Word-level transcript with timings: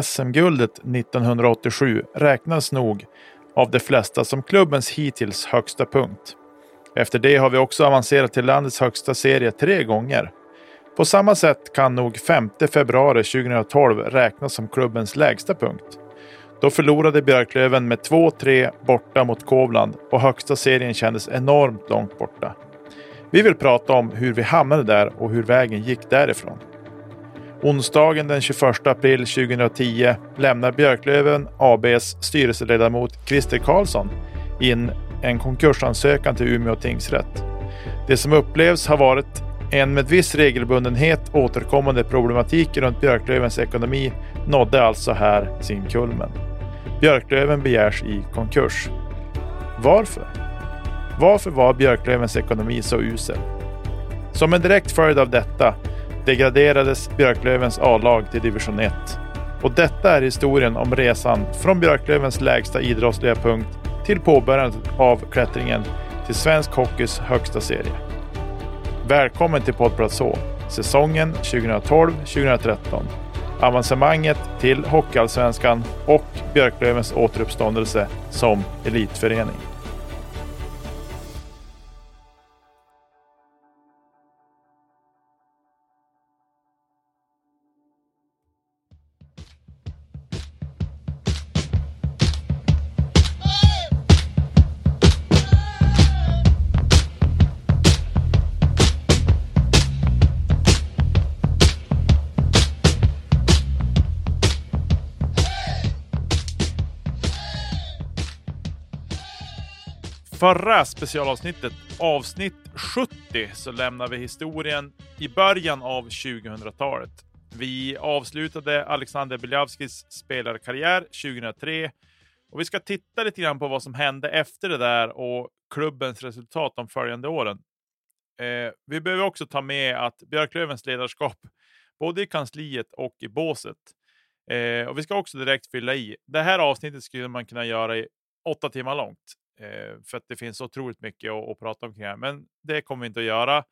SM-guldet 0.00 0.78
1987 0.78 2.02
räknas 2.14 2.72
nog 2.72 3.04
av 3.56 3.70
de 3.70 3.80
flesta 3.80 4.24
som 4.24 4.42
klubbens 4.42 4.90
hittills 4.90 5.46
högsta 5.46 5.86
punkt. 5.86 6.36
Efter 6.96 7.18
det 7.18 7.36
har 7.36 7.50
vi 7.50 7.58
också 7.58 7.84
avancerat 7.84 8.32
till 8.32 8.44
landets 8.44 8.80
högsta 8.80 9.14
serie 9.14 9.50
tre 9.50 9.84
gånger. 9.84 10.30
På 10.96 11.04
samma 11.04 11.34
sätt 11.34 11.72
kan 11.74 11.94
nog 11.94 12.16
5 12.16 12.50
februari 12.72 13.24
2012 13.24 13.98
räknas 13.98 14.54
som 14.54 14.68
klubbens 14.68 15.16
lägsta 15.16 15.54
punkt. 15.54 15.98
Då 16.60 16.70
förlorade 16.70 17.22
Björklöven 17.22 17.88
med 17.88 17.98
2-3 17.98 18.70
borta 18.86 19.24
mot 19.24 19.46
Kovland 19.46 19.96
och 20.10 20.20
högsta 20.20 20.56
serien 20.56 20.94
kändes 20.94 21.28
enormt 21.28 21.90
långt 21.90 22.18
borta. 22.18 22.54
Vi 23.30 23.42
vill 23.42 23.54
prata 23.54 23.92
om 23.92 24.10
hur 24.10 24.32
vi 24.32 24.42
hamnade 24.42 24.82
där 24.82 25.12
och 25.18 25.30
hur 25.30 25.42
vägen 25.42 25.82
gick 25.82 26.10
därifrån. 26.10 26.58
Onsdagen 27.62 28.28
den 28.28 28.40
21 28.40 28.86
april 28.86 29.18
2010 29.18 30.14
lämnar 30.36 30.72
Björklöven 30.72 31.48
ABs 31.58 32.16
styrelseledamot 32.20 33.28
Christer 33.28 33.58
Karlsson 33.58 34.08
in 34.60 34.90
en 35.22 35.38
konkursansökan 35.38 36.36
till 36.36 36.48
Umeå 36.48 36.76
tingsrätt. 36.76 37.44
Det 38.08 38.16
som 38.16 38.32
upplevs 38.32 38.86
har 38.86 38.96
varit 38.96 39.42
en 39.70 39.94
med 39.94 40.08
viss 40.08 40.34
regelbundenhet 40.34 41.34
återkommande 41.34 42.04
problematik 42.04 42.76
runt 42.76 43.00
Björklövens 43.00 43.58
ekonomi 43.58 44.12
nådde 44.46 44.82
alltså 44.82 45.12
här 45.12 45.48
sin 45.60 45.84
kulmen. 45.88 46.30
Björklöven 47.00 47.62
begärs 47.62 48.02
i 48.02 48.22
konkurs. 48.34 48.88
Varför? 49.78 50.26
Varför 51.20 51.50
var 51.50 51.74
Björklövens 51.74 52.36
ekonomi 52.36 52.82
så 52.82 53.00
usel? 53.00 53.38
Som 54.32 54.52
en 54.52 54.60
direkt 54.60 54.92
följd 54.92 55.18
av 55.18 55.30
detta 55.30 55.74
degraderades 56.24 57.16
Björklövens 57.16 57.78
A-lag 57.78 58.30
till 58.30 58.40
division 58.40 58.80
1. 58.80 58.92
Och 59.62 59.72
detta 59.72 60.16
är 60.16 60.22
historien 60.22 60.76
om 60.76 60.96
resan 60.96 61.44
från 61.62 61.80
Björklövens 61.80 62.40
lägsta 62.40 62.80
idrottsliga 62.80 63.34
punkt 63.34 63.68
till 64.06 64.20
påbörjandet 64.20 64.90
av 64.98 65.20
klättringen 65.30 65.82
till 66.26 66.34
svensk 66.34 66.70
hockeys 66.70 67.18
högsta 67.18 67.60
serie. 67.60 67.92
Välkommen 69.08 69.62
till 69.62 69.74
Poddplats 69.74 70.20
H, 70.20 70.38
säsongen 70.68 71.34
2012-2013. 71.34 72.76
Avancemanget 73.60 74.38
till 74.60 74.84
Hockeyallsvenskan 74.84 75.84
och 76.06 76.24
Björklövens 76.54 77.12
återuppståndelse 77.16 78.08
som 78.30 78.64
elitförening. 78.84 79.71
Förra 110.42 110.84
specialavsnittet, 110.84 111.72
avsnitt 111.98 112.54
70, 112.74 113.50
så 113.54 113.72
lämnar 113.72 114.08
vi 114.08 114.16
historien 114.16 114.92
i 115.18 115.28
början 115.28 115.82
av 115.82 116.08
2000-talet. 116.08 117.10
Vi 117.54 117.96
avslutade 117.96 118.84
Alexander 118.84 119.38
Biljavskis 119.38 120.06
spelarkarriär 120.10 121.00
2003 121.00 121.90
och 122.52 122.60
vi 122.60 122.64
ska 122.64 122.78
titta 122.78 123.24
lite 123.24 123.42
grann 123.42 123.58
på 123.58 123.68
vad 123.68 123.82
som 123.82 123.94
hände 123.94 124.28
efter 124.28 124.68
det 124.68 124.78
där 124.78 125.08
och 125.08 125.48
klubbens 125.74 126.22
resultat 126.22 126.72
de 126.76 126.88
följande 126.88 127.28
åren. 127.28 127.58
Eh, 128.40 128.72
vi 128.86 129.00
behöver 129.00 129.24
också 129.24 129.46
ta 129.46 129.60
med 129.60 130.06
att 130.06 130.18
Björklövens 130.30 130.86
ledarskap, 130.86 131.38
både 132.00 132.22
i 132.22 132.26
kansliet 132.26 132.94
och 132.96 133.16
i 133.20 133.28
båset. 133.28 133.78
Eh, 134.50 134.86
och 134.86 134.98
vi 134.98 135.02
ska 135.02 135.16
också 135.16 135.38
direkt 135.38 135.70
fylla 135.70 135.94
i. 135.94 136.16
Det 136.26 136.42
här 136.42 136.58
avsnittet 136.58 137.02
skulle 137.02 137.28
man 137.28 137.46
kunna 137.46 137.64
göra 137.64 137.96
i 137.96 138.06
åtta 138.44 138.68
timmar 138.68 138.94
långt. 138.94 139.41
Eh, 139.60 139.96
för 140.06 140.16
att 140.16 140.24
det 140.28 140.36
finns 140.36 140.60
otroligt 140.60 141.00
mycket 141.00 141.32
att, 141.32 141.48
att 141.48 141.58
prata 141.58 141.86
om 141.86 141.94
kring 141.94 142.18
Men 142.18 142.46
det 142.62 142.82
kommer 142.82 143.00
vi 143.00 143.06
inte 143.06 143.20
att 143.20 143.26
göra. 143.26 143.64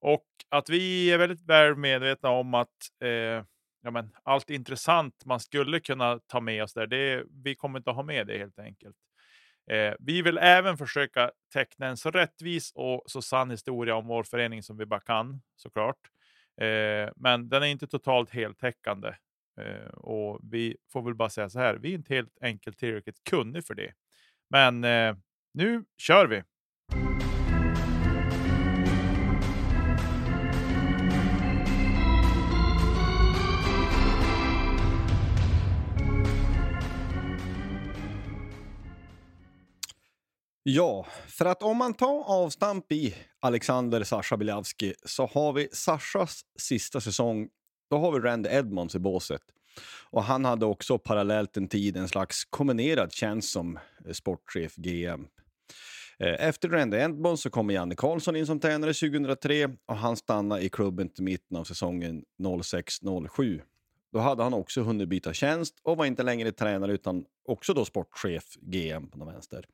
Och 0.00 0.24
att 0.48 0.68
vi 0.68 1.12
är 1.12 1.18
väldigt 1.18 1.48
väl 1.48 1.76
medvetna 1.76 2.30
om 2.30 2.54
att 2.54 2.76
eh, 3.02 3.44
ja, 3.82 3.90
men 3.90 4.10
allt 4.22 4.50
intressant 4.50 5.24
man 5.24 5.40
skulle 5.40 5.80
kunna 5.80 6.18
ta 6.26 6.40
med 6.40 6.62
oss 6.62 6.74
där, 6.74 6.86
det, 6.86 7.24
vi 7.44 7.54
kommer 7.54 7.78
inte 7.78 7.90
att 7.90 7.96
ha 7.96 8.02
med 8.02 8.26
det 8.26 8.38
helt 8.38 8.58
enkelt. 8.58 8.96
Eh, 9.70 9.94
vi 9.98 10.22
vill 10.22 10.38
även 10.38 10.76
försöka 10.76 11.30
teckna 11.52 11.86
en 11.86 11.96
så 11.96 12.10
rättvis 12.10 12.72
och 12.74 13.02
så 13.06 13.22
sann 13.22 13.50
historia 13.50 13.94
om 13.96 14.06
vår 14.06 14.22
förening 14.22 14.62
som 14.62 14.76
vi 14.76 14.86
bara 14.86 15.00
kan, 15.00 15.42
såklart. 15.56 15.98
Eh, 16.60 17.10
men 17.16 17.48
den 17.48 17.62
är 17.62 17.66
inte 17.66 17.86
totalt 17.86 18.30
heltäckande. 18.30 19.08
Eh, 19.60 19.88
och 19.94 20.40
vi 20.42 20.76
får 20.92 21.02
väl 21.02 21.14
bara 21.14 21.30
säga 21.30 21.50
så 21.50 21.58
här, 21.58 21.74
vi 21.74 21.90
är 21.90 21.94
inte 21.94 22.14
helt 22.14 22.38
enkelt 22.42 22.78
tillräckligt 22.78 23.24
kunniga 23.30 23.62
för 23.62 23.74
det. 23.74 23.92
Men 24.50 24.84
eh, 24.84 25.16
nu 25.58 25.84
kör 25.96 26.26
vi! 26.26 26.42
Ja, 40.62 41.06
för 41.28 41.44
att 41.44 41.62
om 41.62 41.76
man 41.76 41.94
tar 41.94 42.24
avstamp 42.24 42.92
i 42.92 43.14
Alexander 43.40 44.04
Sasha 44.04 44.36
Bilavski 44.36 44.94
så 45.06 45.26
har 45.26 45.52
vi 45.52 45.68
Sashas 45.72 46.40
sista 46.58 47.00
säsong. 47.00 47.48
Då 47.90 47.98
har 47.98 48.12
vi 48.12 48.18
Randy 48.18 48.48
Edmonds 48.48 48.94
i 48.94 48.98
båset. 48.98 49.42
Och 50.10 50.24
han 50.24 50.44
hade 50.44 50.66
också 50.66 50.98
parallellt 50.98 51.56
en 51.56 51.68
tid 51.68 51.96
en 51.96 52.08
slags 52.08 52.44
kombinerad 52.44 53.12
tjänst 53.12 53.52
som 53.52 53.78
sportchef 54.12 54.76
GM 54.76 55.26
Eh, 56.20 56.48
efter 56.48 56.68
Randy 56.68 56.96
Edmonds 56.96 57.42
så 57.42 57.50
kommer 57.50 57.74
Janne 57.74 57.94
Karlsson 57.94 58.36
in 58.36 58.46
som 58.46 58.60
tränare 58.60 58.94
2003 58.94 59.68
och 59.86 59.96
han 59.96 60.16
stannade 60.16 60.62
i 60.62 60.68
klubben 60.68 61.08
till 61.08 61.24
mitten 61.24 61.56
av 61.56 61.64
säsongen 61.64 62.24
06-07. 62.38 63.60
Då 64.12 64.18
hade 64.18 64.42
han 64.42 64.54
också 64.54 64.82
hunnit 64.82 65.08
byta 65.08 65.32
tjänst 65.32 65.74
och 65.82 65.96
var 65.96 66.04
inte 66.04 66.22
längre 66.22 66.52
tränare 66.52 66.92
utan 66.92 67.24
också 67.44 67.74
då 67.74 67.84
sportchef, 67.84 68.44
GM 68.60 69.10
på 69.10 69.18
den 69.18 69.26
vänster. 69.26 69.64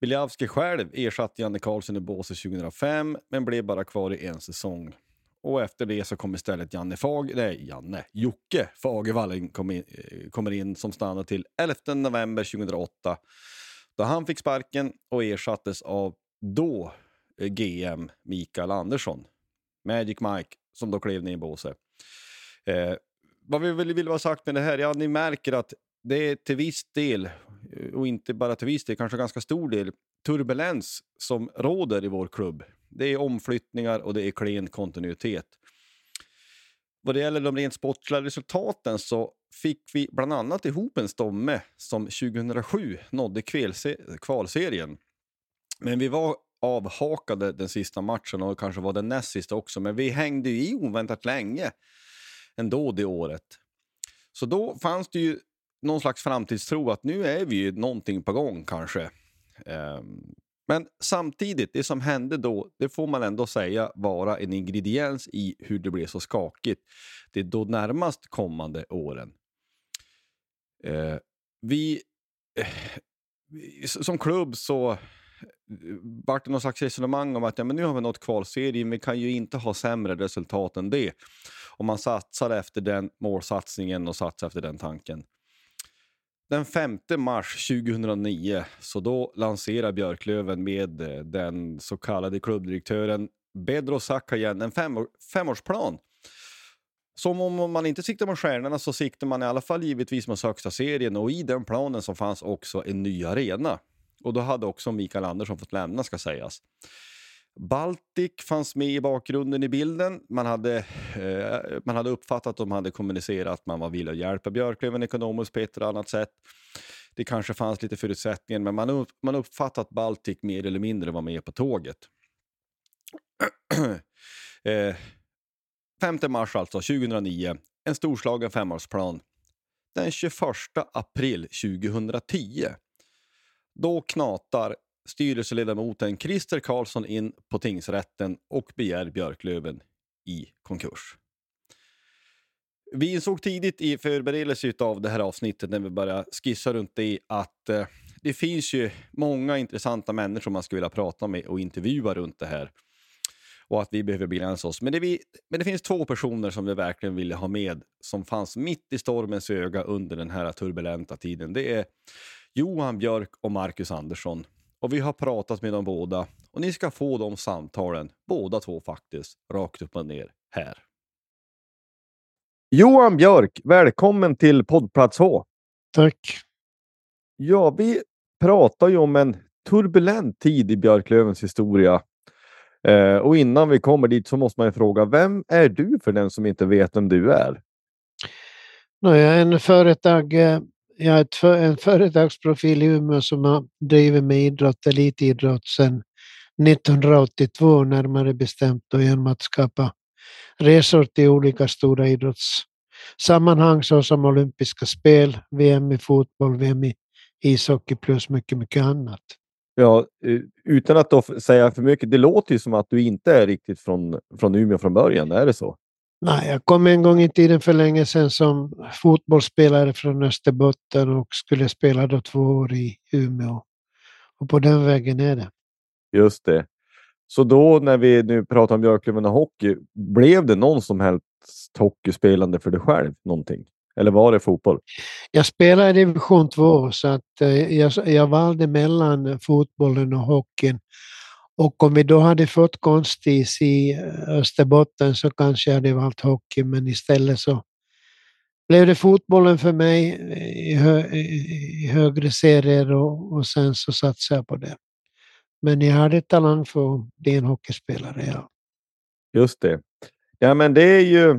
Biljavski 0.00 0.48
själv 0.48 0.88
ersatte 0.92 1.42
Janne 1.42 1.58
Karlsson 1.58 1.96
i 1.96 2.00
båset 2.00 2.42
2005 2.42 3.18
men 3.30 3.44
blev 3.44 3.64
bara 3.64 3.84
kvar 3.84 4.14
i 4.14 4.26
en 4.26 4.40
säsong. 4.40 4.94
Och 5.42 5.62
efter 5.62 5.86
det 5.86 6.04
så 6.04 6.16
kom 6.16 6.34
istället 6.34 6.74
Janne 6.74 6.96
Fag, 6.96 7.34
nej, 7.34 7.66
Janne, 7.68 8.04
Jocke 8.12 8.68
Fagervall 8.82 9.48
kom 9.48 9.70
in, 9.70 9.84
eh, 9.88 10.30
kommer 10.30 10.50
in 10.50 10.76
som 10.76 10.92
stannar 10.92 11.22
till 11.22 11.46
11 11.58 11.94
november 11.94 12.44
2008 12.44 13.16
då 13.96 14.04
han 14.04 14.26
fick 14.26 14.38
sparken 14.38 14.92
och 15.10 15.24
ersattes 15.24 15.82
av 15.82 16.14
då 16.40 16.92
eh, 17.40 17.46
GM 17.48 18.10
Mikael 18.22 18.70
Andersson. 18.70 19.24
Magic 19.84 20.20
Mike 20.20 20.56
som 20.72 20.90
då 20.90 21.00
klev 21.00 21.22
ner 21.22 21.32
i 21.32 21.36
båset. 21.36 21.76
Eh, 22.66 22.94
vad 23.46 23.60
vi 23.60 23.72
vill, 23.72 23.94
vill 23.94 24.08
ha 24.08 24.18
sagt 24.18 24.46
med 24.46 24.54
det 24.54 24.60
här, 24.60 24.78
ja 24.78 24.92
ni 24.92 25.08
märker 25.08 25.52
att 25.52 25.72
det 26.02 26.16
är 26.16 26.36
till 26.36 26.56
viss 26.56 26.84
del, 26.92 27.26
eh, 27.72 27.94
och 27.94 28.06
inte 28.06 28.34
bara 28.34 28.56
till 28.56 28.66
viss 28.66 28.84
del, 28.84 28.96
kanske 28.96 29.18
ganska 29.18 29.40
stor 29.40 29.70
del, 29.70 29.92
turbulens 30.26 31.00
som 31.18 31.50
råder 31.56 32.04
i 32.04 32.08
vår 32.08 32.28
klubb. 32.28 32.64
Det 32.88 33.06
är 33.06 33.16
omflyttningar 33.16 34.00
och 34.00 34.14
det 34.14 34.22
är 34.22 34.30
klen 34.30 34.66
kontinuitet. 34.66 35.46
Vad 37.00 37.14
det 37.14 37.20
gäller 37.20 37.40
de 37.40 37.56
rent 37.56 37.74
sportsliga 37.74 38.22
resultaten 38.22 38.98
så 38.98 39.32
fick 39.62 39.90
vi 39.94 40.08
bland 40.12 40.32
annat 40.32 40.64
ihop 40.64 40.98
en 40.98 41.08
stomme 41.08 41.60
som 41.76 42.04
2007 42.04 42.98
nådde 43.10 43.42
kvalserien. 44.20 44.98
Men 45.80 45.98
vi 45.98 46.08
var 46.08 46.36
avhakade 46.60 47.52
den 47.52 47.68
sista 47.68 48.00
matchen 48.00 48.42
och 48.42 48.58
kanske 48.58 48.80
var 48.80 48.92
den 48.92 49.08
näst 49.08 49.30
sista 49.30 49.54
också. 49.54 49.80
Men 49.80 49.96
vi 49.96 50.08
hängde 50.10 50.50
ju 50.50 50.70
i 50.70 50.74
oväntat 50.74 51.24
länge 51.24 51.70
ändå 52.56 52.92
det 52.92 53.04
året. 53.04 53.44
Så 54.32 54.46
då 54.46 54.78
fanns 54.82 55.08
det 55.08 55.18
ju 55.18 55.38
någon 55.82 56.00
slags 56.00 56.22
framtidstro 56.22 56.90
att 56.90 57.04
nu 57.04 57.26
är 57.26 57.44
vi 57.44 57.56
ju 57.56 57.72
någonting 57.72 58.22
på 58.22 58.32
gång 58.32 58.64
kanske. 58.64 59.10
Ehm, 59.66 60.34
men 60.68 60.86
samtidigt, 61.00 61.70
det 61.72 61.84
som 61.84 62.00
hände 62.00 62.36
då, 62.36 62.70
det 62.78 62.88
får 62.88 63.06
man 63.06 63.22
ändå 63.22 63.46
säga 63.46 63.92
vara 63.94 64.38
en 64.38 64.52
ingrediens 64.52 65.28
i 65.32 65.54
hur 65.58 65.78
det 65.78 65.90
blev 65.90 66.06
så 66.06 66.20
skakigt 66.20 66.82
de 67.32 67.42
då 67.42 67.64
närmast 67.64 68.26
kommande 68.26 68.84
åren. 68.88 69.32
Eh, 70.84 71.16
vi, 71.62 72.02
eh, 72.60 73.86
som 73.86 74.18
klubb 74.18 74.56
så 74.56 74.90
eh, 74.92 74.98
vart 76.26 76.44
det 76.44 76.50
någon 76.50 76.60
slags 76.60 76.82
resonemang 76.82 77.36
om 77.36 77.44
att 77.44 77.58
ja, 77.58 77.64
men 77.64 77.76
nu 77.76 77.84
har 77.84 77.94
vi 77.94 78.00
nått 78.00 78.20
kvalserien, 78.20 78.90
vi 78.90 78.98
kan 78.98 79.20
ju 79.20 79.30
inte 79.30 79.56
ha 79.56 79.74
sämre 79.74 80.14
resultat 80.14 80.76
än 80.76 80.90
det. 80.90 81.12
Om 81.76 81.86
man 81.86 81.98
satsar 81.98 82.50
efter 82.50 82.80
den 82.80 83.10
målsatsningen 83.20 84.08
och 84.08 84.16
satsar 84.16 84.46
efter 84.46 84.60
den 84.60 84.78
tanken. 84.78 85.24
Den 86.50 86.64
5 86.64 86.98
mars 87.16 87.68
2009 87.68 88.64
så 88.80 89.00
då 89.00 89.32
lanserar 89.36 89.92
Björklöven 89.92 90.64
med 90.64 91.00
eh, 91.00 91.24
den 91.24 91.80
så 91.80 91.96
kallade 91.96 92.40
klubbdirektören 92.40 93.28
Bedro 93.54 94.00
Sakajan 94.00 94.62
en 94.62 94.70
fem, 94.70 95.06
femårsplan. 95.32 95.98
Som 97.14 97.40
om 97.40 97.72
man 97.72 97.86
inte 97.86 98.02
siktar 98.02 98.26
mot 98.26 98.38
stjärnorna 98.38 98.78
så 98.78 98.92
siktar 98.92 99.26
man 99.26 99.42
i 99.42 99.46
alla 99.46 99.60
fall 99.60 99.82
givetvis 99.82 100.28
mot 100.28 100.42
högsta 100.42 100.70
serien 100.70 101.16
och 101.16 101.30
i 101.30 101.42
den 101.42 101.64
planen 101.64 102.02
så 102.02 102.14
fanns 102.14 102.42
också 102.42 102.82
en 102.86 103.02
ny 103.02 103.24
arena. 103.24 103.78
Och 104.24 104.32
då 104.32 104.40
hade 104.40 104.66
också 104.66 104.92
Mikael 104.92 105.24
Andersson 105.24 105.58
fått 105.58 105.72
lämna 105.72 106.04
ska 106.04 106.18
sägas. 106.18 106.62
Baltic 107.60 108.32
fanns 108.48 108.76
med 108.76 108.88
i 108.88 109.00
bakgrunden 109.00 109.62
i 109.62 109.68
bilden. 109.68 110.20
Man 110.28 110.46
hade, 110.46 110.76
eh, 111.16 111.78
man 111.84 111.96
hade 111.96 112.10
uppfattat 112.10 112.46
att 112.46 112.56
de 112.56 112.70
hade 112.70 112.90
kommunicerat 112.90 113.54
att 113.54 113.66
man 113.66 113.80
var 113.80 113.90
villig 113.90 114.12
att 114.12 114.18
hjälpa 114.18 114.50
Björklöven 114.50 115.02
ekonomiskt 115.02 115.52
på 115.52 115.60
ett 115.60 115.76
eller 115.76 115.86
annat 115.86 116.08
sätt. 116.08 116.30
Det 117.14 117.24
kanske 117.24 117.54
fanns 117.54 117.82
lite 117.82 117.96
förutsättningar, 117.96 118.60
men 118.60 118.74
man, 118.74 118.90
upp, 118.90 119.08
man 119.22 119.34
uppfattade 119.34 119.82
att 119.82 119.90
Baltic 119.90 120.38
mer 120.42 120.66
eller 120.66 120.78
mindre 120.78 121.10
var 121.10 121.22
med 121.22 121.44
på 121.44 121.52
tåget. 121.52 121.96
eh, 124.64 124.96
5 126.04 126.18
mars 126.28 126.56
alltså, 126.56 126.80
2009. 126.80 127.56
En 127.84 127.94
storslagen 127.94 128.50
femårsplan. 128.50 129.20
Den 129.94 130.10
21 130.10 130.32
april 130.92 131.48
2010. 131.62 132.66
Då 133.74 134.00
knatar 134.00 134.76
styrelseledamoten 135.08 136.16
Christer 136.16 136.60
Karlsson 136.60 137.06
in 137.06 137.32
på 137.50 137.58
tingsrätten 137.58 138.36
och 138.50 138.72
begär 138.76 139.10
Björklöven 139.10 139.80
i 140.26 140.46
konkurs. 140.62 141.16
Vi 142.92 143.12
insåg 143.12 143.42
tidigt 143.42 143.80
i 143.80 143.98
förberedelse 143.98 144.72
av 144.78 145.00
det 145.00 145.08
här 145.08 145.20
avsnittet 145.20 145.70
när 145.70 145.80
vi 145.80 145.90
började 145.90 146.24
skissa 146.42 146.72
runt 146.72 146.92
det 146.94 147.18
att 147.26 147.68
eh, 147.68 147.86
det 148.22 148.32
finns 148.32 148.72
ju 148.72 148.90
många 149.12 149.58
intressanta 149.58 150.12
människor 150.12 150.50
man 150.50 150.62
skulle 150.62 150.76
vilja 150.76 150.90
prata 150.90 151.26
med 151.26 151.46
och 151.46 151.60
intervjua 151.60 152.14
runt 152.14 152.38
det 152.38 152.46
här. 152.46 152.70
Och 153.68 153.82
att 153.82 153.88
vi 153.90 154.02
behöver 154.02 154.26
begränsa 154.26 154.68
oss. 154.68 154.82
Men 154.82 154.92
det, 154.92 155.00
vi, 155.00 155.18
men 155.50 155.58
det 155.58 155.64
finns 155.64 155.82
två 155.82 156.04
personer 156.04 156.50
som 156.50 156.64
vi 156.64 156.74
verkligen 156.74 157.16
ville 157.16 157.34
ha 157.34 157.48
med 157.48 157.82
som 158.00 158.24
fanns 158.24 158.56
mitt 158.56 158.86
i 158.90 158.98
stormens 158.98 159.50
öga 159.50 159.82
under 159.82 160.16
den 160.16 160.30
här 160.30 160.52
turbulenta 160.52 161.16
tiden. 161.16 161.52
Det 161.52 161.72
är 161.72 161.84
Johan 162.54 162.98
Björk 162.98 163.30
och 163.40 163.50
Marcus 163.50 163.90
Andersson. 163.90 164.46
Och 164.80 164.92
vi 164.92 165.00
har 165.00 165.12
pratat 165.12 165.62
med 165.62 165.72
dem 165.72 165.84
båda 165.84 166.26
och 166.52 166.60
ni 166.60 166.72
ska 166.72 166.90
få 166.90 167.18
de 167.18 167.36
samtalen, 167.36 168.10
båda 168.28 168.60
två 168.60 168.80
faktiskt, 168.80 169.38
rakt 169.52 169.82
upp 169.82 169.96
och 169.96 170.06
ner 170.06 170.32
här. 170.50 170.78
Johan 172.70 173.16
Björk, 173.16 173.60
välkommen 173.64 174.36
till 174.36 174.64
poddplats 174.64 175.18
H. 175.18 175.44
Tack. 175.94 176.38
Ja, 177.36 177.70
vi 177.70 178.02
pratar 178.40 178.88
ju 178.88 178.96
om 178.96 179.16
en 179.16 179.36
turbulent 179.70 180.38
tid 180.38 180.70
i 180.70 180.76
Björklövens 180.76 181.42
historia. 181.42 182.02
Eh, 182.88 183.16
och 183.16 183.36
innan 183.36 183.68
vi 183.68 183.80
kommer 183.80 184.08
dit 184.08 184.28
så 184.28 184.36
måste 184.36 184.60
man 184.60 184.68
ju 184.68 184.72
fråga, 184.72 185.04
vem 185.04 185.44
är 185.48 185.68
du 185.68 185.98
för 186.04 186.12
den 186.12 186.30
som 186.30 186.46
inte 186.46 186.66
vet 186.66 186.96
vem 186.96 187.08
du 187.08 187.32
är? 187.32 187.60
No, 189.02 189.08
jag 189.08 189.34
är 189.34 189.40
en 189.40 189.60
företag 189.60 190.32
eh, 190.32 190.60
jag 190.96 191.18
är 191.18 191.26
för, 191.34 191.56
en 191.56 191.76
företagsprofil 191.76 192.82
i 192.82 192.86
Umeå 192.86 193.20
som 193.20 193.44
har 193.44 193.64
drivit 193.80 194.24
med 194.24 194.40
idrott, 194.40 194.86
elitidrott 194.86 195.66
sedan 195.66 196.02
1982 196.68 197.84
närmare 197.84 198.34
bestämt 198.34 198.94
och 198.94 199.02
genom 199.02 199.26
att 199.26 199.42
skapa 199.42 199.92
resor 200.58 201.04
till 201.04 201.28
olika 201.28 201.68
stora 201.68 202.08
idrottssammanhang 202.08 203.82
såsom 203.82 204.24
olympiska 204.24 204.86
spel, 204.86 205.38
VM 205.50 205.92
i 205.92 205.98
fotboll, 205.98 206.58
VM 206.58 206.84
i 206.84 206.94
ishockey 207.42 207.96
plus 207.96 208.28
mycket, 208.28 208.58
mycket 208.58 208.82
annat. 208.82 209.20
Ja, 209.74 210.06
eh, 210.24 210.40
utan 210.64 210.96
att 210.96 211.10
då 211.10 211.22
säga 211.22 211.70
för 211.70 211.82
mycket, 211.82 212.10
det 212.10 212.18
låter 212.18 212.52
ju 212.52 212.58
som 212.58 212.74
att 212.74 212.86
du 212.90 213.02
inte 213.02 213.34
är 213.34 213.46
riktigt 213.46 213.80
från, 213.80 214.20
från 214.38 214.54
Umeå 214.54 214.78
från 214.78 214.94
början, 214.94 215.32
är 215.32 215.46
det 215.46 215.52
så? 215.52 215.76
Nej, 216.20 216.48
jag 216.48 216.64
kom 216.64 216.86
en 216.86 217.02
gång 217.02 217.20
i 217.20 217.28
tiden 217.28 217.60
för 217.60 217.72
länge 217.72 218.06
sedan 218.06 218.30
som 218.30 218.72
fotbollsspelare 219.02 219.92
från 219.92 220.22
Österbotten 220.22 221.08
och 221.16 221.26
skulle 221.30 221.68
spela 221.68 222.06
då 222.06 222.20
två 222.20 222.40
år 222.40 222.72
i 222.72 222.96
Umeå. 223.12 223.62
Och 224.40 224.48
på 224.48 224.58
den 224.58 224.86
vägen 224.86 225.20
är 225.20 225.36
det. 225.36 225.50
Just 226.12 226.44
det. 226.44 226.66
Så 227.26 227.44
då 227.44 227.78
när 227.82 227.98
vi 227.98 228.22
nu 228.22 228.44
pratar 228.44 228.74
om 228.74 228.80
Björklöven 228.80 229.24
och 229.24 229.32
hockey, 229.32 229.76
blev 229.94 230.46
det 230.46 230.54
någon 230.54 230.82
som 230.82 231.00
helst 231.00 231.78
hockeyspelande 231.78 232.58
för 232.58 232.70
dig 232.70 232.80
själv? 232.80 233.14
Någonting? 233.24 233.64
Eller 234.00 234.10
var 234.10 234.32
det 234.32 234.40
fotboll? 234.40 234.80
Jag 235.30 235.46
spelade 235.46 235.90
i 235.90 235.92
division 235.92 236.48
2 236.48 236.92
så 236.92 237.08
att 237.08 237.40
eh, 237.40 237.78
jag, 237.78 237.92
jag 238.06 238.26
valde 238.26 238.66
mellan 238.66 239.40
fotbollen 239.40 240.12
och 240.12 240.20
hockeyn. 240.20 240.80
Och 241.56 241.82
om 241.82 241.94
vi 241.94 242.02
då 242.02 242.18
hade 242.20 242.46
fått 242.46 242.80
konstis 242.80 243.62
i 243.62 243.92
eh, 243.92 244.28
Österbotten 244.28 245.14
så 245.14 245.30
kanske 245.30 245.70
jag 245.70 245.74
hade 245.74 245.92
valt 245.92 246.20
hockey, 246.20 246.64
men 246.64 246.88
istället 246.88 247.40
så 247.40 247.62
blev 248.68 248.86
det 248.86 248.94
fotbollen 248.94 249.58
för 249.58 249.72
mig 249.72 250.04
i, 250.70 250.74
hö, 250.74 251.06
i 251.12 251.86
högre 251.92 252.30
serier 252.30 252.92
och, 252.92 253.32
och 253.32 253.46
sen 253.46 253.74
så 253.74 253.92
satsade 253.92 254.38
jag 254.38 254.46
på 254.46 254.56
det. 254.56 254.76
Men 255.62 255.80
jag 255.80 255.94
hade 255.94 256.22
talang 256.22 256.64
för 256.64 256.94
att 256.94 257.00
bli 257.16 257.34
en 257.34 257.44
hockeyspelare, 257.44 258.24
ja. 258.26 258.48
Just 259.36 259.60
det. 259.60 259.80
Ja, 260.38 260.54
men 260.54 260.74
det 260.74 260.82
är 260.82 261.00
ju 261.00 261.30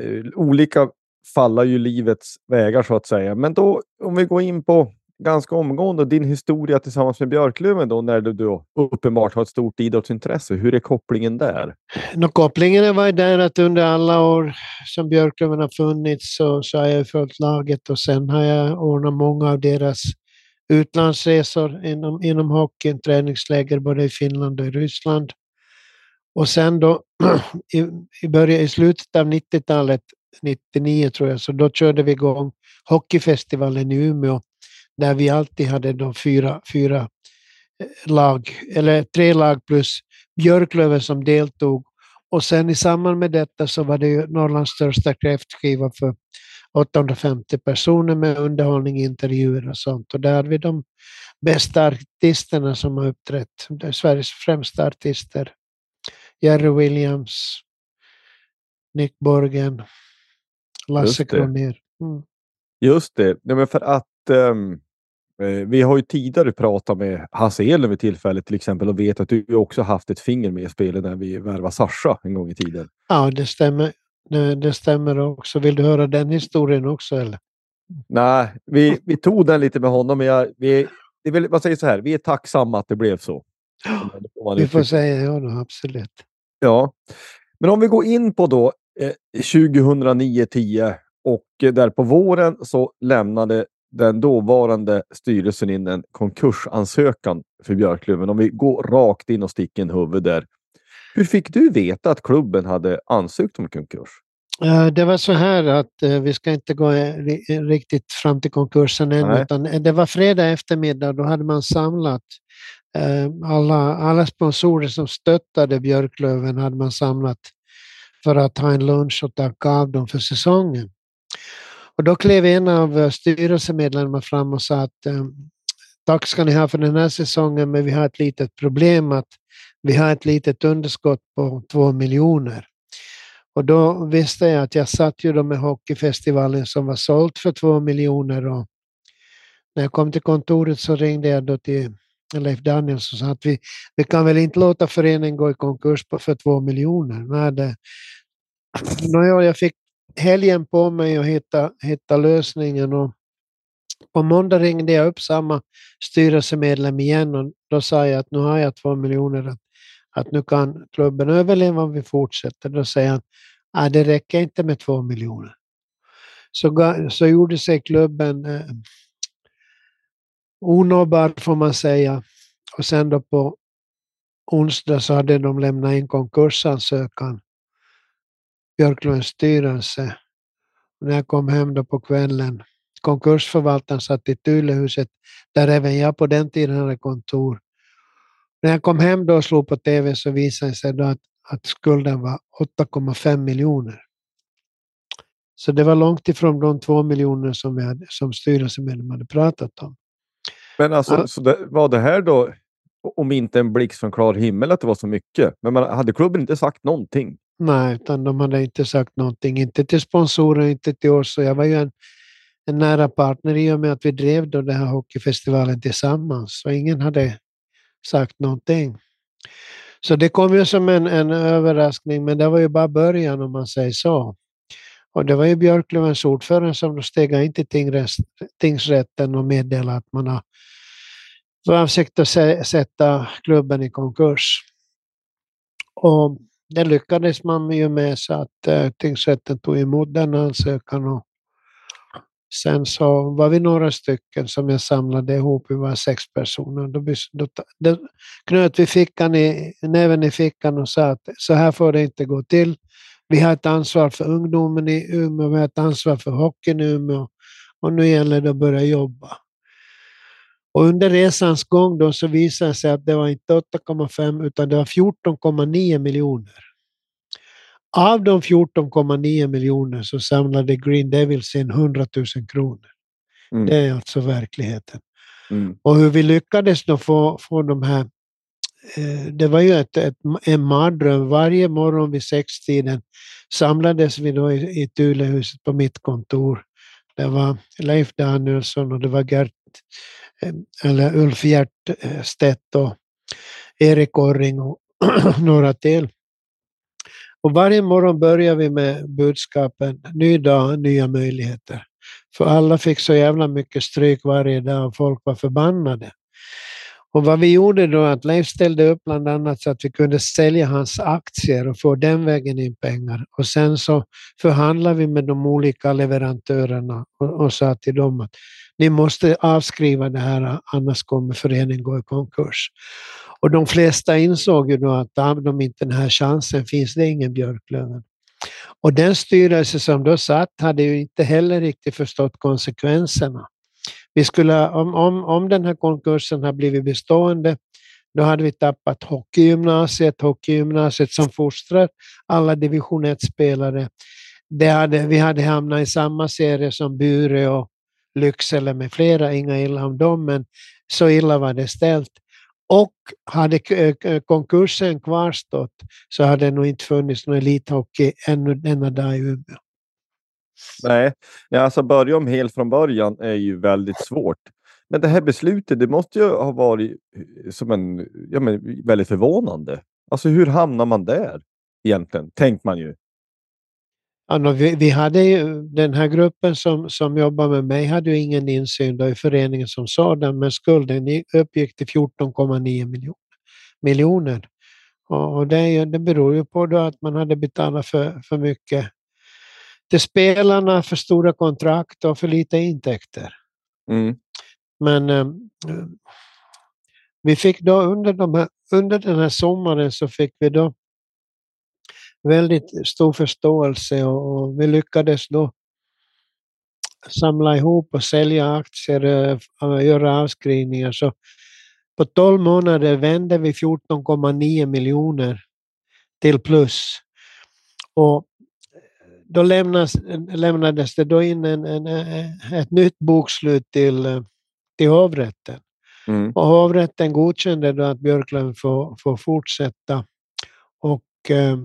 eh, 0.00 0.24
olika 0.34 0.88
falla 1.34 1.64
ju 1.64 1.78
livets 1.78 2.36
vägar 2.48 2.82
så 2.82 2.96
att 2.96 3.06
säga. 3.06 3.34
Men 3.34 3.54
då 3.54 3.82
om 4.04 4.14
vi 4.14 4.24
går 4.24 4.42
in 4.42 4.64
på 4.64 4.92
ganska 5.24 5.56
omgående 5.56 6.04
din 6.04 6.24
historia 6.24 6.78
tillsammans 6.78 7.20
med 7.20 7.28
Björklöven 7.28 7.88
då 7.88 8.02
när 8.02 8.20
du 8.20 8.32
då 8.32 8.64
uppenbart 8.92 9.34
har 9.34 9.42
ett 9.42 9.48
stort 9.48 9.80
idrottsintresse. 9.80 10.54
Hur 10.54 10.74
är 10.74 10.80
kopplingen 10.80 11.38
där? 11.38 11.74
No, 12.14 12.28
kopplingen 12.28 12.96
var 12.96 13.12
där 13.12 13.38
att 13.38 13.58
under 13.58 13.82
alla 13.82 14.20
år 14.20 14.54
som 14.86 15.08
Björklöven 15.08 15.60
har 15.60 15.70
funnits 15.76 16.36
så, 16.36 16.62
så 16.62 16.78
har 16.78 16.86
jag 16.86 17.08
följt 17.08 17.40
laget 17.40 17.90
och 17.90 17.98
sen 17.98 18.30
har 18.30 18.42
jag 18.42 18.82
ordnat 18.82 19.14
många 19.14 19.50
av 19.50 19.60
deras 19.60 20.02
utlandsresor 20.68 21.84
inom, 21.86 22.22
inom 22.22 22.50
hockeyn, 22.50 23.00
träningsläger 23.00 23.78
både 23.78 24.04
i 24.04 24.08
Finland 24.08 24.60
och 24.60 24.66
i 24.66 24.70
Ryssland. 24.70 25.32
Och 26.34 26.48
sen 26.48 26.80
då 26.80 27.02
i, 27.74 27.78
i, 28.22 28.28
början, 28.28 28.60
i 28.60 28.68
slutet 28.68 29.16
av 29.16 29.26
90-talet, 29.26 30.00
99 30.42 31.10
tror 31.10 31.28
jag, 31.28 31.40
så 31.40 31.52
då 31.52 31.70
körde 31.70 32.02
vi 32.02 32.12
igång 32.12 32.52
hockeyfestivalen 32.84 33.92
i 33.92 33.96
Umeå 33.96 34.40
där 34.96 35.14
vi 35.14 35.28
alltid 35.28 35.66
hade 35.66 35.92
de 35.92 36.14
fyra, 36.14 36.60
fyra 36.72 37.08
eh, 37.82 38.12
lag, 38.12 38.50
eller 38.74 39.02
tre 39.02 39.34
lag 39.34 39.66
plus 39.66 39.98
Björklöven 40.36 41.00
som 41.00 41.24
deltog. 41.24 41.86
Och 42.30 42.44
sen 42.44 42.70
i 42.70 42.74
samband 42.74 43.18
med 43.18 43.30
detta 43.30 43.66
så 43.66 43.82
var 43.82 43.98
det 43.98 44.08
ju 44.08 44.26
Norrlands 44.26 44.70
största 44.70 45.14
kräftskiva 45.14 45.90
för 45.98 46.14
850 46.78 47.58
personer 47.58 48.14
med 48.14 48.38
underhållning, 48.38 49.00
intervjuer 49.00 49.68
och 49.68 49.78
sånt. 49.78 50.14
Och 50.14 50.20
där 50.20 50.34
hade 50.34 50.48
vi 50.48 50.58
de 50.58 50.84
bästa 51.40 51.86
artisterna 51.86 52.74
som 52.74 52.96
har 52.96 53.06
uppträtt. 53.06 53.68
Sveriges 53.92 54.30
främsta 54.30 54.86
artister. 54.86 55.52
Jerry 56.40 56.68
Williams, 56.68 57.60
Nick 58.94 59.18
Borgen, 59.18 59.82
Lasse 60.88 61.24
Kronér. 61.24 61.76
Mm. 62.00 62.22
Just 62.80 63.16
det, 63.16 63.36
ja, 63.42 63.54
men 63.54 63.66
för 63.66 63.80
att 63.80 64.06
um, 64.30 64.80
vi 65.66 65.82
har 65.82 65.96
ju 65.96 66.02
tidigare 66.02 66.52
pratat 66.52 66.98
med 66.98 67.26
Hasse 67.30 67.64
Elen 67.64 67.90
vid 67.90 68.00
tillfället 68.00 68.46
till 68.46 68.56
exempel 68.56 68.88
och 68.88 69.00
vet 69.00 69.20
att 69.20 69.28
du 69.28 69.54
också 69.54 69.82
haft 69.82 70.10
ett 70.10 70.20
finger 70.20 70.50
med 70.50 70.62
i 70.62 70.68
spelet 70.68 71.02
när 71.02 71.16
vi 71.16 71.38
värvade 71.38 71.72
Sasha 71.72 72.18
en 72.22 72.34
gång 72.34 72.50
i 72.50 72.54
tiden. 72.54 72.88
Ja, 73.08 73.30
det 73.30 73.46
stämmer. 73.46 73.92
Det, 74.30 74.54
det 74.54 74.72
stämmer 74.72 75.18
också. 75.18 75.58
Vill 75.58 75.74
du 75.74 75.82
höra 75.82 76.06
den 76.06 76.30
historien 76.30 76.86
också 76.86 77.16
eller? 77.16 77.38
Nej, 78.08 78.48
vi, 78.66 78.98
vi 79.04 79.16
tog 79.16 79.46
den 79.46 79.60
lite 79.60 79.80
med 79.80 79.90
honom, 79.90 80.18
men 80.18 80.26
jag, 80.26 80.52
vi, 80.56 80.86
det 81.24 81.30
vill, 81.30 81.50
man 81.50 81.60
säger 81.60 81.76
så 81.76 81.86
här, 81.86 81.98
vi 81.98 82.14
är 82.14 82.18
tacksamma 82.18 82.78
att 82.78 82.88
det 82.88 82.96
blev 82.96 83.16
så. 83.16 83.44
Vi 84.56 84.68
får 84.68 84.82
säga 84.82 85.22
ja 85.22 85.40
då, 85.40 85.48
absolut. 85.48 86.12
Ja, 86.58 86.92
men 87.58 87.70
om 87.70 87.80
vi 87.80 87.86
går 87.86 88.04
in 88.04 88.34
på 88.34 88.46
då 88.46 88.72
2009-10 89.38 90.94
och 91.24 91.44
eh, 91.62 91.72
där 91.72 91.90
på 91.90 92.02
våren 92.02 92.56
så 92.62 92.92
lämnade 93.00 93.66
den 93.90 94.20
dåvarande 94.20 95.02
styrelsen 95.14 95.70
in 95.70 95.86
en 95.86 96.02
konkursansökan 96.10 97.42
för 97.64 97.74
Björklöven. 97.74 98.30
Om 98.30 98.36
vi 98.36 98.48
går 98.48 98.82
rakt 98.82 99.30
in 99.30 99.42
och 99.42 99.50
sticker 99.50 99.82
en 99.82 99.90
huvud 99.90 100.22
där. 100.22 100.46
Hur 101.14 101.24
fick 101.24 101.52
du 101.52 101.70
veta 101.70 102.10
att 102.10 102.22
klubben 102.22 102.66
hade 102.66 103.00
ansökt 103.06 103.58
om 103.58 103.68
konkurs? 103.68 104.08
Det 104.92 105.04
var 105.04 105.16
så 105.16 105.32
här 105.32 105.64
att 105.64 106.02
eh, 106.02 106.20
vi 106.20 106.32
ska 106.32 106.52
inte 106.52 106.74
gå 106.74 106.90
riktigt 107.48 108.12
fram 108.22 108.40
till 108.40 108.50
konkursen 108.50 109.12
än, 109.12 109.28
Nej. 109.28 109.42
utan 109.42 109.82
det 109.82 109.92
var 109.92 110.06
fredag 110.06 110.46
eftermiddag. 110.46 111.12
Då 111.12 111.22
hade 111.22 111.44
man 111.44 111.62
samlat 111.62 112.22
eh, 112.98 113.50
alla, 113.50 113.94
alla 113.94 114.26
sponsorer 114.26 114.88
som 114.88 115.08
stöttade 115.08 115.80
Björklöven 115.80 116.58
hade 116.58 116.76
man 116.76 116.92
samlat 116.92 117.38
för 118.24 118.36
att 118.36 118.58
ha 118.58 118.72
en 118.72 118.86
lunch 118.86 119.24
och 119.24 119.34
tacka 119.34 119.68
av 119.68 119.90
dem 119.90 120.06
för 120.06 120.18
säsongen. 120.18 120.90
Och 121.96 122.04
då 122.04 122.16
klev 122.16 122.46
en 122.46 122.68
av 122.68 122.98
eh, 122.98 123.10
styrelsemedlemmarna 123.10 124.22
fram 124.22 124.52
och 124.52 124.62
sa 124.62 124.80
att 124.80 125.06
eh, 125.06 125.24
tack 126.06 126.26
ska 126.26 126.44
ni 126.44 126.52
ha 126.52 126.68
för 126.68 126.78
den 126.78 126.96
här 126.96 127.08
säsongen, 127.08 127.70
men 127.70 127.84
vi 127.84 127.90
har 127.90 128.06
ett 128.06 128.18
litet 128.18 128.56
problem 128.56 129.12
att 129.12 129.28
vi 129.82 129.96
har 129.96 130.12
ett 130.12 130.24
litet 130.24 130.64
underskott 130.64 131.20
på 131.36 131.62
två 131.72 131.92
miljoner. 131.92 132.66
Och 133.54 133.64
då 133.64 134.04
visste 134.04 134.46
jag 134.46 134.62
att 134.62 134.74
jag 134.74 134.88
satt 134.88 135.24
ju 135.24 135.32
då 135.32 135.42
med 135.42 135.58
Hockeyfestivalen 135.58 136.66
som 136.66 136.86
var 136.86 136.96
sålt 136.96 137.38
för 137.38 137.52
två 137.52 137.80
miljoner 137.80 138.46
och 138.46 138.66
när 139.76 139.82
jag 139.82 139.92
kom 139.92 140.12
till 140.12 140.22
kontoret 140.22 140.80
så 140.80 140.96
ringde 140.96 141.28
jag 141.28 141.44
då 141.44 141.58
till 141.58 141.96
Leif 142.40 142.60
Danielsson 142.60 143.18
sa 143.18 143.26
att 143.26 143.46
vi, 143.46 143.58
vi 143.96 144.04
kan 144.04 144.24
väl 144.24 144.38
inte 144.38 144.60
låta 144.60 144.86
föreningen 144.86 145.36
gå 145.36 145.50
i 145.50 145.54
konkurs 145.54 146.04
på, 146.04 146.18
för 146.18 146.34
två 146.34 146.60
miljoner. 146.60 147.18
Nej, 147.18 147.52
det, 147.52 147.76
jag 149.44 149.56
fick 149.56 149.74
helgen 150.16 150.66
på 150.66 150.90
mig 150.90 151.16
att 151.16 151.26
hitta, 151.26 151.70
hitta 151.82 152.16
lösningen 152.16 152.92
och 152.92 153.12
på 154.14 154.22
måndag 154.22 154.58
ringde 154.58 154.92
jag 154.92 155.06
upp 155.06 155.20
samma 155.20 155.62
styrelsemedlem 156.04 157.00
igen 157.00 157.34
och 157.34 157.52
då 157.70 157.80
sa 157.80 158.06
jag 158.06 158.18
att 158.18 158.30
nu 158.30 158.38
har 158.38 158.58
jag 158.58 158.76
två 158.76 158.94
miljoner 158.94 159.48
att 159.48 159.58
att 160.14 160.32
nu 160.32 160.42
kan 160.42 160.86
klubben 160.92 161.28
överleva 161.28 161.82
om 161.82 161.92
vi 161.92 162.02
fortsätter. 162.02 162.68
Då 162.68 162.84
säger 162.84 163.10
han 163.10 163.22
att 163.72 163.92
det 163.92 164.04
räcker 164.04 164.40
inte 164.40 164.62
med 164.62 164.78
två 164.78 165.02
miljoner. 165.02 165.54
Så, 166.52 166.94
så 167.10 167.26
gjorde 167.26 167.58
sig 167.58 167.80
klubben 167.80 168.44
eh, 168.44 168.60
eh, 170.62 170.68
onåbar 170.68 171.32
får 171.40 171.56
man 171.56 171.74
säga. 171.74 172.22
Och 172.78 172.84
sen 172.84 173.08
då 173.08 173.20
på 173.20 173.56
onsdag 174.46 175.00
så 175.00 175.14
hade 175.14 175.38
de 175.38 175.58
lämnat 175.58 175.92
in 175.92 176.08
konkursansökan, 176.08 177.40
Björklunds 178.78 179.28
styrelse. 179.28 180.16
Och 181.00 181.06
när 181.06 181.14
jag 181.14 181.26
kom 181.26 181.48
hem 181.48 181.74
då 181.74 181.84
på 181.84 182.00
kvällen, 182.00 182.62
konkursförvaltaren 183.00 184.00
satt 184.00 184.28
i 184.28 184.36
Tulehuset, 184.36 185.08
där 185.54 185.68
även 185.68 185.98
jag 185.98 186.16
på 186.16 186.26
den 186.26 186.50
tiden 186.50 186.76
hade 186.76 186.98
kontor. 186.98 187.60
När 188.62 188.70
jag 188.70 188.82
kom 188.82 188.98
hem 188.98 189.26
då 189.26 189.36
och 189.36 189.44
slog 189.44 189.68
på 189.68 189.76
TV 189.76 190.16
så 190.16 190.30
visade 190.30 190.70
det 190.70 190.76
sig 190.76 190.92
då 190.92 191.04
att, 191.04 191.20
att 191.50 191.66
skulden 191.66 192.20
var 192.20 192.38
8,5 192.80 193.36
miljoner. 193.36 194.00
Så 195.54 195.72
det 195.72 195.84
var 195.84 195.94
långt 195.94 196.28
ifrån 196.28 196.60
de 196.60 196.80
två 196.80 197.02
miljoner 197.02 197.52
som, 197.52 197.76
vi 197.76 197.84
hade, 197.84 198.06
som 198.08 198.32
styrelsemedlem 198.32 199.10
hade 199.10 199.26
pratat 199.26 199.78
om. 199.78 199.96
Men 200.78 200.92
alltså, 200.92 201.14
ja. 201.14 201.26
så 201.26 201.40
det, 201.40 201.58
var 201.66 201.88
det 201.88 201.98
här 201.98 202.22
då, 202.22 202.52
om 203.16 203.32
inte 203.32 203.60
en 203.60 203.72
blixt 203.72 204.00
från 204.00 204.12
klar 204.12 204.34
himmel, 204.34 204.72
att 204.72 204.80
det 204.80 204.86
var 204.86 204.94
så 204.94 205.06
mycket? 205.06 205.54
Men 205.62 205.72
man, 205.72 205.96
hade 205.96 206.12
klubben 206.12 206.40
inte 206.40 206.56
sagt 206.56 206.84
någonting? 206.84 207.36
Nej, 207.58 207.94
utan 207.94 208.24
de 208.24 208.40
hade 208.40 208.62
inte 208.62 208.84
sagt 208.84 209.16
någonting. 209.16 209.58
Inte 209.58 209.84
till 209.84 210.00
sponsorer, 210.00 210.66
inte 210.66 210.94
till 210.94 211.10
oss. 211.10 211.38
Och 211.38 211.44
jag 211.44 211.54
var 211.54 211.64
ju 211.64 211.74
en, 211.74 211.92
en 212.66 212.78
nära 212.78 213.08
partner 213.08 213.54
i 213.54 213.72
och 213.72 213.80
med 213.80 213.92
att 213.92 214.04
vi 214.04 214.10
drev 214.10 214.50
då 214.50 214.62
den 214.62 214.76
här 214.76 214.86
hockeyfestivalen 214.86 215.80
tillsammans. 215.80 216.60
Så 216.62 216.70
ingen 216.70 217.00
hade 217.00 217.38
sagt 218.06 218.38
någonting. 218.38 218.98
Så 220.00 220.16
det 220.16 220.28
kom 220.28 220.54
ju 220.54 220.64
som 220.64 220.88
en, 220.88 221.06
en 221.06 221.30
överraskning, 221.30 222.24
men 222.24 222.38
det 222.38 222.48
var 222.48 222.58
ju 222.58 222.68
bara 222.68 222.88
början 222.88 223.42
om 223.42 223.52
man 223.52 223.66
säger 223.66 223.90
så. 223.90 224.36
Och 225.14 225.26
det 225.26 225.34
var 225.34 225.44
ju 225.44 225.56
Björklövens 225.56 226.24
ordförande 226.24 226.74
som 226.74 227.02
steg 227.02 227.32
in 227.32 227.52
till 227.52 227.66
tingsrätten 228.60 229.34
och 229.34 229.44
meddelade 229.44 229.98
att 229.98 230.12
man 230.12 230.26
har 230.26 230.42
för 231.66 231.82
avsikt 231.82 232.18
att 232.18 232.28
sätta 232.66 233.28
klubben 233.42 233.82
i 233.82 233.90
konkurs. 233.90 234.60
Och 235.94 236.38
det 236.68 236.84
lyckades 236.84 237.44
man 237.44 237.70
ju 237.70 237.88
med 237.88 238.18
så 238.18 238.34
att 238.34 238.66
eh, 238.66 238.90
tingsrätten 238.90 239.58
tog 239.58 239.78
emot 239.78 240.14
den 240.14 240.34
ansökan 240.34 241.08
och 241.08 241.26
Sen 242.62 242.86
så 242.86 243.30
var 243.30 243.48
vi 243.48 243.60
några 243.60 243.90
stycken 243.90 244.48
som 244.48 244.68
jag 244.68 244.80
samlade 244.80 245.34
ihop, 245.34 245.66
vi 245.68 245.74
var 245.74 245.94
sex 245.94 246.32
personer. 246.32 246.88
Då, 246.88 247.14
då, 247.32 247.46
då 247.78 247.98
knöt 248.44 248.78
vi 248.78 248.86
fickan 248.86 249.34
i, 249.34 249.72
näven 249.82 250.22
i 250.22 250.30
fickan 250.30 250.78
och 250.78 250.88
sa 250.88 251.06
att 251.06 251.28
så 251.36 251.54
här 251.54 251.72
får 251.72 251.92
det 251.92 252.02
inte 252.02 252.24
gå 252.24 252.42
till. 252.42 252.76
Vi 253.28 253.40
har 253.40 253.52
ett 253.52 253.66
ansvar 253.66 254.10
för 254.10 254.24
ungdomen 254.24 254.88
i 254.88 255.06
Umeå, 255.12 255.48
vi 255.48 255.56
har 255.56 255.64
ett 255.64 255.78
ansvar 255.78 256.16
för 256.16 256.30
hockeyn 256.30 256.80
i 256.80 256.84
Umeå 256.84 257.28
och 257.80 257.92
nu 257.92 258.06
gäller 258.06 258.40
det 258.40 258.50
att 258.50 258.56
börja 258.56 258.82
jobba. 258.82 259.36
Och 260.74 260.84
under 260.84 261.10
resans 261.10 261.64
gång 261.64 261.98
då 261.98 262.12
så 262.12 262.26
visade 262.26 262.70
det 262.70 262.74
sig 262.74 262.90
att 262.90 263.06
det 263.06 263.14
var 263.14 263.28
inte 263.28 263.52
8,5 263.54 264.46
utan 264.46 264.68
det 264.68 264.76
var 264.76 264.84
14,9 264.84 265.98
miljoner. 265.98 266.64
Av 267.96 268.24
de 268.24 268.40
14,9 268.40 269.46
miljoner 269.46 270.02
så 270.02 270.20
samlade 270.20 270.76
Green 270.76 271.10
Devils 271.10 271.54
in 271.54 271.70
100 271.70 272.06
000 272.16 272.26
kronor. 272.48 272.90
Mm. 273.52 273.66
Det 273.66 273.76
är 273.76 273.94
alltså 273.94 274.20
verkligheten. 274.20 275.00
Mm. 275.50 275.76
Och 275.82 275.96
hur 275.96 276.10
vi 276.10 276.22
lyckades 276.22 276.84
då 276.84 276.98
få, 276.98 277.38
få 277.40 277.62
de 277.62 277.82
här 277.82 278.06
Eh, 278.96 279.26
det 279.32 279.48
var 279.48 279.60
ju 279.60 279.72
ett, 279.72 279.96
ett, 279.96 280.16
en 280.42 280.64
mardröm. 280.64 281.28
Varje 281.28 281.68
morgon 281.68 282.10
vid 282.10 282.22
sextiden 282.22 283.02
samlades 283.52 284.18
vi 284.18 284.32
då 284.32 284.52
i, 284.52 284.82
i 284.82 284.88
Tulehuset 284.88 285.62
på 285.62 285.72
mitt 285.72 285.98
kontor. 285.98 286.62
Det 287.16 287.26
var 287.26 287.56
Leif 287.78 288.14
Danielsson 288.16 288.92
och 288.92 289.00
det 289.00 289.08
var 289.08 289.32
Gert, 289.32 289.52
eh, 290.42 290.54
eller 290.84 291.16
Ulf 291.16 291.44
Hjertstedt 291.44 292.74
eh, 292.74 292.80
och 292.80 292.94
Erik 293.78 294.18
Orring 294.18 294.60
och 294.60 294.78
några 295.40 295.74
till. 295.74 296.08
Och 297.42 297.52
varje 297.52 297.82
morgon 297.82 298.18
börjar 298.18 298.56
vi 298.56 298.70
med 298.70 299.10
budskapen 299.10 300.00
ny 300.14 300.38
dag, 300.38 300.80
nya 300.80 301.08
möjligheter. 301.08 301.86
För 302.36 302.44
alla 302.44 302.78
fick 302.78 303.00
så 303.00 303.14
jävla 303.14 303.48
mycket 303.48 303.82
stryk 303.82 304.20
varje 304.24 304.60
dag 304.60 304.86
och 304.86 304.96
folk 304.96 305.20
var 305.24 305.34
förbannade. 305.34 306.12
Och 307.14 307.24
vad 307.24 307.40
vi 307.40 307.52
gjorde 307.52 307.86
då 307.86 308.02
att 308.02 308.24
Leif 308.24 308.46
ställde 308.46 308.88
upp 308.88 308.98
bland 309.04 309.28
annat 309.28 309.60
så 309.60 309.70
att 309.70 309.84
vi 309.84 309.90
kunde 309.90 310.18
sälja 310.18 310.66
hans 310.66 311.00
aktier 311.00 311.68
och 311.68 311.80
få 311.80 311.94
den 311.94 312.24
vägen 312.24 312.58
in 312.58 312.76
pengar. 312.76 313.24
Och 313.38 313.46
sen 313.46 313.78
så 313.78 314.04
förhandlade 314.40 314.96
vi 314.96 315.06
med 315.06 315.24
de 315.24 315.46
olika 315.46 315.92
leverantörerna 315.92 317.04
och, 317.20 317.40
och 317.40 317.52
sa 317.52 317.74
till 317.74 317.94
dem 317.94 318.20
att 318.20 318.30
ni 318.78 318.90
måste 318.90 319.36
avskriva 319.40 320.08
det 320.08 320.18
här 320.18 320.60
annars 320.72 321.02
kommer 321.02 321.34
föreningen 321.34 321.82
gå 321.82 321.98
i 321.98 322.02
konkurs. 322.02 322.68
Och 323.40 323.50
de 323.50 323.66
flesta 323.66 324.18
insåg 324.18 324.70
ju 324.70 324.76
då 324.76 324.90
att 324.90 325.18
om 325.18 325.44
de 325.44 325.60
inte 325.60 325.84
den 325.84 325.94
här 325.94 326.08
chansen 326.08 326.64
finns 326.64 326.94
det 326.94 327.06
ingen 327.06 327.32
Björklöven. 327.32 328.02
Och 328.82 328.92
den 328.92 329.14
styrelse 329.14 329.80
som 329.80 330.04
då 330.04 330.16
satt 330.16 330.50
hade 330.60 330.82
ju 330.82 331.00
inte 331.00 331.24
heller 331.24 331.60
riktigt 331.60 331.94
förstått 331.94 332.32
konsekvenserna. 332.38 333.48
Vi 334.14 334.24
skulle, 334.24 334.68
om, 334.68 334.94
om, 334.94 335.24
om 335.24 335.48
den 335.48 335.64
här 335.64 335.74
konkursen 335.74 336.42
har 336.42 336.52
blivit 336.52 336.84
bestående 336.84 337.56
Då 338.14 338.22
hade 338.22 338.44
vi 338.44 338.52
tappat 338.52 339.04
hockeygymnasiet, 339.04 340.20
hockeygymnasiet 340.20 341.12
som 341.12 341.28
fostrar 341.28 341.88
alla 342.26 342.56
division 342.56 343.06
1-spelare. 343.06 343.88
Hade, 344.72 345.06
vi 345.06 345.18
hade 345.18 345.42
hamnat 345.42 345.80
i 345.80 345.86
samma 345.86 346.28
serie 346.28 346.72
som 346.72 346.98
Bure 346.98 347.48
och 347.48 347.68
Lycksele 348.14 348.74
med 348.74 348.92
flera, 348.92 349.34
inga 349.34 349.60
illa 349.60 349.86
om 349.86 349.98
dem, 349.98 350.24
men 350.24 350.44
så 350.92 351.08
illa 351.08 351.38
var 351.38 351.54
det 351.54 351.68
ställt. 351.68 352.10
Och 352.68 352.92
hade 353.24 353.56
eh, 353.56 354.20
konkursen 354.20 355.00
kvarstått 355.00 355.74
så 356.08 356.24
hade 356.24 356.44
det 356.44 356.50
nog 356.50 356.66
inte 356.66 356.84
funnits 356.84 357.26
någon 357.26 357.36
elithockey 357.36 358.12
ännu 358.28 358.54
denna 358.54 358.90
dag 358.90 359.16
i 359.16 359.18
Umeå. 359.18 359.63
Nej, 360.82 361.12
alltså 361.50 361.82
börja 361.82 362.16
om 362.16 362.26
helt 362.26 362.54
från 362.54 362.70
början 362.70 363.16
är 363.20 363.34
ju 363.34 363.60
väldigt 363.60 364.00
svårt. 364.00 364.38
Men 364.88 365.00
det 365.00 365.08
här 365.08 365.20
beslutet, 365.20 365.78
det 365.78 365.86
måste 365.86 366.18
ju 366.18 366.24
ha 366.24 366.52
varit 366.52 366.96
eh, 367.16 367.50
som 367.50 367.70
en, 367.70 368.08
ja, 368.30 368.40
men, 368.40 368.82
väldigt 368.86 369.08
förvånande. 369.08 369.80
Alltså 370.10 370.28
hur 370.28 370.46
hamnar 370.46 370.86
man 370.86 371.04
där 371.04 371.40
egentligen, 371.84 372.30
tänker 372.30 372.68
man 372.68 372.78
ju. 372.78 372.94
Ja, 374.26 374.38
vi, 374.38 374.74
vi, 374.74 374.90
hade 374.90 375.22
ju, 375.22 375.62
den 375.62 375.94
här 375.94 376.06
gruppen 376.06 376.56
som, 376.56 376.90
som 376.90 377.18
jobbar 377.18 377.48
med 377.48 377.64
mig 377.64 377.86
hade 377.86 378.10
ju 378.10 378.18
ingen 378.18 378.48
insyn 378.48 378.96
då 378.96 379.08
i 379.08 379.14
föreningen 379.14 379.68
som 379.68 379.86
sådan, 379.86 380.38
men 380.38 380.50
skulden 380.50 381.06
uppgick 381.34 381.76
till 381.76 381.86
14,9 381.86 382.60
miljoner. 382.60 383.14
miljoner. 383.82 384.48
Och 385.08 385.46
det, 385.46 385.84
det 385.84 385.98
beror 385.98 386.34
ju 386.34 386.44
på 386.44 386.66
då 386.66 386.78
att 386.78 387.02
man 387.02 387.14
hade 387.14 387.36
betalat 387.36 387.86
för, 387.86 388.20
för 388.28 388.38
mycket 388.38 388.86
till 389.90 390.00
spelarna, 390.00 390.82
för 390.82 390.96
stora 390.96 391.32
kontrakt 391.32 392.04
och 392.04 392.18
för 392.18 392.28
lite 392.28 392.58
intäkter. 392.58 393.34
Mm. 393.90 394.16
Men 394.80 395.10
eh, 395.10 395.26
vi 397.22 397.36
fick 397.36 397.60
då 397.60 397.80
under, 397.80 398.12
de 398.12 398.34
här, 398.34 398.48
under 398.72 398.98
den 398.98 399.18
här 399.18 399.28
sommaren 399.28 399.92
så 399.92 400.08
fick 400.08 400.34
vi 400.38 400.48
då 400.48 400.74
väldigt 402.28 402.86
stor 402.88 403.12
förståelse 403.12 404.04
och, 404.04 404.42
och 404.42 404.60
vi 404.60 404.66
lyckades 404.66 405.28
då 405.28 405.52
samla 407.08 407.56
ihop 407.56 407.88
och 407.94 408.04
sälja 408.04 408.54
aktier 408.54 409.04
och 409.60 409.80
eh, 409.80 409.86
göra 409.86 410.18
avskrivningar. 410.18 410.92
Så 410.92 411.12
på 411.96 412.04
12 412.04 412.40
månader 412.40 412.96
vände 412.96 413.38
vi 413.38 413.52
14,9 413.52 414.66
miljoner 414.66 415.40
till 416.20 416.38
plus. 416.38 416.98
Och 417.94 418.26
då 419.34 419.42
lämnas, 419.42 419.96
lämnades 420.28 420.94
det 420.94 421.04
då 421.04 421.22
in 421.22 421.44
en, 421.44 421.64
en, 421.64 421.86
ett 422.52 422.70
nytt 422.70 422.98
bokslut 422.98 423.70
till, 423.70 424.24
till 424.78 424.88
hovrätten. 424.88 425.60
Mm. 426.08 426.32
Och 426.32 426.46
hovrätten 426.46 427.12
godkände 427.12 427.72
då 427.72 427.84
att 427.84 427.98
Björklund 427.98 428.58
får, 428.58 428.96
får 429.02 429.16
fortsätta 429.16 430.04
och 430.80 431.30
eh, 431.30 431.58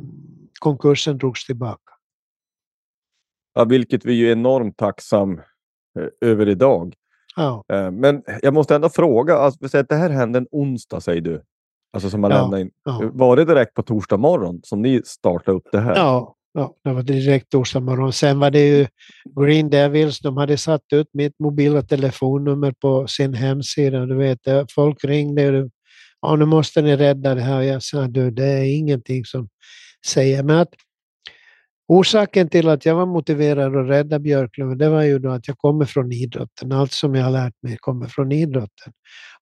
konkursen 0.60 1.18
drogs 1.18 1.46
tillbaka. 1.46 1.94
Ja, 3.54 3.66
vilket 3.66 4.06
vi 4.06 4.28
är 4.28 4.32
enormt 4.32 4.78
tacksam 4.78 5.42
eh, 6.00 6.30
över 6.30 6.50
idag. 6.50 6.94
Ja. 7.36 7.64
Eh, 7.74 7.92
men 7.92 8.24
jag 8.42 8.54
måste 8.54 8.76
ändå 8.76 8.90
fråga, 8.90 9.38
alltså, 9.38 9.78
att 9.78 9.90
det 9.90 9.96
här 9.96 10.10
hände 10.10 10.40
en 10.40 10.48
onsdag 10.52 11.02
säger 11.02 11.22
du? 11.22 11.44
Alltså 11.94 12.10
som 12.10 12.22
man 12.22 12.32
ja, 12.32 12.60
in. 12.60 12.72
Ja. 12.84 13.02
Var 13.14 13.36
det 13.36 13.46
direkt 13.46 13.74
på 13.74 13.84
torsdag 13.84 14.18
morgon 14.18 14.60
som 14.64 14.82
ni 14.82 15.02
startade 15.06 15.58
upp 15.58 15.68
det 15.72 15.80
här? 15.80 15.96
Ja, 15.96 16.36
ja 16.60 16.76
det 16.84 16.94
var 16.94 17.04
direkt 17.04 17.50
torsdag 17.50 17.80
morgon. 17.80 18.14
Sen 18.14 18.40
var 18.40 18.52
det 18.52 18.68
ju 18.68 18.88
Green 19.40 19.70
Devils, 19.70 20.20
de 20.20 20.38
hade 20.38 20.58
satt 20.58 20.94
ut 20.94 21.08
mitt 21.14 21.40
mobila 21.40 21.82
telefonnummer 21.82 22.74
på 22.82 23.08
sin 23.08 23.34
hemsida. 23.34 24.06
Du 24.06 24.16
vet, 24.16 24.48
eh, 24.48 24.66
folk 24.76 25.04
ringde 25.04 25.70
ja, 26.22 26.36
nu 26.36 26.46
måste 26.46 26.82
ni 26.82 26.96
rädda 26.96 27.36
det 27.36 27.42
här. 27.42 27.62
Jag 27.62 27.84
sa, 27.84 28.08
du, 28.08 28.32
det 28.32 28.46
är 28.46 28.78
ingenting 28.78 29.26
som 29.26 29.50
säger. 30.06 30.44
Men 30.44 30.58
att 30.58 30.74
orsaken 31.88 32.50
till 32.50 32.70
att 32.70 32.86
jag 32.86 32.96
var 32.96 33.06
motiverad 33.06 33.76
att 33.76 33.90
rädda 33.90 34.20
Björklöven, 34.20 34.78
det 34.78 34.90
var 34.90 35.04
ju 35.04 35.20
då 35.20 35.32
att 35.32 35.48
jag 35.48 35.58
kommer 35.58 35.86
från 35.86 36.12
idrotten. 36.12 36.72
Allt 36.72 36.92
som 36.92 37.16
jag 37.16 37.24
har 37.24 37.32
lärt 37.32 37.56
mig 37.62 37.78
kommer 37.78 38.08
från 38.08 38.32
idrotten. 38.32 38.94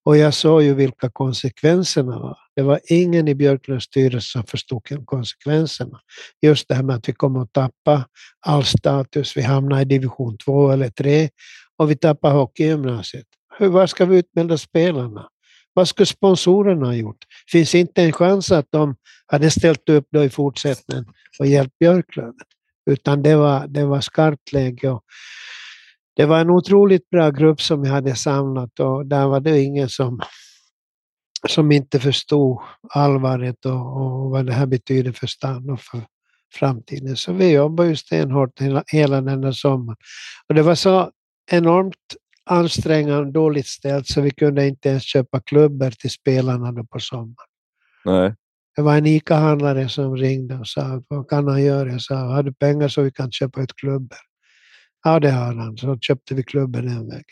Och 0.08 0.16
jag 0.16 0.34
såg 0.34 0.62
ju 0.62 0.74
vilka 0.74 1.10
konsekvenserna 1.10 2.18
var. 2.18 2.38
Det 2.56 2.62
var 2.62 2.80
ingen 2.84 3.28
i 3.28 3.34
Björklunds 3.34 3.84
styrelse 3.84 4.28
som 4.30 4.44
förstod 4.44 4.82
konsekvenserna. 5.04 6.00
Just 6.42 6.68
det 6.68 6.74
här 6.74 6.82
med 6.82 6.96
att 6.96 7.08
vi 7.08 7.12
kommer 7.12 7.42
att 7.42 7.52
tappa 7.52 8.04
all 8.46 8.64
status. 8.64 9.36
Vi 9.36 9.42
hamnar 9.42 9.80
i 9.80 9.84
division 9.84 10.38
2 10.38 10.70
eller 10.70 10.88
3 10.88 11.28
och 11.76 11.90
vi 11.90 11.96
tappar 11.96 12.32
hockeygymnasiet. 12.32 13.26
Hur, 13.58 13.68
var 13.68 13.86
ska 13.86 14.06
vi 14.06 14.18
utbilda 14.18 14.58
spelarna? 14.58 15.28
Vad 15.74 15.88
skulle 15.88 16.06
sponsorerna 16.06 16.86
ha 16.86 16.94
gjort? 16.94 17.24
Finns 17.52 17.74
inte 17.74 18.02
en 18.02 18.12
chans 18.12 18.52
att 18.52 18.66
de 18.70 18.96
hade 19.26 19.50
ställt 19.50 19.88
upp 19.88 20.06
då 20.10 20.24
i 20.24 20.30
fortsättningen 20.30 21.06
och 21.38 21.46
hjälpt 21.46 21.78
Björklöven. 21.78 22.34
Utan 22.90 23.22
det 23.22 23.36
var, 23.36 23.66
det 23.66 23.84
var 23.84 24.00
skarpt 24.00 24.52
läge. 24.52 24.90
Och 24.90 25.02
det 26.18 26.26
var 26.26 26.40
en 26.40 26.50
otroligt 26.50 27.10
bra 27.10 27.30
grupp 27.30 27.60
som 27.60 27.82
vi 27.82 27.88
hade 27.88 28.14
samlat 28.14 28.80
och 28.80 29.06
där 29.06 29.26
var 29.26 29.40
det 29.40 29.60
ingen 29.60 29.88
som, 29.88 30.20
som 31.48 31.72
inte 31.72 32.00
förstod 32.00 32.58
allvaret 32.90 33.66
och, 33.66 33.96
och 33.96 34.30
vad 34.30 34.46
det 34.46 34.52
här 34.52 34.66
betyder 34.66 35.12
för 35.12 35.26
stan 35.26 35.70
och 35.70 35.80
för 35.80 36.00
framtiden. 36.54 37.16
Så 37.16 37.32
vi 37.32 37.52
jobbade 37.52 37.88
ju 37.88 37.96
stenhårt 37.96 38.60
hela, 38.60 38.84
hela 38.86 39.20
den 39.20 39.40
där 39.40 39.52
sommaren. 39.52 39.96
Och 40.48 40.54
det 40.54 40.62
var 40.62 40.74
så 40.74 41.10
enormt 41.50 42.16
ansträngande, 42.44 43.32
dåligt 43.32 43.66
ställt, 43.66 44.06
så 44.06 44.20
vi 44.20 44.30
kunde 44.30 44.66
inte 44.66 44.88
ens 44.88 45.02
köpa 45.02 45.40
klubbor 45.40 45.90
till 45.90 46.10
spelarna 46.10 46.72
då 46.72 46.84
på 46.84 47.00
sommaren. 47.00 47.48
Nej. 48.04 48.34
Det 48.76 48.82
var 48.82 48.96
en 48.96 49.06
ICA-handlare 49.06 49.88
som 49.88 50.16
ringde 50.16 50.58
och 50.58 50.68
sa 50.68 51.02
vad 51.08 51.28
kan 51.28 51.48
han 51.48 51.64
göra? 51.64 51.88
Jag 51.92 52.02
sa, 52.02 52.14
har 52.14 52.42
du 52.42 52.52
pengar 52.52 52.88
så 52.88 53.02
vi 53.02 53.10
kan 53.10 53.32
köpa 53.32 53.62
ut 53.62 53.76
klubbor? 53.76 54.27
Ja, 55.04 55.20
det 55.20 55.30
har 55.30 55.54
han. 55.54 55.76
Så 55.76 55.98
köpte 55.98 56.34
vi 56.34 56.42
klubbor 56.42 56.82
den 56.82 57.08
vägen. 57.08 57.24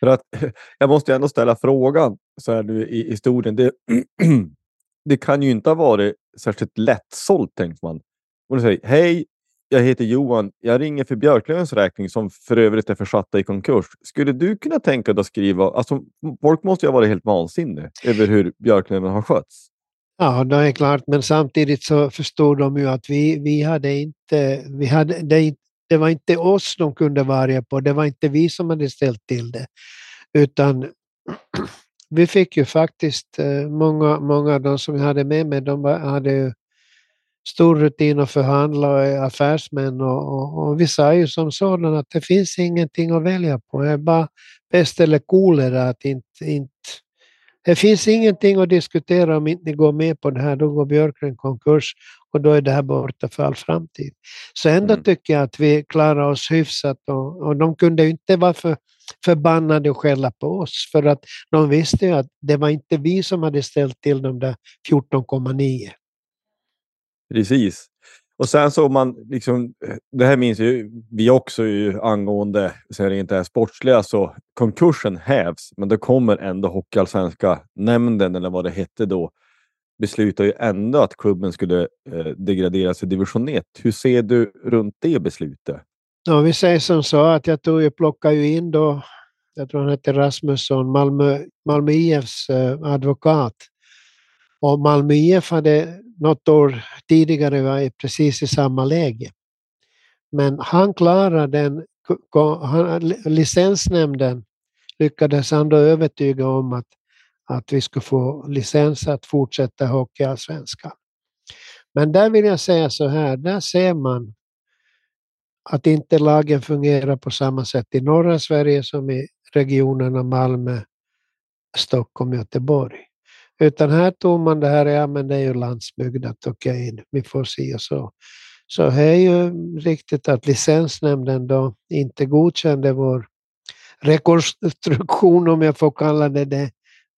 För 0.00 0.06
att, 0.06 0.22
jag 0.78 0.88
måste 0.88 1.14
ändå 1.14 1.28
ställa 1.28 1.56
frågan 1.56 2.18
så 2.40 2.52
här 2.52 2.62
nu 2.62 2.88
i 2.88 3.10
historien. 3.10 3.56
Det, 3.56 3.72
det 5.04 5.16
kan 5.16 5.42
ju 5.42 5.50
inte 5.50 5.70
ha 5.70 5.74
varit 5.74 6.14
särskilt 6.40 6.78
lättsålt, 6.78 7.54
tänkte 7.54 7.86
man. 7.86 8.00
Och 8.48 8.56
du 8.56 8.62
säger, 8.62 8.80
hej, 8.84 9.24
jag 9.68 9.80
heter 9.82 10.04
Johan. 10.04 10.50
Jag 10.60 10.80
ringer 10.80 11.04
för 11.04 11.16
Björklövens 11.16 11.72
räkning 11.72 12.08
som 12.08 12.30
för 12.30 12.56
övrigt 12.56 12.90
är 12.90 12.94
försatta 12.94 13.38
i 13.38 13.42
konkurs. 13.42 13.86
Skulle 14.02 14.32
du 14.32 14.56
kunna 14.56 14.80
tänka 14.80 15.12
dig 15.12 15.20
att 15.20 15.26
skriva... 15.26 15.70
Alltså, 15.70 16.00
folk 16.40 16.62
måste 16.62 16.86
ju 16.86 16.90
ha 16.90 16.94
varit 16.94 17.08
helt 17.08 17.24
vansinniga 17.24 17.90
över 18.04 18.26
hur 18.26 18.52
Björklöven 18.58 19.10
har 19.10 19.22
skötts. 19.22 19.66
Ja, 20.18 20.44
det 20.44 20.56
är 20.56 20.72
klart, 20.72 21.02
men 21.06 21.22
samtidigt 21.22 21.82
så 21.82 22.10
förstod 22.10 22.58
de 22.58 22.76
ju 22.76 22.88
att 22.88 23.10
vi, 23.10 23.38
vi 23.38 23.62
hade 23.62 23.94
inte... 23.94 24.64
Vi 24.68 24.86
hade, 24.86 25.18
det, 25.22 25.54
det 25.90 25.96
var 25.96 26.08
inte 26.08 26.36
oss 26.36 26.76
de 26.76 26.94
kunde 26.94 27.22
vara 27.22 27.62
på, 27.62 27.80
det 27.80 27.92
var 27.92 28.04
inte 28.04 28.28
vi 28.28 28.48
som 28.48 28.70
hade 28.70 28.90
ställt 28.90 29.26
till 29.26 29.52
det. 29.52 29.66
Utan 30.38 30.90
vi 32.10 32.26
fick 32.26 32.56
ju 32.56 32.64
faktiskt, 32.64 33.38
eh, 33.38 33.68
många, 33.68 34.20
många 34.20 34.54
av 34.54 34.60
de 34.60 34.78
som 34.78 34.94
vi 34.94 35.00
hade 35.00 35.24
med 35.24 35.46
mig, 35.46 35.60
de 35.60 35.84
hade 35.84 36.32
ju 36.32 36.52
stor 37.48 37.76
rutin 37.76 38.18
att 38.18 38.30
förhandla 38.30 38.88
och 38.88 39.00
är 39.00 39.22
affärsmän 39.22 40.00
och, 40.00 40.34
och, 40.34 40.68
och 40.68 40.80
vi 40.80 40.86
sa 40.86 41.14
ju 41.14 41.28
som 41.28 41.52
sådana 41.52 41.98
att 41.98 42.10
det 42.10 42.20
finns 42.20 42.58
ingenting 42.58 43.10
att 43.10 43.22
välja 43.22 43.58
på. 43.58 43.82
Det 43.82 43.90
är 43.90 43.96
bara 43.96 44.28
pest 44.72 45.00
eller 45.00 45.18
kolera 45.18 45.88
att 45.88 46.04
inte, 46.04 46.44
inte 46.44 46.70
det 47.64 47.76
finns 47.76 48.08
ingenting 48.08 48.60
att 48.60 48.68
diskutera 48.68 49.36
om 49.36 49.46
inte 49.46 49.64
ni 49.64 49.72
går 49.72 49.92
med 49.92 50.20
på 50.20 50.30
det 50.30 50.40
här, 50.40 50.56
då 50.56 50.70
går 50.70 50.86
Björkren 50.86 51.36
konkurs 51.36 51.94
och 52.32 52.40
då 52.40 52.52
är 52.52 52.62
det 52.62 52.70
här 52.70 52.82
borta 52.82 53.28
för 53.28 53.42
all 53.42 53.54
framtid. 53.54 54.12
Så 54.54 54.68
ändå 54.68 54.94
mm. 54.94 55.04
tycker 55.04 55.32
jag 55.32 55.42
att 55.42 55.60
vi 55.60 55.84
klarar 55.88 56.30
oss 56.30 56.50
hyfsat 56.50 56.98
och, 57.06 57.42
och 57.42 57.56
de 57.56 57.76
kunde 57.76 58.02
ju 58.02 58.10
inte 58.10 58.36
vara 58.36 58.54
för 58.54 58.76
förbannade 59.24 59.90
och 59.90 59.96
skälla 59.96 60.30
på 60.30 60.46
oss 60.46 60.88
för 60.92 61.02
att 61.02 61.24
de 61.50 61.68
visste 61.68 62.06
ju 62.06 62.12
att 62.12 62.26
det 62.40 62.56
var 62.56 62.68
inte 62.68 62.96
vi 62.96 63.22
som 63.22 63.42
hade 63.42 63.62
ställt 63.62 64.00
till 64.00 64.22
de 64.22 64.38
där 64.38 64.54
14,9. 64.90 65.90
Precis. 67.34 67.86
Och 68.38 68.48
sen 68.48 68.70
så 68.70 68.88
man 68.88 69.16
liksom, 69.30 69.74
det 70.12 70.26
här 70.26 70.36
minns 70.36 70.58
ju 70.58 70.90
vi 71.10 71.30
också 71.30 71.64
ju 71.64 72.00
angående 72.00 72.72
så 72.90 73.04
är 73.04 73.10
det 73.10 73.18
inte 73.18 73.36
är 73.36 73.42
sportsliga 73.42 74.02
så 74.02 74.36
konkursen 74.54 75.16
hävs, 75.16 75.70
men 75.76 75.88
det 75.88 75.96
kommer 75.96 76.36
ändå 76.36 76.68
Hockeyallsvenska 76.68 77.60
nämnden 77.74 78.34
eller 78.34 78.50
vad 78.50 78.64
det 78.64 78.70
hette 78.70 79.06
då 79.06 79.30
beslutar 80.00 80.44
ju 80.44 80.52
ändå 80.58 80.98
att 80.98 81.16
klubben 81.16 81.52
skulle 81.52 81.88
eh, 82.10 82.26
degraderas 82.36 83.02
i 83.02 83.06
division 83.06 83.48
1. 83.48 83.64
Hur 83.78 83.92
ser 83.92 84.22
du 84.22 84.52
runt 84.64 84.94
det 84.98 85.22
beslutet? 85.22 85.82
Ja, 86.26 86.40
vi 86.40 86.52
säger 86.52 86.78
som 86.78 87.02
så 87.02 87.24
att 87.24 87.46
jag 87.46 87.62
tog 87.62 87.82
ju, 87.82 87.90
plockade 87.90 88.34
ju 88.34 88.56
in 88.56 88.70
då, 88.70 89.02
jag 89.54 89.70
tror 89.70 89.80
han 89.80 89.90
hette 89.90 90.12
Rasmusson, 90.12 90.92
Malmö, 90.92 91.38
Malmö 91.64 91.92
IFs 91.92 92.50
eh, 92.50 92.82
advokat. 92.82 93.54
Och 94.60 94.80
Malmö 94.80 95.14
IF 95.14 95.50
hade 95.50 96.00
något 96.20 96.48
år 96.48 96.84
tidigare 97.08 97.62
var 97.62 97.90
precis 97.90 98.42
i 98.42 98.46
samma 98.46 98.84
läge. 98.84 99.30
Men 100.32 100.58
han 100.60 100.94
klarade 100.94 101.46
den, 101.46 101.84
licensnämnden 103.24 104.44
lyckades 104.98 105.50
han 105.50 105.68
då 105.68 105.76
övertyga 105.76 106.48
om 106.48 106.72
att, 106.72 106.86
att 107.50 107.72
vi 107.72 107.80
ska 107.80 108.00
få 108.00 108.46
licens 108.48 109.08
att 109.08 109.26
fortsätta 109.26 109.86
Hockeyallsvenskan. 109.86 110.92
Men 111.94 112.12
där 112.12 112.30
vill 112.30 112.44
jag 112.44 112.60
säga 112.60 112.90
så 112.90 113.08
här, 113.08 113.36
där 113.36 113.60
ser 113.60 113.94
man 113.94 114.34
att 115.70 115.86
inte 115.86 116.18
lagen 116.18 116.62
fungerar 116.62 117.16
på 117.16 117.30
samma 117.30 117.64
sätt 117.64 117.86
i 117.90 118.00
norra 118.00 118.38
Sverige 118.38 118.82
som 118.82 119.10
i 119.10 119.26
regionerna 119.52 120.22
Malmö, 120.22 120.80
Stockholm, 121.76 122.32
Göteborg. 122.32 122.96
Utan 123.60 123.90
här 123.90 124.10
tog 124.10 124.40
man 124.40 124.60
det 124.60 124.68
här, 124.68 124.86
ja 124.86 125.06
men 125.06 125.28
det 125.28 125.34
är 125.36 125.40
ju 125.40 125.54
landsbygd, 125.54 126.26
att 126.26 126.46
okej, 126.46 126.88
in, 126.88 127.04
vi 127.10 127.22
får 127.22 127.44
se 127.44 127.74
och 127.74 127.80
så. 127.80 128.12
Så 128.66 128.90
det 128.90 129.02
är 129.02 129.14
ju 129.14 129.50
riktigt 129.78 130.28
att 130.28 130.46
licensnämnden 130.46 131.46
då 131.46 131.74
inte 131.88 132.26
godkände 132.26 132.92
vår 132.92 133.26
rekonstruktion, 134.00 135.48
om 135.48 135.62
jag 135.62 135.78
får 135.78 135.90
kalla 135.90 136.28
det 136.28 136.44
det, 136.44 136.70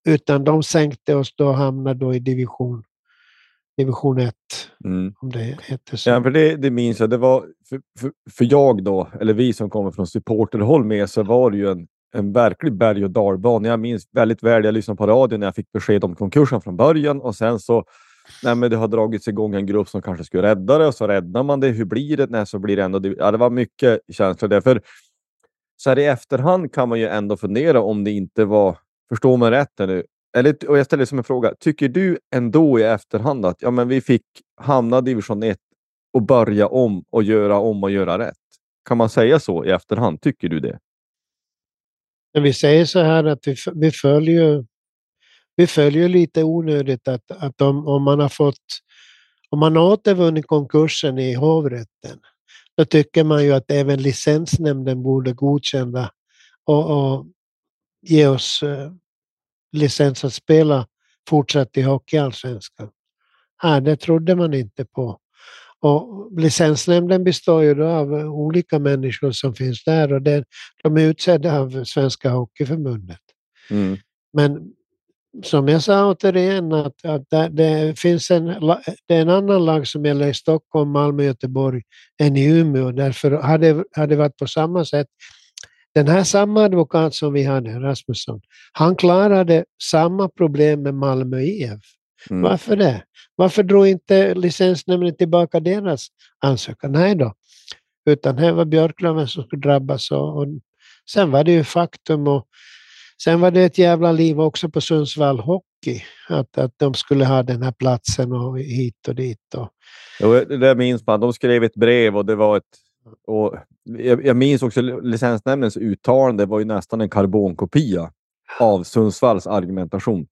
utan 0.05 0.43
de 0.43 0.63
sänkte 0.63 1.15
oss 1.15 1.35
då 1.35 1.47
och 1.47 1.55
hamnade 1.55 1.99
då 1.99 2.13
i 2.13 2.19
division, 2.19 2.83
division 3.77 4.19
1. 4.19 4.35
Mm. 4.85 5.13
Om 5.21 5.31
det 5.31 5.57
heter 5.63 5.97
så. 5.97 6.09
Ja, 6.09 6.23
för 6.23 6.31
det, 6.31 6.55
det 6.55 6.69
minns 6.69 6.99
jag. 6.99 7.09
Det 7.09 7.17
var, 7.17 7.45
för, 7.69 7.81
för, 7.99 8.11
för 8.31 8.47
jag 8.51 8.83
då, 8.83 9.09
eller 9.19 9.33
vi 9.33 9.53
som 9.53 9.69
kommer 9.69 9.91
från 9.91 10.07
supporterhåll 10.07 10.85
med, 10.85 11.09
så 11.09 11.23
var 11.23 11.51
det 11.51 11.57
ju 11.57 11.71
en, 11.71 11.87
en 12.15 12.33
verklig 12.33 12.73
berg 12.73 13.03
och 13.03 13.11
dalbana. 13.11 13.67
Jag 13.67 13.79
minns 13.79 14.07
väldigt 14.11 14.43
väl, 14.43 14.65
jag 14.65 14.73
lyssnade 14.73 14.97
på 14.97 15.07
radion 15.07 15.39
när 15.39 15.47
jag 15.47 15.55
fick 15.55 15.71
besked 15.71 16.03
om 16.03 16.15
konkursen 16.15 16.61
från 16.61 16.77
början 16.77 17.21
och 17.21 17.35
sen 17.35 17.59
så 17.59 17.85
Nej, 18.43 18.55
men 18.55 18.71
det 18.71 18.77
har 18.77 18.87
dragits 18.87 19.27
igång 19.27 19.55
en 19.55 19.65
grupp 19.65 19.89
som 19.89 20.01
kanske 20.01 20.23
skulle 20.23 20.43
rädda 20.43 20.77
det 20.77 20.87
och 20.87 20.95
så 20.95 21.07
räddar 21.07 21.43
man 21.43 21.59
det. 21.59 21.67
Hur 21.67 21.85
blir 21.85 22.17
det? 22.17 22.29
Nej, 22.29 22.45
så 22.45 22.59
blir 22.59 22.75
det 22.75 22.83
ändå... 22.83 23.01
Ja, 23.17 23.31
det 23.31 23.37
var 23.37 23.49
mycket 23.49 23.99
känslor 24.11 24.49
där. 24.49 24.61
För 24.61 24.81
så 25.77 25.89
här 25.89 25.99
i 25.99 26.05
efterhand 26.05 26.73
kan 26.73 26.89
man 26.89 26.99
ju 26.99 27.07
ändå 27.07 27.37
fundera 27.37 27.81
om 27.81 28.03
det 28.03 28.11
inte 28.11 28.45
var... 28.45 28.77
Förstår 29.09 29.37
man 29.37 29.51
rätt 29.51 29.79
nu? 29.79 30.03
Eller, 30.37 30.69
och 30.69 30.77
jag 30.77 30.85
ställer 30.85 31.05
som 31.05 31.17
en 31.17 31.23
fråga. 31.23 31.53
Tycker 31.59 31.89
du 31.89 32.19
ändå 32.35 32.79
i 32.79 32.83
efterhand 32.83 33.45
att 33.45 33.61
ja, 33.61 33.71
men 33.71 33.87
vi 33.87 34.01
fick 34.01 34.25
hamna 34.61 34.97
i 34.97 35.01
division 35.01 35.43
1 35.43 35.57
och 36.13 36.21
börja 36.21 36.67
om 36.67 37.03
och 37.09 37.23
göra 37.23 37.59
om 37.59 37.83
och 37.83 37.91
göra 37.91 38.19
rätt? 38.19 38.37
Kan 38.87 38.97
man 38.97 39.09
säga 39.09 39.39
så 39.39 39.65
i 39.65 39.69
efterhand? 39.69 40.21
Tycker 40.21 40.49
du 40.49 40.59
det? 40.59 40.79
Vi 42.33 42.53
säger 42.53 42.85
så 42.85 42.99
här 42.99 43.23
att 43.23 43.47
vi, 43.47 43.55
vi 43.75 43.91
följer 43.91 44.65
vi 45.55 45.67
följer 45.67 46.09
lite 46.09 46.43
onödigt 46.43 47.07
att, 47.07 47.31
att 47.31 47.61
om, 47.61 47.87
om 47.87 48.03
man 48.03 48.19
har 48.19 48.29
fått 48.29 48.57
om 49.49 49.59
man 49.59 49.75
har 49.75 49.83
återvunnit 49.83 50.47
konkursen 50.47 51.17
i 51.17 51.33
hovrätten, 51.33 52.19
då 52.77 52.85
tycker 52.85 53.23
man 53.23 53.43
ju 53.43 53.53
att 53.53 53.71
även 53.71 54.01
licensnämnden 54.01 55.03
borde 55.03 55.33
godkänna 55.33 56.11
och, 56.65 56.85
och 56.91 57.25
ge 58.03 58.27
oss 58.27 58.63
eh, 58.63 58.91
licens 59.71 60.23
att 60.23 60.33
spela 60.33 60.87
fortsatt 61.29 61.77
i 61.77 61.81
Hockeyallsvenskan. 61.81 62.89
Här, 63.57 63.81
det 63.81 63.95
trodde 63.95 64.35
man 64.35 64.53
inte 64.53 64.85
på. 64.85 65.19
Och 65.79 66.31
licensnämnden 66.41 67.23
består 67.23 67.63
ju 67.63 67.75
då 67.75 67.87
av 67.87 68.13
olika 68.13 68.79
människor 68.79 69.31
som 69.31 69.55
finns 69.55 69.83
där 69.83 70.13
och 70.13 70.21
det, 70.21 70.43
de 70.83 70.97
är 70.97 71.01
utsedda 71.01 71.59
av 71.59 71.83
Svenska 71.83 72.29
Hockeyförbundet. 72.29 73.19
Mm. 73.69 73.97
Men 74.33 74.73
som 75.43 75.67
jag 75.67 75.83
sa 75.83 76.11
återigen, 76.11 76.73
att, 76.73 77.05
att 77.05 77.29
det, 77.29 77.49
det, 77.49 77.99
finns 77.99 78.31
en, 78.31 78.45
det 79.07 79.15
är 79.15 79.21
en 79.21 79.29
annan 79.29 79.65
lag 79.65 79.87
som 79.87 80.05
gäller 80.05 80.27
i 80.27 80.33
Stockholm, 80.33 80.89
Malmö, 80.89 81.23
Göteborg 81.23 81.81
än 82.19 82.37
i 82.37 82.45
Umeå. 82.45 82.91
Därför 82.91 83.31
hade 83.31 83.83
det 84.07 84.15
varit 84.15 84.37
på 84.37 84.47
samma 84.47 84.85
sätt. 84.85 85.07
Den 85.95 86.07
här 86.07 86.23
samma 86.23 86.63
advokat 86.63 87.15
som 87.15 87.33
vi 87.33 87.43
hade, 87.43 87.79
Rasmusson, 87.79 88.41
han 88.71 88.95
klarade 88.95 89.65
samma 89.83 90.29
problem 90.29 90.81
med 90.81 90.93
Malmö 90.93 91.41
IF. 91.41 91.79
Mm. 92.29 92.41
Varför 92.41 92.75
det? 92.75 93.03
Varför 93.35 93.63
drog 93.63 93.87
inte 93.87 94.33
licensnämnden 94.33 95.15
tillbaka 95.15 95.59
deras 95.59 96.07
ansökan? 96.39 96.91
Nej 96.91 97.15
då. 97.15 97.33
Utan 98.05 98.37
här 98.37 98.51
var 98.51 98.65
Björklöven 98.65 99.27
som 99.27 99.43
skulle 99.43 99.61
drabbas. 99.61 100.11
Och, 100.11 100.37
och 100.37 100.47
sen 101.09 101.31
var 101.31 101.43
det 101.43 101.51
ju 101.51 101.63
faktum 101.63 102.27
och 102.27 102.47
Sen 103.23 103.41
var 103.41 103.51
det 103.51 103.63
ett 103.63 103.77
jävla 103.77 104.11
liv 104.11 104.41
också 104.41 104.69
på 104.69 104.81
Sundsvall 104.81 105.39
Hockey, 105.39 106.03
att, 106.29 106.57
att 106.57 106.73
de 106.77 106.93
skulle 106.93 107.25
ha 107.25 107.43
den 107.43 107.63
här 107.63 107.71
platsen 107.71 108.31
och 108.31 108.59
hit 108.59 109.07
och 109.07 109.15
dit. 109.15 109.53
Och... 109.55 109.69
Jo, 110.19 110.39
det 110.45 110.75
minns 110.75 111.05
man. 111.05 111.19
De 111.19 111.33
skrev 111.33 111.63
ett 111.63 111.75
brev 111.75 112.17
och 112.17 112.25
det 112.25 112.35
var 112.35 112.57
ett... 112.57 112.63
Och 113.27 113.55
jag, 113.83 114.25
jag 114.25 114.35
minns 114.35 114.63
också 114.63 114.81
licensnämndens 114.81 115.77
uttalande 115.77 116.45
var 116.45 116.59
ju 116.59 116.65
nästan 116.65 117.01
en 117.01 117.09
karbonkopia 117.09 118.11
av 118.59 118.83
Sundsvalls 118.83 119.47
argumentation. 119.47 120.27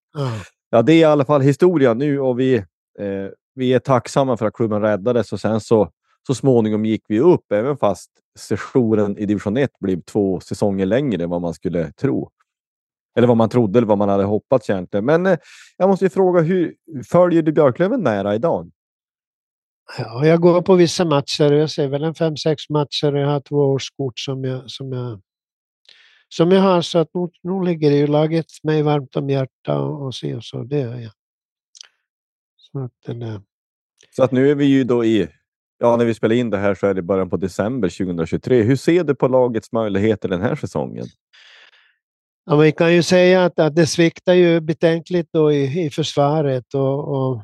Ja. 0.70 0.82
det 0.82 0.92
är 0.92 0.98
i 0.98 1.04
alla 1.04 1.24
fall 1.24 1.40
historia 1.40 1.94
nu 1.94 2.20
och 2.20 2.40
vi, 2.40 2.54
eh, 2.98 3.28
vi 3.54 3.72
är 3.72 3.78
tacksamma 3.78 4.36
för 4.36 4.46
att 4.46 4.54
klubben 4.54 4.80
räddades 4.80 5.32
och 5.32 5.40
sen 5.40 5.60
så, 5.60 5.90
så 6.26 6.34
småningom 6.34 6.84
gick 6.84 7.04
vi 7.08 7.20
upp, 7.20 7.52
även 7.52 7.76
fast 7.76 8.10
sessionen 8.38 9.18
i 9.18 9.26
division 9.26 9.56
1 9.56 9.70
blev 9.80 10.00
två 10.00 10.40
säsonger 10.40 10.86
längre 10.86 11.24
än 11.24 11.30
vad 11.30 11.40
man 11.40 11.54
skulle 11.54 11.92
tro. 11.92 12.30
Eller 13.16 13.28
vad 13.28 13.36
man 13.36 13.48
trodde 13.48 13.78
eller 13.78 13.88
vad 13.88 13.98
man 13.98 14.08
hade 14.08 14.24
hoppats 14.24 14.70
egentligen. 14.70 15.04
Men 15.04 15.26
eh, 15.26 15.38
jag 15.76 15.88
måste 15.88 16.04
ju 16.04 16.08
fråga, 16.08 16.40
hur 16.40 16.74
följer 17.10 17.42
du 17.42 17.52
Björklöven 17.52 18.00
nära 18.00 18.34
idag? 18.34 18.70
Ja, 19.98 20.26
jag 20.26 20.40
går 20.40 20.62
på 20.62 20.74
vissa 20.74 21.04
matcher. 21.04 21.52
Jag 21.52 21.70
ser 21.70 21.88
väl 21.88 22.04
en 22.04 22.14
fem, 22.14 22.36
sex 22.36 22.68
matcher. 22.68 23.12
Jag 23.12 23.28
har 23.28 23.40
två 23.40 23.56
årskort 23.56 24.18
som 24.18 24.44
jag, 24.44 24.70
som 24.70 24.92
jag, 24.92 25.20
som 26.28 26.50
jag 26.50 26.60
har. 26.60 26.82
Så 26.82 26.98
att 26.98 27.08
nu, 27.14 27.28
nu 27.42 27.64
ligger 27.64 27.90
det 27.90 27.96
ju 27.96 28.06
laget 28.06 28.46
mig 28.62 28.82
varmt 28.82 29.16
om 29.16 29.30
hjärtat 29.30 29.78
och, 29.78 30.06
och 30.06 30.14
se 30.14 30.34
och 30.34 30.44
så. 30.44 30.62
Det 30.62 30.78
gör 30.78 30.98
jag. 30.98 31.12
Så 32.56 32.78
att, 32.78 32.92
den, 33.06 33.42
så 34.16 34.22
att 34.22 34.32
nu 34.32 34.50
är 34.50 34.54
vi 34.54 34.64
ju 34.64 34.84
då 34.84 35.04
i 35.04 35.28
Ja, 35.82 35.96
när 35.96 36.04
vi 36.04 36.14
spelar 36.14 36.34
in 36.34 36.50
det 36.50 36.58
här 36.58 36.74
så 36.74 36.86
är 36.86 36.94
det 36.94 37.02
början 37.02 37.30
på 37.30 37.36
december 37.36 37.88
2023. 37.88 38.62
Hur 38.62 38.76
ser 38.76 39.04
du 39.04 39.14
på 39.14 39.28
lagets 39.28 39.72
möjligheter 39.72 40.28
den 40.28 40.42
här 40.42 40.56
säsongen? 40.56 41.06
Ja, 42.46 42.56
vi 42.56 42.72
kan 42.72 42.94
ju 42.94 43.02
säga 43.02 43.44
att, 43.44 43.58
att 43.58 43.76
det 43.76 43.86
sviktar 43.86 44.34
ju 44.34 44.60
betänkligt 44.60 45.28
då 45.32 45.52
i, 45.52 45.86
i 45.86 45.90
försvaret 45.90 46.74
och, 46.74 47.08
och 47.08 47.42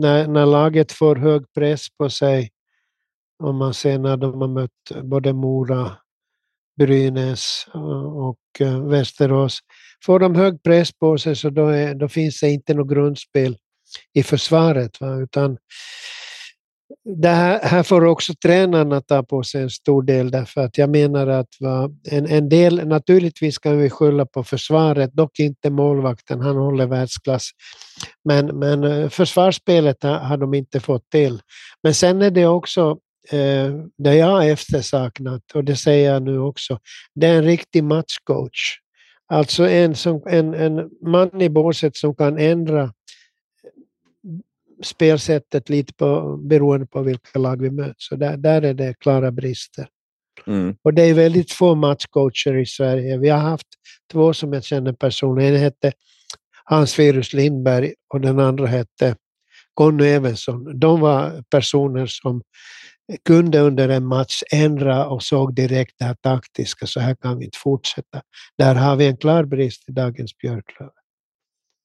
när, 0.00 0.26
när, 0.26 0.46
laget 0.46 0.92
får 0.92 1.16
hög 1.16 1.52
press 1.54 1.86
på 1.98 2.10
sig, 2.10 2.50
om 3.42 3.56
man 3.56 3.74
ser 3.74 3.98
när 3.98 4.16
de 4.16 4.40
har 4.40 4.48
mött 4.48 5.02
både 5.02 5.32
Mora, 5.32 5.96
Brynäs 6.78 7.66
och 8.14 8.60
eh, 8.60 8.86
Västerås. 8.86 9.58
Får 10.04 10.18
de 10.18 10.34
hög 10.34 10.62
press 10.62 10.92
på 10.92 11.18
sig 11.18 11.36
så 11.36 11.50
då, 11.50 11.68
är, 11.68 11.94
då 11.94 12.08
finns 12.08 12.40
det 12.40 12.50
inte 12.50 12.74
något 12.74 12.90
grundspel 12.90 13.56
i 14.14 14.22
försvaret. 14.22 15.00
Va? 15.00 15.14
Utan 15.14 15.58
det 17.16 17.28
här, 17.28 17.60
här, 17.62 17.82
får 17.82 18.04
också 18.04 18.32
tränarna 18.42 19.00
ta 19.00 19.22
på 19.22 19.42
sig 19.42 19.62
en 19.62 19.70
stor 19.70 20.02
del 20.02 20.30
därför 20.30 20.60
att 20.60 20.78
jag 20.78 20.90
menar 20.90 21.26
att 21.26 21.48
va, 21.60 21.90
en, 22.10 22.26
en 22.26 22.48
del, 22.48 22.88
naturligtvis 22.88 23.58
kan 23.58 23.78
vi 23.78 23.90
skylla 23.90 24.26
på 24.26 24.44
försvaret, 24.44 25.12
dock 25.12 25.38
inte 25.38 25.70
målvakten, 25.70 26.40
han 26.40 26.56
håller 26.56 26.86
världsklass. 26.86 27.50
Men, 28.24 28.46
men 28.46 28.84
eh, 28.84 29.08
försvarsspelet 29.08 30.02
har, 30.02 30.18
har 30.18 30.36
de 30.36 30.54
inte 30.54 30.80
fått 30.80 31.10
till. 31.10 31.40
Men 31.82 31.94
sen 31.94 32.22
är 32.22 32.30
det 32.30 32.46
också 32.46 32.98
eh, 33.32 33.70
det 33.98 34.14
jag 34.14 34.26
har 34.26 34.44
eftersaknat, 34.44 35.42
och 35.54 35.64
det 35.64 35.76
säger 35.76 36.12
jag 36.12 36.22
nu 36.22 36.38
också, 36.38 36.78
det 37.14 37.26
är 37.26 37.34
en 37.34 37.44
riktig 37.44 37.84
matchcoach. 37.84 38.78
Alltså 39.32 39.68
en, 39.68 39.94
som, 39.94 40.22
en, 40.26 40.54
en 40.54 40.90
man 41.06 41.42
i 41.42 41.48
båset 41.48 41.96
som 41.96 42.14
kan 42.14 42.38
ändra 42.38 42.92
spelsättet 44.82 45.68
lite 45.68 45.94
på, 45.94 46.36
beroende 46.36 46.86
på 46.86 47.02
vilka 47.02 47.38
lag 47.38 47.62
vi 47.62 47.70
möter. 47.70 47.94
Så 47.98 48.16
där, 48.16 48.36
där 48.36 48.62
är 48.62 48.74
det 48.74 48.94
klara 48.98 49.30
brister. 49.30 49.88
Mm. 50.46 50.76
Och 50.82 50.94
det 50.94 51.02
är 51.02 51.14
väldigt 51.14 51.52
få 51.52 51.74
matchcoacher 51.74 52.56
i 52.56 52.66
Sverige. 52.66 53.18
Vi 53.18 53.28
har 53.28 53.38
haft 53.38 53.66
två 54.12 54.32
som 54.34 54.52
jag 54.52 54.64
känner 54.64 54.92
personligen. 54.92 55.54
En 55.54 55.60
hette 55.60 55.92
Hans 56.64 56.98
Virus 56.98 57.32
Lindberg 57.32 57.94
och 58.14 58.20
den 58.20 58.38
andra 58.38 58.66
hette 58.66 59.16
Conny 59.74 60.06
Evensson. 60.06 60.80
De 60.80 61.00
var 61.00 61.42
personer 61.50 62.06
som 62.06 62.42
kunde 63.24 63.58
under 63.58 63.88
en 63.88 64.06
match 64.06 64.42
ändra 64.52 65.06
och 65.06 65.22
såg 65.22 65.54
direkt 65.54 65.94
det 65.98 66.04
här 66.04 66.14
taktiska, 66.14 66.86
så 66.86 67.00
här 67.00 67.14
kan 67.14 67.38
vi 67.38 67.44
inte 67.44 67.58
fortsätta. 67.58 68.22
Där 68.58 68.74
har 68.74 68.96
vi 68.96 69.06
en 69.06 69.16
klar 69.16 69.44
brist 69.44 69.88
i 69.88 69.92
dagens 69.92 70.38
Björklöven. 70.38 70.99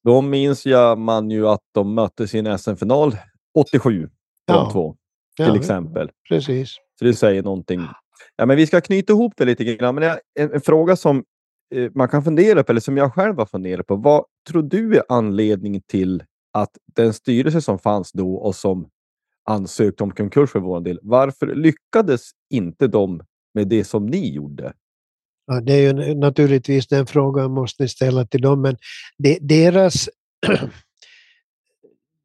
Då 0.06 0.22
minns 0.22 0.66
jag 0.66 0.98
man 0.98 1.30
ju 1.30 1.48
att 1.48 1.62
de 1.72 1.94
möttes 1.94 2.34
i 2.34 2.38
en 2.38 2.58
SM-final 2.58 3.16
87, 3.54 4.08
ja. 4.46 4.54
de 4.54 4.72
två, 4.72 4.96
till 5.36 5.46
ja, 5.46 5.56
exempel. 5.56 6.10
Precis. 6.28 6.76
Så 6.98 7.04
det 7.04 7.14
säger 7.14 7.42
någonting. 7.42 7.80
Ja, 8.36 8.46
men 8.46 8.56
vi 8.56 8.66
ska 8.66 8.80
knyta 8.80 9.12
ihop 9.12 9.32
det 9.36 9.44
lite 9.44 9.64
grann. 9.64 9.94
Men 9.94 10.18
en, 10.38 10.52
en 10.54 10.60
fråga 10.60 10.96
som 10.96 11.24
eh, 11.74 11.90
man 11.94 12.08
kan 12.08 12.24
fundera 12.24 12.64
på, 12.64 12.72
eller 12.72 12.80
som 12.80 12.96
jag 12.96 13.14
själv 13.14 13.38
har 13.38 13.46
funderat 13.46 13.86
på. 13.86 13.96
Vad 13.96 14.24
tror 14.48 14.62
du 14.62 14.96
är 14.96 15.02
anledningen 15.08 15.82
till 15.86 16.22
att 16.52 16.70
den 16.96 17.12
styrelse 17.12 17.60
som 17.60 17.78
fanns 17.78 18.12
då 18.12 18.34
och 18.34 18.54
som 18.54 18.88
ansökte 19.44 20.02
om 20.04 20.10
konkurs 20.10 20.50
för 20.50 20.60
vår 20.60 20.80
del, 20.80 20.98
varför 21.02 21.46
lyckades 21.46 22.30
inte 22.50 22.86
de 22.86 23.22
med 23.54 23.68
det 23.68 23.84
som 23.84 24.06
ni 24.06 24.34
gjorde? 24.34 24.72
Ja, 25.46 25.60
det 25.60 25.72
är 25.72 25.80
ju 25.80 26.14
naturligtvis 26.14 26.86
den 26.86 27.06
frågan 27.06 27.50
måste 27.50 27.82
ni 27.82 27.88
ställa 27.88 28.26
till 28.26 28.40
dem, 28.40 28.62
men 28.62 28.76
de, 29.18 29.38
deras... 29.40 30.08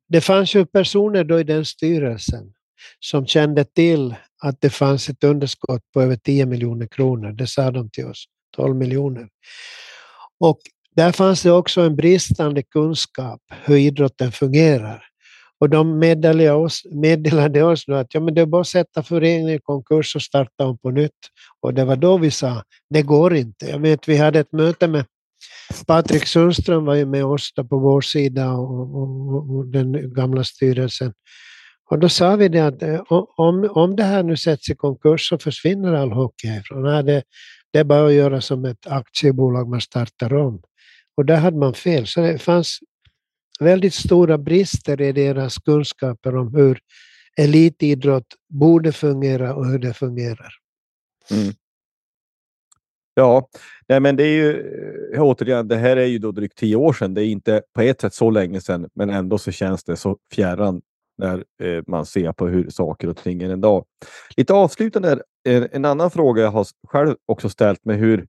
det 0.10 0.22
fanns 0.22 0.56
ju 0.56 0.66
personer 0.66 1.24
då 1.24 1.40
i 1.40 1.44
den 1.44 1.66
styrelsen 1.66 2.54
som 3.00 3.26
kände 3.26 3.64
till 3.64 4.16
att 4.42 4.62
det 4.62 4.70
fanns 4.70 5.10
ett 5.10 5.24
underskott 5.24 5.82
på 5.94 6.02
över 6.02 6.16
10 6.16 6.46
miljoner 6.46 6.88
kronor. 6.88 7.32
Det 7.32 7.48
sa 7.48 7.72
de 7.72 7.90
till 7.90 8.06
oss, 8.06 8.26
12 8.56 8.76
miljoner. 8.76 9.30
Och 10.40 10.60
där 10.96 11.12
fanns 11.12 11.44
det 11.44 11.52
också 11.52 11.82
en 11.82 11.96
bristande 11.96 12.64
kunskap 12.64 13.42
hur 13.64 13.78
idrotten 13.78 14.32
fungerar. 14.32 15.11
Och 15.62 15.70
de 15.70 16.00
meddelade 16.00 16.52
oss, 16.52 16.82
meddelade 16.92 17.64
oss 17.64 17.86
då 17.86 17.94
att 17.94 18.14
ja, 18.14 18.20
men 18.20 18.34
det 18.34 18.42
är 18.42 18.46
bara 18.46 18.62
att 18.62 18.68
sätta 18.68 19.04
föreningen 19.04 19.50
i 19.50 19.60
konkurs 19.60 20.16
och 20.16 20.22
starta 20.22 20.66
om 20.66 20.78
på 20.78 20.92
nytt. 20.92 21.12
Och 21.60 21.74
det 21.74 21.86
var 21.86 21.96
då 21.96 22.18
vi 22.18 22.32
sa, 22.32 22.64
det 22.90 23.02
går 23.02 23.36
inte. 23.36 23.66
Jag 23.66 23.80
vet, 23.80 24.08
vi 24.08 24.18
hade 24.18 24.40
ett 24.40 24.52
möte 24.52 24.88
med 24.88 25.06
Patrik 25.88 26.28
Sundström 26.28 26.86
var 26.86 26.96
ju 26.96 27.06
med 27.06 27.26
oss 27.26 27.54
på 27.70 27.80
vår 27.80 28.02
sida 28.02 28.52
och, 28.52 28.96
och, 28.96 29.56
och, 29.56 29.68
den 29.68 30.14
gamla 30.14 30.44
styrelsen. 30.44 31.14
Och 31.90 32.00
då 32.00 32.10
sa 32.10 32.36
vi 32.36 32.48
det 32.48 32.60
att 32.60 32.84
eh, 32.84 33.02
om, 33.38 33.70
om 33.72 33.96
det 33.96 34.04
här 34.04 34.24
nu 34.24 34.38
sätts 34.38 34.70
i 34.70 34.76
konkurs 34.76 35.30
så 35.30 35.38
försvinner 35.38 35.94
all 35.94 36.12
hockey 36.12 36.48
härifrån. 36.48 36.84
Nej, 36.84 37.04
det, 37.04 37.24
det 37.74 37.80
är 37.80 37.84
bara 37.84 38.08
att 38.08 38.14
göra 38.14 38.42
som 38.42 38.66
ett 38.66 38.88
aktiebolag, 38.88 39.70
man 39.70 39.82
startar 39.82 40.34
om. 40.34 40.62
Och 41.18 41.26
där 41.26 41.38
hade 41.38 41.58
man 41.58 41.74
fel. 41.74 42.08
Så 42.08 42.22
det 42.22 42.40
fanns 42.40 42.80
väldigt 43.60 43.94
stora 43.94 44.38
brister 44.38 45.02
i 45.02 45.12
deras 45.12 45.58
kunskaper 45.58 46.36
om 46.36 46.56
hur 46.56 46.80
elitidrott 47.38 48.28
borde 48.50 48.92
fungera 48.92 49.56
och 49.56 49.66
hur 49.66 49.80
det 49.80 49.94
fungerar. 49.94 50.54
Mm. 51.32 51.54
Ja, 53.14 53.50
nej 53.88 54.00
men 54.00 54.16
det 54.16 54.24
är 54.24 54.34
ju 54.34 54.74
eh, 55.14 55.22
återigen, 55.22 55.68
det 55.68 55.76
här 55.76 55.98
är 55.98 56.06
ju 56.06 56.20
då 56.20 56.32
drygt 56.32 56.58
tio 56.58 56.76
år 56.76 56.94
sedan. 56.94 57.14
Det 57.14 57.26
är 57.26 57.26
inte 57.26 57.62
på 57.74 57.82
ett 57.82 58.02
sätt 58.02 58.14
så 58.14 58.30
länge 58.30 58.62
sedan, 58.62 58.90
men 58.96 59.10
ändå 59.10 59.38
så 59.38 59.52
känns 59.52 59.84
det 59.84 59.96
så 59.98 60.18
fjärran 60.34 60.82
när 61.18 61.44
eh, 61.64 61.84
man 61.88 62.06
ser 62.06 62.32
på 62.32 62.48
hur 62.48 62.70
saker 62.70 63.10
och 63.10 63.18
ting 63.18 63.42
är 63.42 63.50
en 63.50 63.62
dag. 63.62 63.86
Lite 64.38 64.54
avslutande, 64.54 65.22
en, 65.44 65.68
en 65.72 65.86
annan 65.86 66.12
fråga 66.12 66.42
jag 66.42 66.52
har 66.52 66.68
själv 66.88 67.16
också 67.26 67.50
ställt 67.50 67.86
mig 67.86 67.98
hur, 67.98 68.28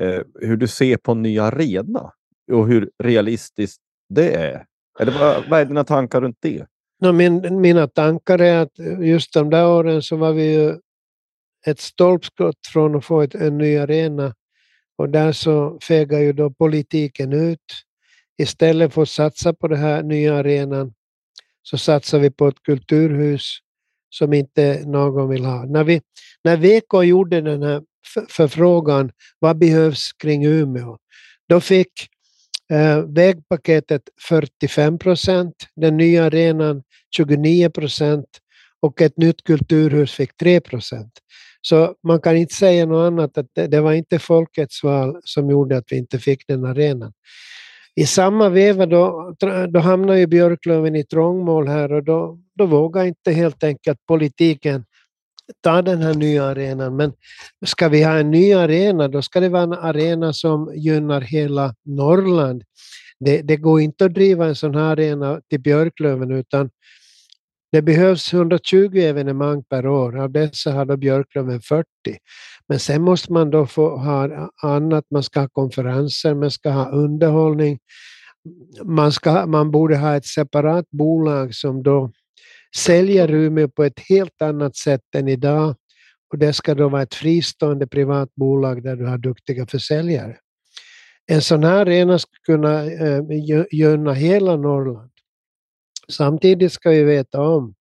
eh, 0.00 0.22
hur 0.40 0.56
du 0.56 0.68
ser 0.68 0.96
på 0.96 1.12
en 1.12 1.22
ny 1.22 1.38
arena 1.38 2.12
och 2.52 2.68
hur 2.68 2.90
realistiskt 3.02 3.80
det 4.08 4.34
är. 4.34 4.64
Eller 5.00 5.12
vad, 5.18 5.48
vad 5.48 5.60
är 5.60 5.64
dina 5.64 5.84
tankar 5.84 6.20
runt 6.20 6.38
det? 6.40 6.66
No, 7.00 7.12
min, 7.12 7.60
mina 7.60 7.88
tankar 7.88 8.38
är 8.38 8.58
att 8.58 8.78
eh, 8.78 9.00
just 9.00 9.32
de 9.32 9.50
där 9.50 9.68
åren 9.68 10.02
så 10.02 10.16
var 10.16 10.32
vi 10.32 10.54
ju 10.54 10.76
ett 11.66 11.80
stolpskott 11.80 12.66
från 12.72 12.96
att 12.96 13.04
få 13.04 13.22
ett, 13.22 13.34
en 13.34 13.58
ny 13.58 13.76
arena 13.76 14.34
och 14.96 15.08
där 15.08 15.32
så 15.32 15.78
fegar 15.82 16.18
ju 16.18 16.32
då 16.32 16.50
politiken 16.50 17.32
ut. 17.32 17.84
Istället 18.38 18.94
för 18.94 19.02
att 19.02 19.08
satsa 19.08 19.54
på 19.54 19.68
den 19.68 19.78
här 19.78 20.02
nya 20.02 20.34
arenan 20.34 20.94
så 21.62 21.78
satsar 21.78 22.18
vi 22.18 22.30
på 22.30 22.48
ett 22.48 22.62
kulturhus 22.62 23.58
som 24.10 24.32
inte 24.32 24.82
någon 24.86 25.28
vill 25.28 25.44
ha. 25.44 25.64
När, 25.64 25.84
vi, 25.84 26.02
när 26.44 26.56
VK 26.56 27.04
gjorde 27.04 27.40
den 27.40 27.62
här 27.62 27.82
förfrågan, 28.28 29.12
vad 29.38 29.58
behövs 29.58 30.12
kring 30.12 30.44
Umeå? 30.44 30.98
Då 31.48 31.60
fick 31.60 31.92
Eh, 32.74 33.02
vägpaketet 33.06 34.02
45 34.28 34.98
procent, 34.98 35.54
den 35.76 35.96
nya 35.96 36.24
arenan 36.24 36.82
29 37.16 37.70
procent 37.70 38.26
och 38.82 39.02
ett 39.02 39.16
nytt 39.16 39.44
kulturhus 39.44 40.12
fick 40.12 40.36
3 40.36 40.60
procent. 40.60 41.12
Så 41.60 41.94
man 42.02 42.20
kan 42.20 42.36
inte 42.36 42.54
säga 42.54 42.86
något 42.86 43.06
annat, 43.06 43.38
att 43.38 43.46
det, 43.54 43.66
det 43.66 43.80
var 43.80 43.92
inte 43.92 44.18
folkets 44.18 44.82
val 44.82 45.20
som 45.24 45.50
gjorde 45.50 45.76
att 45.76 45.84
vi 45.90 45.96
inte 45.96 46.18
fick 46.18 46.46
den 46.46 46.64
arenan. 46.64 47.12
I 47.96 48.06
samma 48.06 48.48
veva 48.48 48.86
då, 48.86 49.34
då 49.68 49.80
hamnar 49.80 50.14
ju 50.14 50.26
Björklöven 50.26 50.96
i 50.96 51.04
trångmål 51.04 51.68
här 51.68 51.92
och 51.92 52.04
då, 52.04 52.38
då 52.54 52.66
vågar 52.66 53.04
inte 53.04 53.32
helt 53.32 53.64
enkelt 53.64 54.06
politiken 54.06 54.84
ta 55.60 55.82
den 55.82 56.02
här 56.02 56.14
nya 56.14 56.44
arenan. 56.44 56.96
Men 56.96 57.12
ska 57.66 57.88
vi 57.88 58.02
ha 58.02 58.18
en 58.18 58.30
ny 58.30 58.52
arena, 58.52 59.08
då 59.08 59.22
ska 59.22 59.40
det 59.40 59.48
vara 59.48 59.62
en 59.62 59.72
arena 59.72 60.32
som 60.32 60.72
gynnar 60.76 61.20
hela 61.20 61.74
Norrland. 61.84 62.62
Det, 63.20 63.42
det 63.42 63.56
går 63.56 63.80
inte 63.80 64.04
att 64.04 64.14
driva 64.14 64.46
en 64.46 64.54
sån 64.54 64.74
här 64.74 64.82
arena 64.82 65.40
till 65.50 65.60
Björklöven 65.60 66.30
utan 66.30 66.70
det 67.72 67.82
behövs 67.82 68.32
120 68.32 68.98
evenemang 68.98 69.62
per 69.64 69.86
år, 69.86 70.18
av 70.18 70.32
dessa 70.32 70.72
har 70.72 70.84
då 70.84 70.96
Björklöven 70.96 71.60
40. 71.60 71.86
Men 72.68 72.78
sen 72.78 73.02
måste 73.02 73.32
man 73.32 73.50
då 73.50 73.66
få 73.66 73.96
ha 73.96 74.50
annat, 74.62 75.04
man 75.10 75.22
ska 75.22 75.40
ha 75.40 75.48
konferenser, 75.48 76.34
man 76.34 76.50
ska 76.50 76.70
ha 76.70 76.90
underhållning. 76.90 77.78
Man, 78.84 79.12
ska, 79.12 79.46
man 79.46 79.70
borde 79.70 79.96
ha 79.96 80.16
ett 80.16 80.26
separat 80.26 80.90
bolag 80.90 81.54
som 81.54 81.82
då 81.82 82.10
säljer 82.76 83.30
Umeå 83.30 83.68
på 83.68 83.84
ett 83.84 84.00
helt 84.08 84.42
annat 84.42 84.76
sätt 84.76 85.14
än 85.14 85.28
idag. 85.28 85.74
Och 86.32 86.38
det 86.38 86.52
ska 86.52 86.74
då 86.74 86.88
vara 86.88 87.02
ett 87.02 87.14
fristående 87.14 87.86
privat 87.86 88.34
bolag 88.34 88.82
där 88.82 88.96
du 88.96 89.06
har 89.06 89.18
duktiga 89.18 89.66
försäljare. 89.66 90.36
En 91.26 91.42
sån 91.42 91.64
här 91.64 91.80
arena 91.80 92.18
skulle 92.18 92.40
kunna 92.46 92.84
eh, 92.84 93.22
gynna 93.70 94.12
hela 94.12 94.56
Norrland. 94.56 95.10
Samtidigt 96.08 96.72
ska 96.72 96.90
vi 96.90 97.02
veta 97.02 97.40
om 97.40 97.74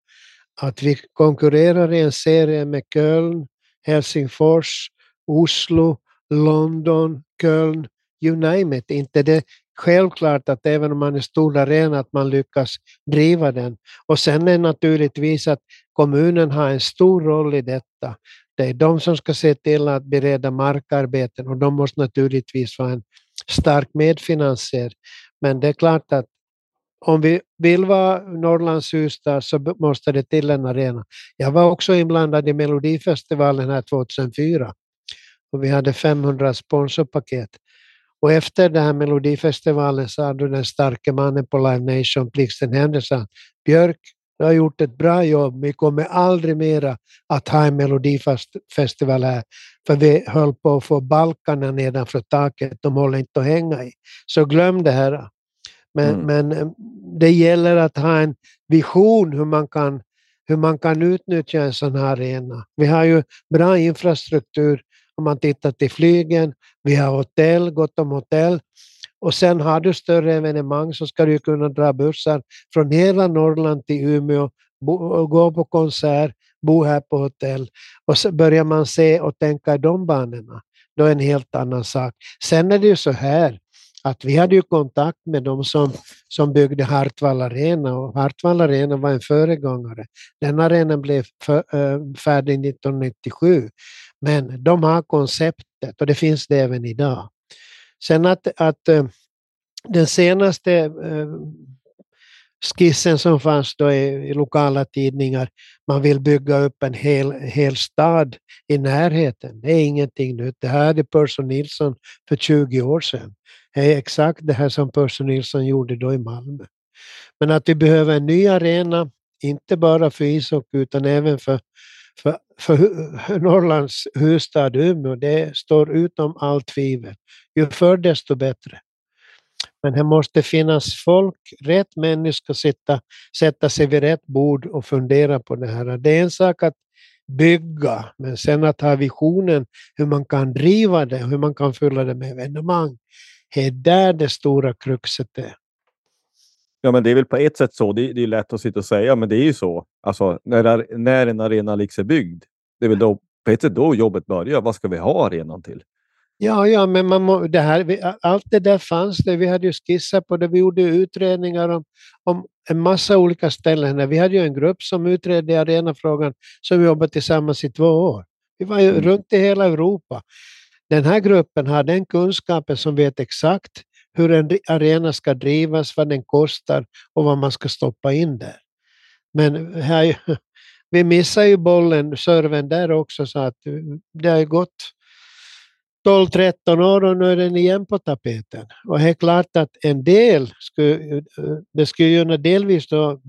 att 0.62 0.84
vi 0.84 0.97
konkurrerar 1.13 1.93
i 1.93 1.99
en 1.99 2.12
serie 2.12 2.65
med 2.65 2.84
Köln, 2.93 3.47
Helsingfors, 3.82 4.88
Oslo, 5.27 5.97
London, 6.29 7.23
Köln, 7.41 7.88
you 8.21 8.36
name 8.36 8.77
it. 8.77 8.91
Inte 8.91 9.23
det 9.23 9.43
självklart 9.75 10.49
att 10.49 10.65
även 10.65 10.91
om 10.91 10.99
man 10.99 11.15
är 11.15 11.19
stor 11.19 11.57
arena 11.57 11.99
att 11.99 12.13
man 12.13 12.29
lyckas 12.29 12.75
driva 13.12 13.51
den. 13.51 13.77
Och 14.07 14.19
sen 14.19 14.47
är 14.47 14.57
naturligtvis 14.57 15.47
att 15.47 15.59
kommunen 15.93 16.51
har 16.51 16.69
en 16.69 16.79
stor 16.79 17.21
roll 17.21 17.53
i 17.53 17.62
detta. 17.62 18.15
Det 18.57 18.63
är 18.63 18.73
de 18.73 18.99
som 18.99 19.17
ska 19.17 19.33
se 19.33 19.55
till 19.55 19.88
att 19.88 20.03
bereda 20.03 20.51
markarbeten 20.51 21.47
och 21.47 21.57
de 21.57 21.73
måste 21.73 21.99
naturligtvis 21.99 22.79
vara 22.79 22.91
en 22.91 23.03
stark 23.47 23.89
medfinansiär. 23.93 24.91
Men 25.41 25.59
det 25.59 25.67
är 25.67 25.73
klart 25.73 26.13
att 26.13 26.25
om 27.05 27.21
vi 27.21 27.41
vill 27.57 27.86
vara 27.86 28.21
Norrlands 28.21 28.93
huvudstad 28.93 29.41
så 29.41 29.75
måste 29.79 30.12
det 30.12 30.23
till 30.23 30.49
en 30.49 30.65
arena. 30.65 31.05
Jag 31.38 31.51
var 31.51 31.71
också 31.71 31.95
inblandad 31.95 32.49
i 32.49 32.53
Melodifestivalen 32.53 33.69
här 33.69 33.81
2004 33.81 34.73
och 35.51 35.63
vi 35.63 35.69
hade 35.69 35.93
500 35.93 36.53
sponsorpaket. 36.53 37.49
Och 38.23 38.31
efter 38.31 38.69
den 38.69 38.83
här 38.83 38.93
Melodifestivalen 38.93 40.09
sa 40.09 40.33
du 40.33 40.49
den 40.49 40.65
starke 40.65 41.12
mannen 41.12 41.45
på 41.45 41.57
Live 41.57 41.97
Nation, 41.97 42.29
Blixten 42.29 42.73
Henderson, 42.73 43.27
Björk, 43.65 43.99
du 44.39 44.45
har 44.45 44.51
gjort 44.51 44.81
ett 44.81 44.97
bra 44.97 45.23
jobb, 45.23 45.62
vi 45.62 45.73
kommer 45.73 46.03
aldrig 46.03 46.57
mera 46.57 46.97
att 47.27 47.49
ha 47.49 47.65
en 47.65 47.75
melodifestival 47.75 49.23
här, 49.23 49.43
för 49.88 49.95
vi 49.95 50.23
höll 50.27 50.53
på 50.53 50.75
att 50.75 50.83
få 50.83 51.01
balkarna 51.01 51.71
nedanför 51.71 52.19
taket, 52.19 52.77
de 52.81 52.93
håller 52.93 53.17
inte 53.17 53.39
att 53.39 53.45
hänga 53.45 53.83
i. 53.83 53.91
Så 54.25 54.45
glöm 54.45 54.83
det 54.83 54.91
här. 54.91 55.27
Men, 55.93 56.15
mm. 56.15 56.25
men 56.25 56.51
eh, 56.51 56.67
det 57.19 57.31
gäller 57.31 57.75
att 57.75 57.97
ha 57.97 58.19
en 58.19 58.36
vision 58.67 59.33
hur 59.33 59.45
man 59.45 59.67
kan 59.67 60.01
hur 60.45 60.57
man 60.57 60.79
kan 60.79 61.01
utnyttja 61.01 61.62
en 61.62 61.73
sån 61.73 61.95
här 61.95 62.05
arena. 62.05 62.65
Vi 62.75 62.86
har 62.86 63.03
ju 63.03 63.23
bra 63.53 63.77
infrastruktur 63.77 64.81
om 65.17 65.23
man 65.23 65.39
tittar 65.39 65.71
till 65.71 65.91
flygen, 65.91 66.54
vi 66.84 66.95
har 66.95 67.12
hotell, 67.17 67.71
gott 67.71 67.99
om 67.99 68.12
hotell. 68.12 68.60
Och 69.21 69.34
sen 69.34 69.62
har 69.62 69.80
du 69.80 69.93
större 69.93 70.34
evenemang 70.34 70.93
så 70.93 71.08
ska 71.08 71.26
du 71.26 71.39
kunna 71.39 71.69
dra 71.69 71.93
bussar 71.93 72.41
från 72.73 72.91
hela 72.91 73.28
Norrland 73.28 73.86
till 73.86 74.06
Umeå, 74.06 74.49
bo, 74.86 75.28
gå 75.28 75.52
på 75.52 75.65
konsert, 75.65 76.32
bo 76.62 76.84
här 76.84 77.02
på 77.02 77.17
hotell. 77.17 77.69
Och 78.06 78.17
så 78.17 78.32
börjar 78.32 78.63
man 78.63 78.86
se 78.86 79.19
och 79.19 79.39
tänka 79.39 79.76
i 79.76 79.78
de 79.78 80.06
banorna, 80.06 80.62
då 80.97 81.04
är 81.04 81.08
det 81.08 81.13
en 81.13 81.19
helt 81.19 81.56
annan 81.56 81.84
sak. 81.84 82.13
Sen 82.43 82.71
är 82.71 82.80
det 82.80 82.88
ju 82.88 82.95
så 82.95 83.12
här 83.12 83.60
att 84.04 84.26
vi 84.26 84.38
hade 84.38 84.56
ju 84.56 84.62
kontakt 84.62 85.17
med 85.26 85.43
de 85.43 85.63
som, 85.63 85.93
som 86.28 86.54
byggde 86.54 86.84
Hartwall 86.84 87.41
Arena 87.41 87.97
och 87.97 88.13
Hartwall 88.13 88.62
Arena 88.62 88.97
var 88.97 89.12
en 89.12 89.19
föregångare. 89.19 90.06
Den 90.41 90.60
arenan 90.60 91.02
blev 91.02 91.26
för, 91.43 91.58
äh, 91.58 92.13
färdig 92.13 92.60
1997. 92.60 93.69
Men 94.23 94.63
de 94.63 94.83
har 94.83 95.01
konceptet 95.01 96.01
och 96.01 96.07
det 96.07 96.15
finns 96.15 96.47
det 96.47 96.59
även 96.59 96.86
idag. 96.86 97.29
Sen 98.03 98.25
att, 98.25 98.47
att 98.57 98.88
eh, 98.88 99.05
den 99.88 100.07
senaste 100.07 100.73
eh, 100.73 101.27
skissen 102.77 103.19
som 103.19 103.39
fanns 103.39 103.75
då 103.75 103.91
i, 103.91 104.05
i, 104.05 104.33
lokala 104.33 104.86
tidningar, 104.86 105.49
man 105.88 106.01
vill 106.01 106.19
bygga 106.19 106.57
upp 106.59 106.83
en 106.83 106.93
hel, 106.93 107.31
hel 107.31 107.75
stad 107.75 108.38
i 108.67 108.77
närheten. 108.77 109.62
Det 109.62 109.71
är 109.71 109.86
ingenting 109.86 110.36
nytt. 110.36 110.55
Det 110.59 110.67
här 110.67 110.86
hade 110.86 111.03
Percy 111.03 111.43
Nilsson 111.43 111.95
för 112.29 112.36
20 112.36 112.81
år 112.81 113.01
sedan 113.01 113.36
Det 113.73 113.93
är 113.93 113.97
exakt 113.97 114.39
det 114.43 114.53
här 114.53 114.69
som 114.69 114.91
Percy 114.91 115.23
Nilsson 115.23 115.65
gjorde 115.65 115.95
då 115.95 116.13
i 116.13 116.17
Malmö. 116.17 116.65
Men 117.39 117.51
att 117.51 117.69
vi 117.69 117.75
behöver 117.75 118.15
en 118.15 118.25
ny 118.25 118.47
arena, 118.47 119.12
inte 119.43 119.77
bara 119.77 120.12
för 120.12 120.25
ishockey 120.25 120.77
utan 120.77 121.05
även 121.05 121.39
för 121.39 121.59
för, 122.21 122.38
för 122.60 122.78
Norrlands 123.39 124.08
huvudstad 124.15 124.71
Umeå, 124.76 125.15
det 125.15 125.58
står 125.58 125.97
utom 125.97 126.38
allt 126.38 126.67
tvivel. 126.67 127.15
Ju 127.56 127.69
förr 127.69 127.97
desto 127.97 128.36
bättre. 128.36 128.80
Men 129.84 129.93
det 129.93 130.04
måste 130.04 130.43
finnas 130.43 131.04
folk, 131.06 131.39
rätt 131.65 131.95
människor 131.95 132.54
sitta, 132.54 133.02
sätta 133.39 133.69
sig 133.69 133.88
vid 133.88 134.04
rätt 134.04 134.26
bord 134.26 134.65
och 134.65 134.86
fundera 134.86 135.39
på 135.39 135.56
det 135.56 135.67
här. 135.67 135.97
Det 135.97 136.10
är 136.10 136.23
en 136.23 136.32
sak 136.32 136.63
att 136.63 136.73
bygga, 137.28 138.06
men 138.17 138.38
sen 138.38 138.63
att 138.63 138.82
ha 138.82 138.95
visionen 138.95 139.65
hur 139.95 140.06
man 140.06 140.26
kan 140.26 140.54
driva 140.54 141.06
det, 141.06 141.17
hur 141.17 141.38
man 141.38 141.56
kan 141.56 141.73
fylla 141.73 142.04
det 142.04 142.15
med 142.15 142.32
evenemang. 142.32 142.97
Det 143.56 143.65
är 143.65 143.71
där 143.71 144.13
det 144.13 144.30
stora 144.30 144.73
kruxet 144.73 145.38
är. 145.38 145.56
Ja, 146.85 146.91
men 146.91 147.03
det 147.03 147.11
är 147.11 147.15
väl 147.15 147.25
på 147.25 147.37
ett 147.37 147.57
sätt 147.57 147.73
så. 147.73 147.93
Det, 147.93 148.13
det 148.13 148.23
är 148.23 148.27
lätt 148.27 148.53
att 148.53 148.61
sitta 148.61 148.79
och 148.79 148.85
säga, 148.85 149.15
men 149.15 149.29
det 149.29 149.35
är 149.35 149.43
ju 149.43 149.53
så. 149.53 149.85
Alltså, 150.01 150.39
när, 150.45 150.97
när 150.97 151.27
en 151.27 151.39
arena 151.39 151.75
liksom 151.75 152.01
är 152.01 152.05
byggd, 152.05 152.43
det 152.79 152.85
är 152.85 152.89
väl 152.89 152.99
då, 152.99 153.19
på 153.45 153.51
ett 153.51 153.61
sätt 153.61 153.75
då 153.75 153.95
jobbet 153.95 154.25
börjar. 154.25 154.61
Vad 154.61 154.75
ska 154.75 154.87
vi 154.87 154.97
ha 154.97 155.25
arenan 155.25 155.61
till? 155.61 155.83
Ja, 156.37 156.67
ja, 156.67 156.85
men 156.85 157.07
man 157.07 157.21
må, 157.21 157.47
det 157.47 157.59
här, 157.59 157.83
vi, 157.83 158.01
allt 158.21 158.43
det 158.45 158.59
där 158.59 158.77
fanns 158.77 159.17
det. 159.17 159.35
Vi 159.35 159.47
hade 159.47 159.67
ju 159.67 159.73
skissat 159.73 160.27
på 160.27 160.37
det. 160.37 160.47
Vi 160.47 160.59
gjorde 160.59 160.81
utredningar 160.81 161.69
om, 161.69 161.83
om 162.23 162.45
en 162.69 162.79
massa 162.79 163.17
olika 163.17 163.51
ställen. 163.51 164.09
Vi 164.09 164.17
hade 164.17 164.33
ju 164.35 164.41
en 164.43 164.53
grupp 164.53 164.81
som 164.83 165.05
utredde 165.05 165.61
arenafrågan 165.61 166.33
som 166.61 166.83
jobbade 166.83 167.11
tillsammans 167.11 167.63
i 167.63 167.71
två 167.71 167.85
år. 167.89 168.25
Vi 168.57 168.65
var 168.65 168.79
ju 168.79 168.89
Mm. 168.89 169.01
runt 169.01 169.33
i 169.33 169.37
hela 169.37 169.65
Europa. 169.65 170.21
Den 170.89 171.03
här 171.03 171.19
gruppen 171.19 171.67
har 171.67 171.83
den 171.83 172.05
kunskapen 172.05 172.77
som 172.77 172.95
vet 172.95 173.19
exakt 173.19 173.71
hur 174.13 174.32
en 174.32 174.49
arena 174.67 175.13
ska 175.13 175.34
drivas, 175.34 175.97
vad 175.97 176.10
den 176.10 176.23
kostar 176.23 176.86
och 177.13 177.23
vad 177.23 177.38
man 177.38 177.52
ska 177.52 177.69
stoppa 177.69 178.13
in 178.13 178.38
där. 178.38 178.58
Men 179.34 179.82
här, 179.82 180.17
vi 180.89 181.04
missar 181.04 181.43
ju 181.43 181.58
bollen, 181.58 182.17
serven 182.17 182.69
där 182.69 182.91
också, 182.91 183.26
så 183.26 183.39
att 183.39 183.65
eh, 183.65 183.73
det 184.13 184.30
har 184.30 184.38
ju 184.38 184.45
gått 184.45 184.76
12-13 186.08 186.54
år 186.82 187.04
och 187.04 187.17
nu 187.17 187.32
är 187.32 187.36
den 187.36 187.56
igen 187.56 187.86
på 187.86 187.99
tapeten. 187.99 188.65
Och 188.88 188.99
det 188.99 189.10
är 189.10 189.13
klart 189.13 189.58
att 189.58 189.69
en 189.82 190.04
del, 190.04 190.54
skulle, 190.60 191.17
eh, 191.17 191.23
det 191.73 191.86
skulle 191.86 192.10
gynna 192.10 192.38
delvis 192.38 192.88
då 192.88 193.21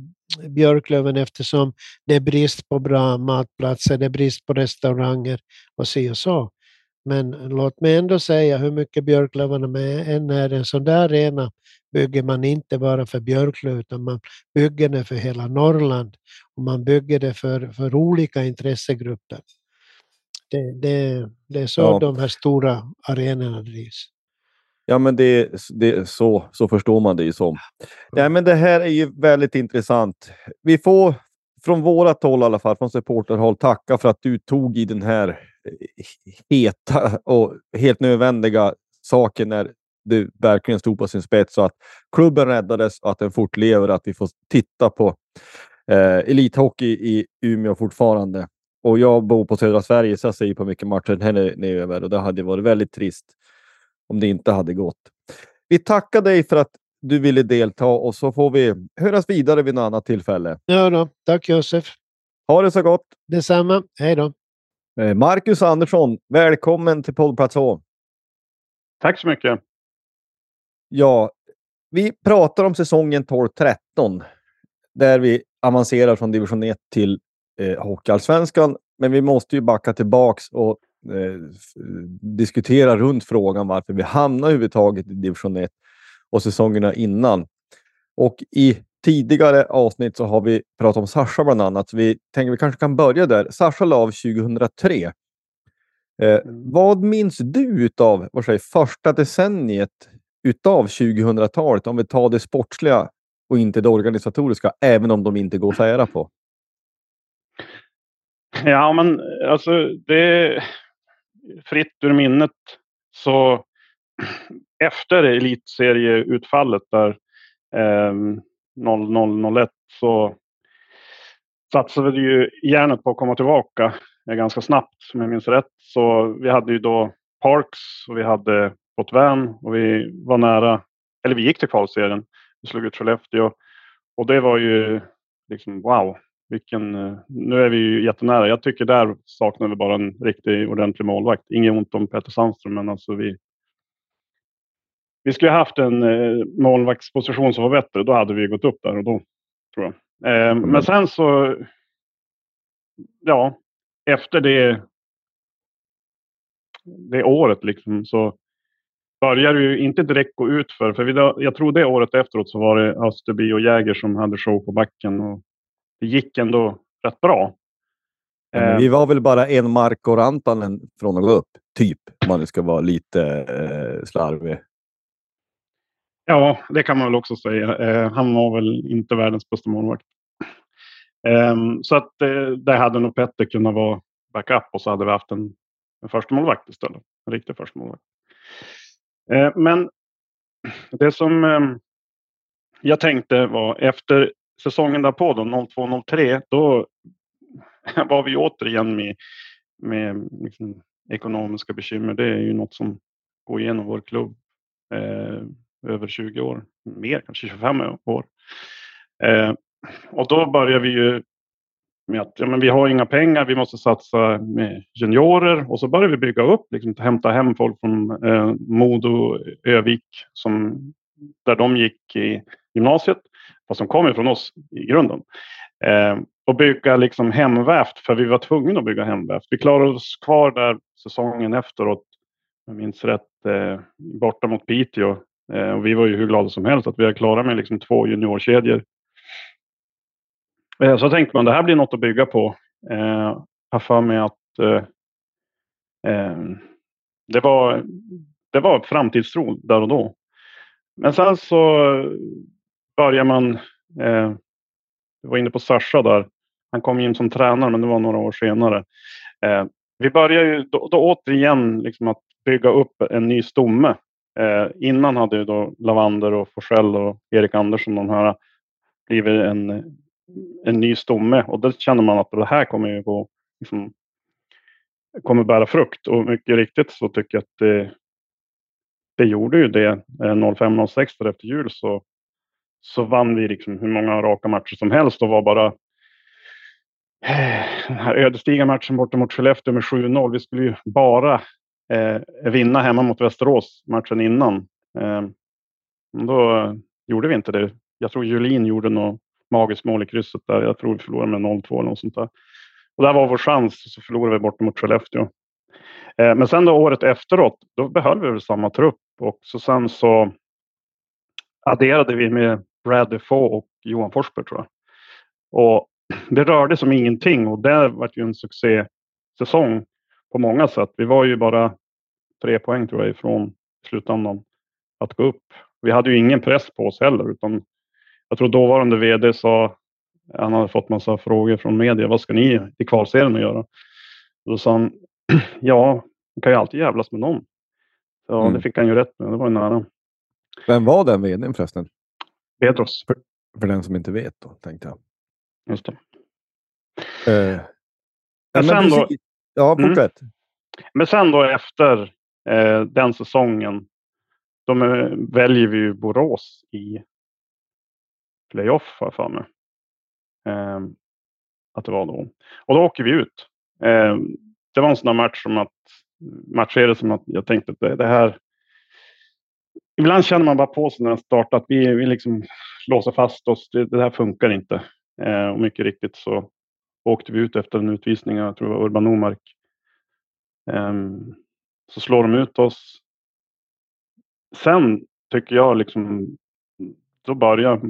Björklöven 0.48 1.16
eftersom 1.16 1.72
det 2.06 2.14
är 2.14 2.20
brist 2.20 2.68
på 2.68 2.78
bra 2.78 3.18
matplatser, 3.18 3.98
det 3.98 4.04
är 4.04 4.10
brist 4.10 4.46
på 4.46 4.54
restauranger 4.54 5.40
och 5.76 5.88
så 5.88 6.10
och 6.10 6.18
så. 6.18 6.50
Men 7.04 7.30
låt 7.30 7.80
mig 7.80 7.96
ändå 7.96 8.18
säga 8.18 8.58
hur 8.58 8.70
mycket 8.70 9.04
Björklövarna 9.04 9.66
med 9.66 10.16
än 10.16 10.30
är 10.30 10.52
en 10.52 10.64
sån 10.64 10.84
där 10.84 11.04
arena 11.04 11.52
bygger 11.92 12.22
man 12.22 12.44
inte 12.44 12.78
bara 12.78 13.06
för 13.06 13.20
Björklöv 13.20 13.78
utan 13.78 14.02
man 14.02 14.20
bygger 14.54 14.88
det 14.88 15.04
för 15.04 15.14
hela 15.14 15.46
Norrland 15.46 16.16
och 16.56 16.62
man 16.62 16.84
bygger 16.84 17.18
det 17.18 17.34
för, 17.34 17.68
för 17.68 17.94
olika 17.94 18.44
intressegrupper. 18.44 19.40
Det, 20.50 20.72
det, 20.80 21.30
det 21.48 21.60
är 21.60 21.66
så 21.66 21.80
Ja. 21.80 21.98
de 21.98 22.18
här 22.18 22.28
stora 22.28 22.82
arenorna 23.08 23.62
drivs. 23.62 24.06
Ja, 24.86 24.98
men 24.98 25.16
det, 25.16 25.50
det, 25.70 26.08
så, 26.08 26.48
så 26.52 26.68
förstår 26.68 27.00
man 27.00 27.16
det 27.16 27.24
ju 27.24 27.32
som. 27.32 27.56
Ja, 28.12 28.28
men 28.28 28.44
det 28.44 28.54
här 28.54 28.80
är 28.80 28.86
ju 28.86 29.20
väldigt 29.20 29.54
intressant. 29.54 30.30
Vi 30.62 30.78
får 30.78 31.14
från 31.64 31.82
vårat 31.82 32.22
håll 32.22 32.40
i 32.40 32.44
alla 32.44 32.58
fall, 32.58 32.76
från 32.76 32.90
supporterhåll, 32.90 33.56
tacka 33.56 33.98
för 33.98 34.08
att 34.08 34.18
du 34.20 34.38
tog 34.38 34.78
i 34.78 34.84
den 34.84 35.02
här 35.02 35.38
heta 36.50 37.18
och 37.24 37.54
helt 37.76 38.00
nödvändiga 38.00 38.74
saken 39.02 39.48
när 39.48 39.72
det 40.04 40.26
verkligen 40.38 40.80
stod 40.80 40.98
på 40.98 41.08
sin 41.08 41.22
spets 41.22 41.54
så 41.54 41.62
att 41.62 41.72
klubben 42.16 42.46
räddades 42.46 43.00
och 43.00 43.10
att 43.10 43.18
den 43.18 43.32
fortlever, 43.32 43.88
att 43.88 44.02
vi 44.04 44.14
får 44.14 44.28
titta 44.48 44.90
på 44.90 45.14
eh, 45.90 46.18
elithockey 46.18 46.86
i 46.86 47.26
Umeå 47.42 47.74
fortfarande. 47.74 48.48
Och 48.82 48.98
jag 48.98 49.24
bor 49.24 49.44
på 49.44 49.56
södra 49.56 49.82
Sverige 49.82 50.16
så 50.16 50.26
jag 50.26 50.34
ser 50.34 50.44
ju 50.44 50.54
på 50.54 50.64
mycket 50.64 50.88
matcher 50.88 51.16
när 51.16 51.32
den 51.32 51.64
är 51.64 51.74
över 51.74 52.04
och 52.04 52.10
det 52.10 52.18
hade 52.18 52.42
varit 52.42 52.64
väldigt 52.64 52.92
trist 52.92 53.24
om 54.08 54.20
det 54.20 54.26
inte 54.26 54.52
hade 54.52 54.74
gått. 54.74 54.98
Vi 55.68 55.78
tackar 55.78 56.22
dig 56.22 56.44
för 56.44 56.56
att 56.56 56.70
du 57.02 57.18
ville 57.18 57.42
delta 57.42 57.86
och 57.86 58.14
så 58.14 58.32
får 58.32 58.50
vi 58.50 58.74
höras 59.00 59.24
vidare 59.28 59.62
vid 59.62 59.74
något 59.74 59.82
annat 59.82 60.04
tillfälle. 60.04 60.58
Ja 60.66 60.90
då, 60.90 61.08
tack 61.26 61.48
Josef. 61.48 61.94
Ha 62.48 62.62
det 62.62 62.70
så 62.70 62.82
gott! 62.82 63.06
Detsamma. 63.28 63.82
Hej 63.98 64.16
då. 64.16 64.32
Eh, 65.00 65.14
Marcus 65.14 65.62
Andersson, 65.62 66.18
välkommen 66.28 67.02
till 67.02 67.14
poddplats 67.14 67.54
H. 67.54 67.80
Tack 68.98 69.20
så 69.20 69.28
mycket. 69.28 69.60
Ja, 70.88 71.30
vi 71.90 72.12
pratar 72.12 72.64
om 72.64 72.74
säsongen 72.74 73.24
12-13 73.24 74.22
där 74.94 75.18
vi 75.18 75.42
avancerar 75.62 76.16
från 76.16 76.30
division 76.30 76.62
1 76.62 76.78
till 76.92 77.20
eh, 77.60 77.82
Hockeyallsvenskan. 77.82 78.76
Men 78.98 79.12
vi 79.12 79.22
måste 79.22 79.56
ju 79.56 79.60
backa 79.60 79.92
tillbaks 79.92 80.48
och 80.52 80.78
eh, 81.10 81.40
diskutera 82.20 82.96
runt 82.96 83.24
frågan 83.24 83.68
varför 83.68 83.92
vi 83.92 84.02
hamnar 84.02 84.48
överhuvudtaget 84.48 85.06
i 85.06 85.14
division 85.14 85.56
1 85.56 85.70
och 86.30 86.42
säsongerna 86.42 86.94
innan. 86.94 87.46
Och 88.16 88.36
i 88.56 88.76
tidigare 89.04 89.64
avsnitt 89.64 90.16
så 90.16 90.24
har 90.24 90.40
vi 90.40 90.62
pratat 90.78 91.00
om 91.00 91.06
Sasha 91.06 91.44
bland 91.44 91.62
annat, 91.62 91.92
vi 91.92 92.18
tänker 92.34 92.50
vi 92.50 92.56
kanske 92.56 92.80
kan 92.80 92.96
börja 92.96 93.26
där. 93.26 93.50
Sasha 93.50 93.84
la 93.84 93.96
av 93.96 94.10
2003. 94.10 95.12
Eh, 96.22 96.40
vad 96.72 97.02
minns 97.02 97.38
du 97.38 97.84
utav 97.84 98.28
vad 98.32 98.44
säger, 98.44 98.58
första 98.58 99.12
decenniet 99.12 99.90
utav 100.48 100.86
2000-talet, 100.86 101.86
om 101.86 101.96
vi 101.96 102.06
tar 102.06 102.28
det 102.28 102.40
sportsliga 102.40 103.08
och 103.48 103.58
inte 103.58 103.80
det 103.80 103.88
organisatoriska, 103.88 104.72
även 104.80 105.10
om 105.10 105.24
de 105.24 105.36
inte 105.36 105.58
går 105.58 105.70
att 105.70 105.76
sära 105.76 106.06
på? 106.06 106.30
Ja, 108.64 108.92
men 108.92 109.20
alltså 109.48 109.88
det 110.06 110.20
är 110.22 110.64
fritt 111.64 111.96
ur 112.04 112.12
minnet. 112.12 112.50
Så 113.16 113.64
efter 114.84 115.24
elitserieutfallet 115.24 116.82
där 116.90 117.08
eh, 117.76 118.14
0001 118.76 119.70
så 120.00 120.34
satsade 121.72 122.10
vi 122.10 122.18
ju 122.18 122.50
järnet 122.62 123.02
på 123.02 123.10
att 123.10 123.16
komma 123.16 123.34
tillbaka 123.34 123.94
eh, 124.30 124.34
ganska 124.34 124.60
snabbt, 124.60 125.10
om 125.14 125.20
jag 125.20 125.30
minns 125.30 125.48
rätt. 125.48 125.70
Så 125.76 126.32
vi 126.42 126.50
hade 126.50 126.72
ju 126.72 126.78
då 126.78 127.12
Parks 127.42 127.78
och 128.08 128.18
vi 128.18 128.22
hade 128.22 128.72
Botvän 128.96 129.48
och 129.62 129.74
vi 129.74 130.10
var 130.26 130.38
nära, 130.38 130.80
eller 131.24 131.34
vi 131.34 131.42
gick 131.42 131.58
till 131.58 131.68
kvalserien. 131.68 132.24
Vi 132.62 132.68
slog 132.68 132.84
ut 132.84 132.96
Skellefteå 132.96 133.52
och 134.16 134.26
det 134.26 134.40
var 134.40 134.58
ju 134.58 135.00
liksom 135.48 135.82
wow, 135.82 136.16
vilken, 136.48 136.94
eh, 136.94 137.18
nu 137.28 137.62
är 137.62 137.68
vi 137.68 137.76
ju 137.76 138.04
jättenära. 138.04 138.48
Jag 138.48 138.62
tycker 138.62 138.84
där 138.84 139.16
saknar 139.24 139.68
vi 139.68 139.76
bara 139.76 139.94
en 139.94 140.12
riktig 140.12 140.70
ordentlig 140.70 141.06
målvakt. 141.06 141.50
Inget 141.50 141.72
ont 141.72 141.94
om 141.94 142.06
Peter 142.06 142.30
Sandström, 142.30 142.74
men 142.74 142.88
alltså 142.88 143.14
vi. 143.14 143.36
Vi 145.24 145.32
skulle 145.32 145.50
haft 145.50 145.78
en 145.78 146.02
eh, 146.02 146.44
målvaktsposition 146.58 147.54
som 147.54 147.62
var 147.62 147.70
bättre. 147.70 148.02
Då 148.02 148.12
hade 148.12 148.34
vi 148.34 148.46
gått 148.46 148.64
upp 148.64 148.78
där 148.82 148.96
och 148.96 149.04
då 149.04 149.20
tror 149.74 149.94
jag. 150.20 150.48
Eh, 150.48 150.54
men 150.54 150.82
sen 150.82 151.08
så. 151.08 151.56
Ja, 153.20 153.58
efter 154.10 154.40
det. 154.40 154.82
Det 156.84 157.22
året 157.22 157.64
liksom 157.64 158.04
så 158.06 158.34
började 159.20 159.62
ju 159.62 159.78
inte 159.78 160.02
direkt 160.02 160.36
gå 160.36 160.48
ut 160.48 160.72
för, 160.72 160.92
för 160.92 161.04
vi, 161.04 161.12
jag 161.44 161.54
tror 161.54 161.72
det 161.72 161.84
året 161.84 162.14
efteråt 162.14 162.50
så 162.50 162.58
var 162.58 162.76
det 162.76 163.06
Österby 163.06 163.52
och 163.52 163.60
Jäger 163.60 163.94
som 163.94 164.16
hade 164.16 164.36
show 164.36 164.64
på 164.64 164.72
backen 164.72 165.20
och 165.20 165.40
det 166.00 166.06
gick 166.06 166.38
ändå 166.38 166.78
rätt 167.06 167.20
bra. 167.20 167.54
Ja, 168.50 168.60
men 168.60 168.70
Eh, 168.70 168.78
vi 168.78 168.88
var 168.88 169.06
väl 169.06 169.20
bara 169.20 169.46
en 169.46 169.70
Marko 169.70 170.16
Rantanen 170.16 170.80
från 171.00 171.16
att 171.16 171.22
gå 171.22 171.30
upp, 171.30 171.48
typ, 171.78 171.98
om 172.24 172.28
man 172.28 172.40
nu 172.40 172.46
ska 172.46 172.62
vara 172.62 172.80
lite 172.80 173.22
eh, 173.22 174.04
slarvig. 174.04 174.58
Ja, 176.24 176.58
det 176.68 176.82
kan 176.82 176.98
man 176.98 177.06
väl 177.06 177.14
också 177.14 177.36
säga. 177.36 177.76
Eh, 177.76 178.12
han 178.12 178.34
var 178.34 178.54
väl 178.54 178.86
inte 178.86 179.14
världens 179.14 179.50
bästa 179.50 179.70
målvakt. 179.70 180.06
Eh, 181.26 181.56
så 181.82 181.96
att 181.96 182.22
eh, 182.22 182.48
där 182.48 182.76
hade 182.76 182.98
nog 182.98 183.14
Petter 183.14 183.44
kunnat 183.44 183.74
vara 183.74 184.00
backup 184.32 184.68
och 184.72 184.80
så 184.80 184.90
hade 184.90 185.04
vi 185.04 185.10
haft 185.10 185.30
en, 185.30 185.54
en 186.02 186.08
första 186.08 186.34
målvakt 186.34 186.68
istället. 186.68 187.02
En 187.26 187.32
riktig 187.32 187.56
första 187.56 187.78
målvakt. 187.78 188.02
Eh, 189.32 189.52
men 189.56 189.90
det 190.90 191.12
som 191.12 191.44
ehm, 191.44 191.80
jag 192.80 193.00
tänkte 193.00 193.46
var 193.46 193.76
efter 193.80 194.32
säsongen 194.62 195.02
därpå 195.02 195.32
då, 195.32 195.44
02-03, 195.44 196.42
då 196.48 196.86
var 198.08 198.22
vi 198.22 198.36
återigen 198.36 198.96
med, 198.96 199.16
med 199.82 200.28
liksom, 200.40 200.82
ekonomiska 201.10 201.72
bekymmer. 201.72 202.14
Det 202.14 202.24
är 202.24 202.38
ju 202.38 202.52
något 202.52 202.74
som 202.74 202.98
går 203.44 203.60
igenom 203.60 203.86
vår 203.86 204.00
klubb 204.00 204.36
eh, 204.94 205.42
över 205.88 206.06
20 206.06 206.40
år, 206.40 206.64
mer 206.84 207.20
kanske 207.20 207.48
25 207.48 207.80
år. 208.04 208.24
Eh, 209.24 209.52
och 210.10 210.28
då 210.28 210.50
börjar 210.50 210.80
vi 210.80 210.88
ju 210.88 211.22
med 212.06 212.20
att 212.20 212.32
ja, 212.36 212.46
men 212.46 212.60
vi 212.60 212.68
har 212.68 212.88
inga 212.88 213.06
pengar, 213.06 213.44
vi 213.44 213.54
måste 213.54 213.78
satsa 213.78 214.38
med 214.38 214.84
juniorer 214.94 215.70
och 215.70 215.80
så 215.80 215.88
börjar 215.88 216.08
vi 216.08 216.16
bygga 216.16 216.42
upp, 216.42 216.66
liksom, 216.70 216.94
hämta 216.98 217.30
hem 217.30 217.54
folk 217.54 217.80
från 217.80 218.24
eh, 218.24 218.54
Modo, 218.68 219.38
Övik, 219.64 220.04
som, 220.32 220.78
där 221.44 221.56
de 221.56 221.76
gick 221.76 222.16
i 222.16 222.42
gymnasiet, 222.74 223.18
fast 223.68 223.78
som 223.78 223.88
kommer 223.88 224.12
från 224.12 224.26
oss 224.26 224.52
i 224.70 224.86
grunden. 224.86 225.22
Eh, 225.84 226.18
och 226.46 226.56
bygga 226.56 226.96
liksom 226.96 227.32
hemvävt, 227.32 227.98
för 227.98 228.14
vi 228.14 228.24
var 228.24 228.38
tvungna 228.38 228.78
att 228.78 228.84
bygga 228.84 229.04
hemvävt. 229.04 229.46
Vi 229.50 229.58
klarade 229.58 229.90
oss 229.90 230.16
kvar 230.24 230.50
där 230.50 230.78
säsongen 231.02 231.54
efteråt, 231.54 232.04
om 232.66 232.74
jag 232.74 232.76
minns 232.76 233.04
rätt, 233.04 233.46
eh, 233.46 233.80
borta 233.98 234.46
mot 234.46 234.66
Piteå. 234.66 235.16
Eh, 235.52 235.70
och 235.70 235.86
vi 235.86 235.94
var 235.94 236.06
ju 236.06 236.16
hur 236.16 236.26
glada 236.26 236.48
som 236.48 236.64
helst 236.64 236.86
att 236.86 236.98
vi 236.98 237.04
är 237.04 237.12
klara 237.12 237.42
med 237.42 237.56
liksom 237.56 237.80
två 237.80 238.06
juniorkedjor. 238.06 238.84
Eh, 240.82 240.96
så 240.96 241.10
tänkte 241.10 241.36
man 241.36 241.44
det 241.44 241.52
här 241.52 241.62
blir 241.62 241.76
något 241.76 241.94
att 241.94 242.00
bygga 242.00 242.26
på. 242.26 242.56
Eh, 242.90 243.42
har 243.70 243.78
för 243.80 244.00
mig 244.00 244.18
att 244.18 244.58
eh, 244.62 244.84
eh, 246.12 246.38
det, 247.32 247.40
var, 247.40 247.82
det 248.52 248.60
var 248.60 248.80
framtidstro 248.80 249.54
där 249.62 249.80
och 249.80 249.88
då. 249.88 250.14
Men 250.96 251.12
sen 251.12 251.36
så 251.36 251.76
börjar 252.96 253.24
man, 253.24 253.58
eh, 254.00 254.32
jag 255.22 255.30
var 255.30 255.38
inne 255.38 255.50
på 255.50 255.58
Sasha 255.58 256.02
där, 256.02 256.28
han 256.72 256.80
kom 256.80 257.00
in 257.00 257.14
som 257.14 257.30
tränare 257.30 257.70
men 257.70 257.80
det 257.80 257.86
var 257.86 257.98
några 257.98 258.18
år 258.18 258.32
senare. 258.32 258.84
Eh, 259.46 259.64
vi 259.98 260.10
börjar 260.10 260.44
ju 260.44 260.62
då, 260.62 260.88
då 260.88 260.98
återigen 260.98 261.80
liksom 261.80 262.08
att 262.08 262.22
bygga 262.44 262.70
upp 262.70 263.02
en 263.10 263.28
ny 263.28 263.42
stomme. 263.42 263.94
Eh, 264.40 264.66
innan 264.80 265.16
hade 265.16 265.36
ju 265.36 265.44
då 265.44 265.74
Lavander 265.78 266.32
och 266.32 266.48
Forsell 266.54 266.96
och 266.96 267.18
Erik 267.30 267.54
Andersson 267.54 267.94
de 267.94 268.10
här 268.10 268.36
blivit 269.06 269.40
en, 269.40 269.70
en 270.64 270.80
ny 270.80 270.96
stomme 270.96 271.42
och 271.42 271.60
då 271.60 271.72
känner 271.72 272.02
man 272.02 272.18
att 272.18 272.30
det 272.30 272.46
här 272.46 272.64
kommer 272.64 272.88
ju 272.88 273.02
gå 273.02 273.28
liksom, 273.60 273.92
kommer 275.22 275.44
bära 275.44 275.66
frukt 275.66 276.06
och 276.06 276.24
mycket 276.24 276.56
riktigt 276.56 276.90
så 276.90 277.08
tycker 277.08 277.36
jag 277.36 277.42
att 277.42 277.58
det, 277.58 277.94
det 279.16 279.24
gjorde 279.24 279.58
ju 279.58 279.68
det. 279.68 279.88
Eh, 280.24 280.34
05-06 280.34 281.08
för 281.18 281.24
efter 281.24 281.46
jul 281.46 281.70
så, 281.70 282.02
så 282.80 283.04
vann 283.04 283.36
vi 283.36 283.48
liksom 283.48 283.78
hur 283.78 283.88
många 283.88 284.22
raka 284.22 284.48
matcher 284.48 284.76
som 284.76 284.90
helst 284.90 285.22
och 285.22 285.28
var 285.28 285.42
bara 285.42 285.66
eh, 287.26 287.64
den 287.88 287.96
här 287.96 288.14
ödesdigra 288.14 288.66
matchen 288.66 288.96
borta 288.96 289.16
mot 289.16 289.32
Skellefteå 289.32 289.74
med 289.74 289.82
7-0. 289.82 290.32
Vi 290.32 290.40
skulle 290.40 290.62
ju 290.62 290.74
bara 290.84 291.42
eh, 291.92 292.50
vinna 292.50 292.82
hemma 292.82 293.02
mot 293.02 293.20
Västerås 293.20 293.84
matchen 293.86 294.20
innan. 294.20 294.68
Eh, 294.98 295.22
då 296.26 296.74
gjorde 297.06 297.28
vi 297.28 297.34
inte 297.34 297.52
det. 297.52 297.70
Jag 297.98 298.12
tror 298.12 298.24
Julin 298.24 298.66
gjorde 298.66 298.88
något 298.88 299.20
magiskt 299.50 299.84
mål 299.84 300.02
i 300.02 300.06
krysset 300.06 300.40
där. 300.46 300.62
Jag 300.62 300.78
tror 300.78 300.92
vi 300.92 300.98
förlorade 300.98 301.38
med 301.38 301.40
0-2 301.40 301.78
eller 301.80 301.88
något 301.88 301.98
sånt 301.98 302.14
där. 302.14 302.28
Och 302.96 303.04
där 303.04 303.12
var 303.12 303.28
vår 303.28 303.38
chans, 303.38 303.92
så 303.92 304.00
förlorade 304.00 304.36
vi 304.36 304.40
bort 304.40 304.60
mot 304.60 304.78
Skellefteå. 304.78 305.28
Eh, 306.16 306.34
men 306.34 306.48
sen 306.48 306.64
då 306.64 306.72
året 306.72 307.02
efteråt, 307.02 307.58
då 307.76 307.88
behöll 307.88 308.20
vi 308.20 308.30
väl 308.30 308.40
samma 308.40 308.70
trupp 308.70 309.00
och 309.20 309.38
så 309.40 309.58
sen 309.58 309.88
så 309.88 310.32
adderade 311.66 312.16
vi 312.16 312.30
med 312.30 312.64
Brad 312.84 313.10
Defoe 313.10 313.56
och 313.56 313.66
Johan 313.82 314.10
Forsberg 314.10 314.44
tror 314.44 314.60
jag. 314.60 314.68
Och 315.62 315.88
det 316.28 316.44
rörde 316.44 316.76
som 316.76 316.92
ingenting 316.92 317.46
och 317.46 317.58
det 317.58 317.88
var 317.88 318.10
ju 318.12 318.22
en 318.22 318.34
succésäsong 318.34 319.84
på 320.34 320.38
många 320.38 320.68
sätt. 320.68 320.90
Vi 320.96 321.04
var 321.04 321.24
ju 321.24 321.36
bara 321.36 321.74
tre 322.42 322.58
poäng 322.58 322.88
tror 322.88 323.00
jag 323.00 323.10
ifrån 323.10 323.54
slutändan 323.88 324.44
att 324.98 325.14
gå 325.14 325.22
upp. 325.24 325.42
Vi 325.82 325.90
hade 325.90 326.10
ju 326.10 326.18
ingen 326.18 326.40
press 326.40 326.70
på 326.70 326.86
oss 326.86 327.00
heller 327.00 327.30
utan 327.30 327.64
jag 328.28 328.38
tror 328.38 328.48
dåvarande 328.48 328.96
VD 328.96 329.32
sa 329.32 329.76
han 330.32 330.52
hade 330.52 330.68
fått 330.68 330.88
massa 330.88 331.18
frågor 331.18 331.56
från 331.56 331.76
media. 331.76 332.08
Vad 332.08 332.20
ska 332.20 332.32
ni 332.32 332.60
i 332.78 332.84
kvalserien 332.84 333.34
att 333.34 333.40
göra? 333.40 333.64
Då 334.44 334.58
sa 334.58 334.72
han, 334.72 334.92
ja, 335.60 335.94
man 335.94 336.42
kan 336.42 336.52
ju 336.52 336.58
alltid 336.58 336.80
jävlas 336.80 337.12
med 337.12 337.20
någon. 337.20 337.44
Ja, 338.28 338.40
mm. 338.40 338.52
det 338.54 338.60
fick 338.60 338.76
han 338.76 338.86
ju 338.86 338.94
rätt 338.94 339.18
med. 339.18 339.32
Det 339.32 339.36
var 339.36 339.46
ju 339.46 339.54
nära. 339.54 339.84
Vem 340.66 340.84
var 340.84 341.04
den 341.04 341.22
vdn 341.22 341.54
förresten? 341.54 341.88
Petros. 342.60 343.04
För, 343.06 343.16
för, 343.60 343.66
den 343.66 343.82
som 343.82 343.96
inte 343.96 344.12
vet 344.12 344.34
då, 344.38 344.48
tänkte 344.48 344.88
jag. 344.88 344.98
Just 345.70 345.86
det. 345.86 345.92
Uh, 347.30 347.60
men 348.54 348.64
sen 348.64 348.90
då, 348.90 349.08
ja, 349.54 349.72
mm. 349.72 349.88
fortsätt. 349.88 350.20
Mm. 350.20 350.32
Men 350.94 351.06
sen 351.06 351.30
då 351.30 351.42
efter 351.42 352.14
eh, 352.50 352.80
den 352.80 353.14
säsongen, 353.14 353.86
då 354.66 354.74
väljer 355.32 355.66
vi 355.66 355.78
ju 355.78 355.92
Borås 355.92 356.64
i 356.72 357.02
playoff, 358.50 358.96
har 359.00 359.06
jag 359.06 359.14
för 359.14 359.28
mig. 359.28 359.44
Eh, 360.48 360.80
att 361.74 361.84
det 361.84 361.92
var 361.92 362.06
då. 362.06 362.28
Och 362.66 362.74
då 362.74 362.82
åker 362.82 363.04
vi 363.04 363.10
ut. 363.10 363.48
Eh, 363.82 364.16
det 364.74 364.80
var 364.80 364.88
en 364.88 364.96
sån 364.96 365.16
match 365.16 365.42
som 365.42 365.58
att 365.58 365.72
matchserie 366.46 366.94
som 366.94 367.12
att 367.12 367.22
jag 367.26 367.46
tänkte 367.46 367.72
att 367.72 367.80
det, 367.80 367.96
det, 367.96 368.06
här. 368.06 368.38
Ibland 369.96 370.24
känner 370.24 370.44
man 370.44 370.56
bara 370.56 370.66
på 370.66 370.90
sig 370.90 371.04
när 371.04 371.10
den 371.10 371.18
startar 371.18 371.56
att 371.56 371.64
vi, 371.68 371.94
vi 371.94 372.06
liksom 372.06 372.42
låser 372.86 373.12
fast 373.12 373.48
oss. 373.48 373.70
Det, 373.70 373.84
det 373.84 374.02
här 374.02 374.10
funkar 374.10 374.50
inte. 374.50 374.82
Eh, 375.22 375.48
och 375.48 375.60
mycket 375.60 375.84
riktigt 375.84 376.16
så 376.16 376.50
åkte 377.04 377.32
vi 377.32 377.38
ut 377.38 377.56
efter 377.56 377.78
en 377.78 377.88
utvisning. 377.88 378.36
Jag 378.36 378.56
tror 378.56 378.68
det 378.68 378.74
var 378.74 378.84
Urban 378.84 379.06
Omark. 379.06 379.56
Um, 380.70 380.76
ehm, 380.76 381.34
så 381.92 382.00
slår 382.00 382.22
de 382.22 382.34
ut 382.34 382.58
oss. 382.58 383.00
Sen 384.56 385.06
tycker 385.30 385.56
jag 385.56 385.76
liksom, 385.76 386.36
då 387.22 387.34
börjar 387.34 387.80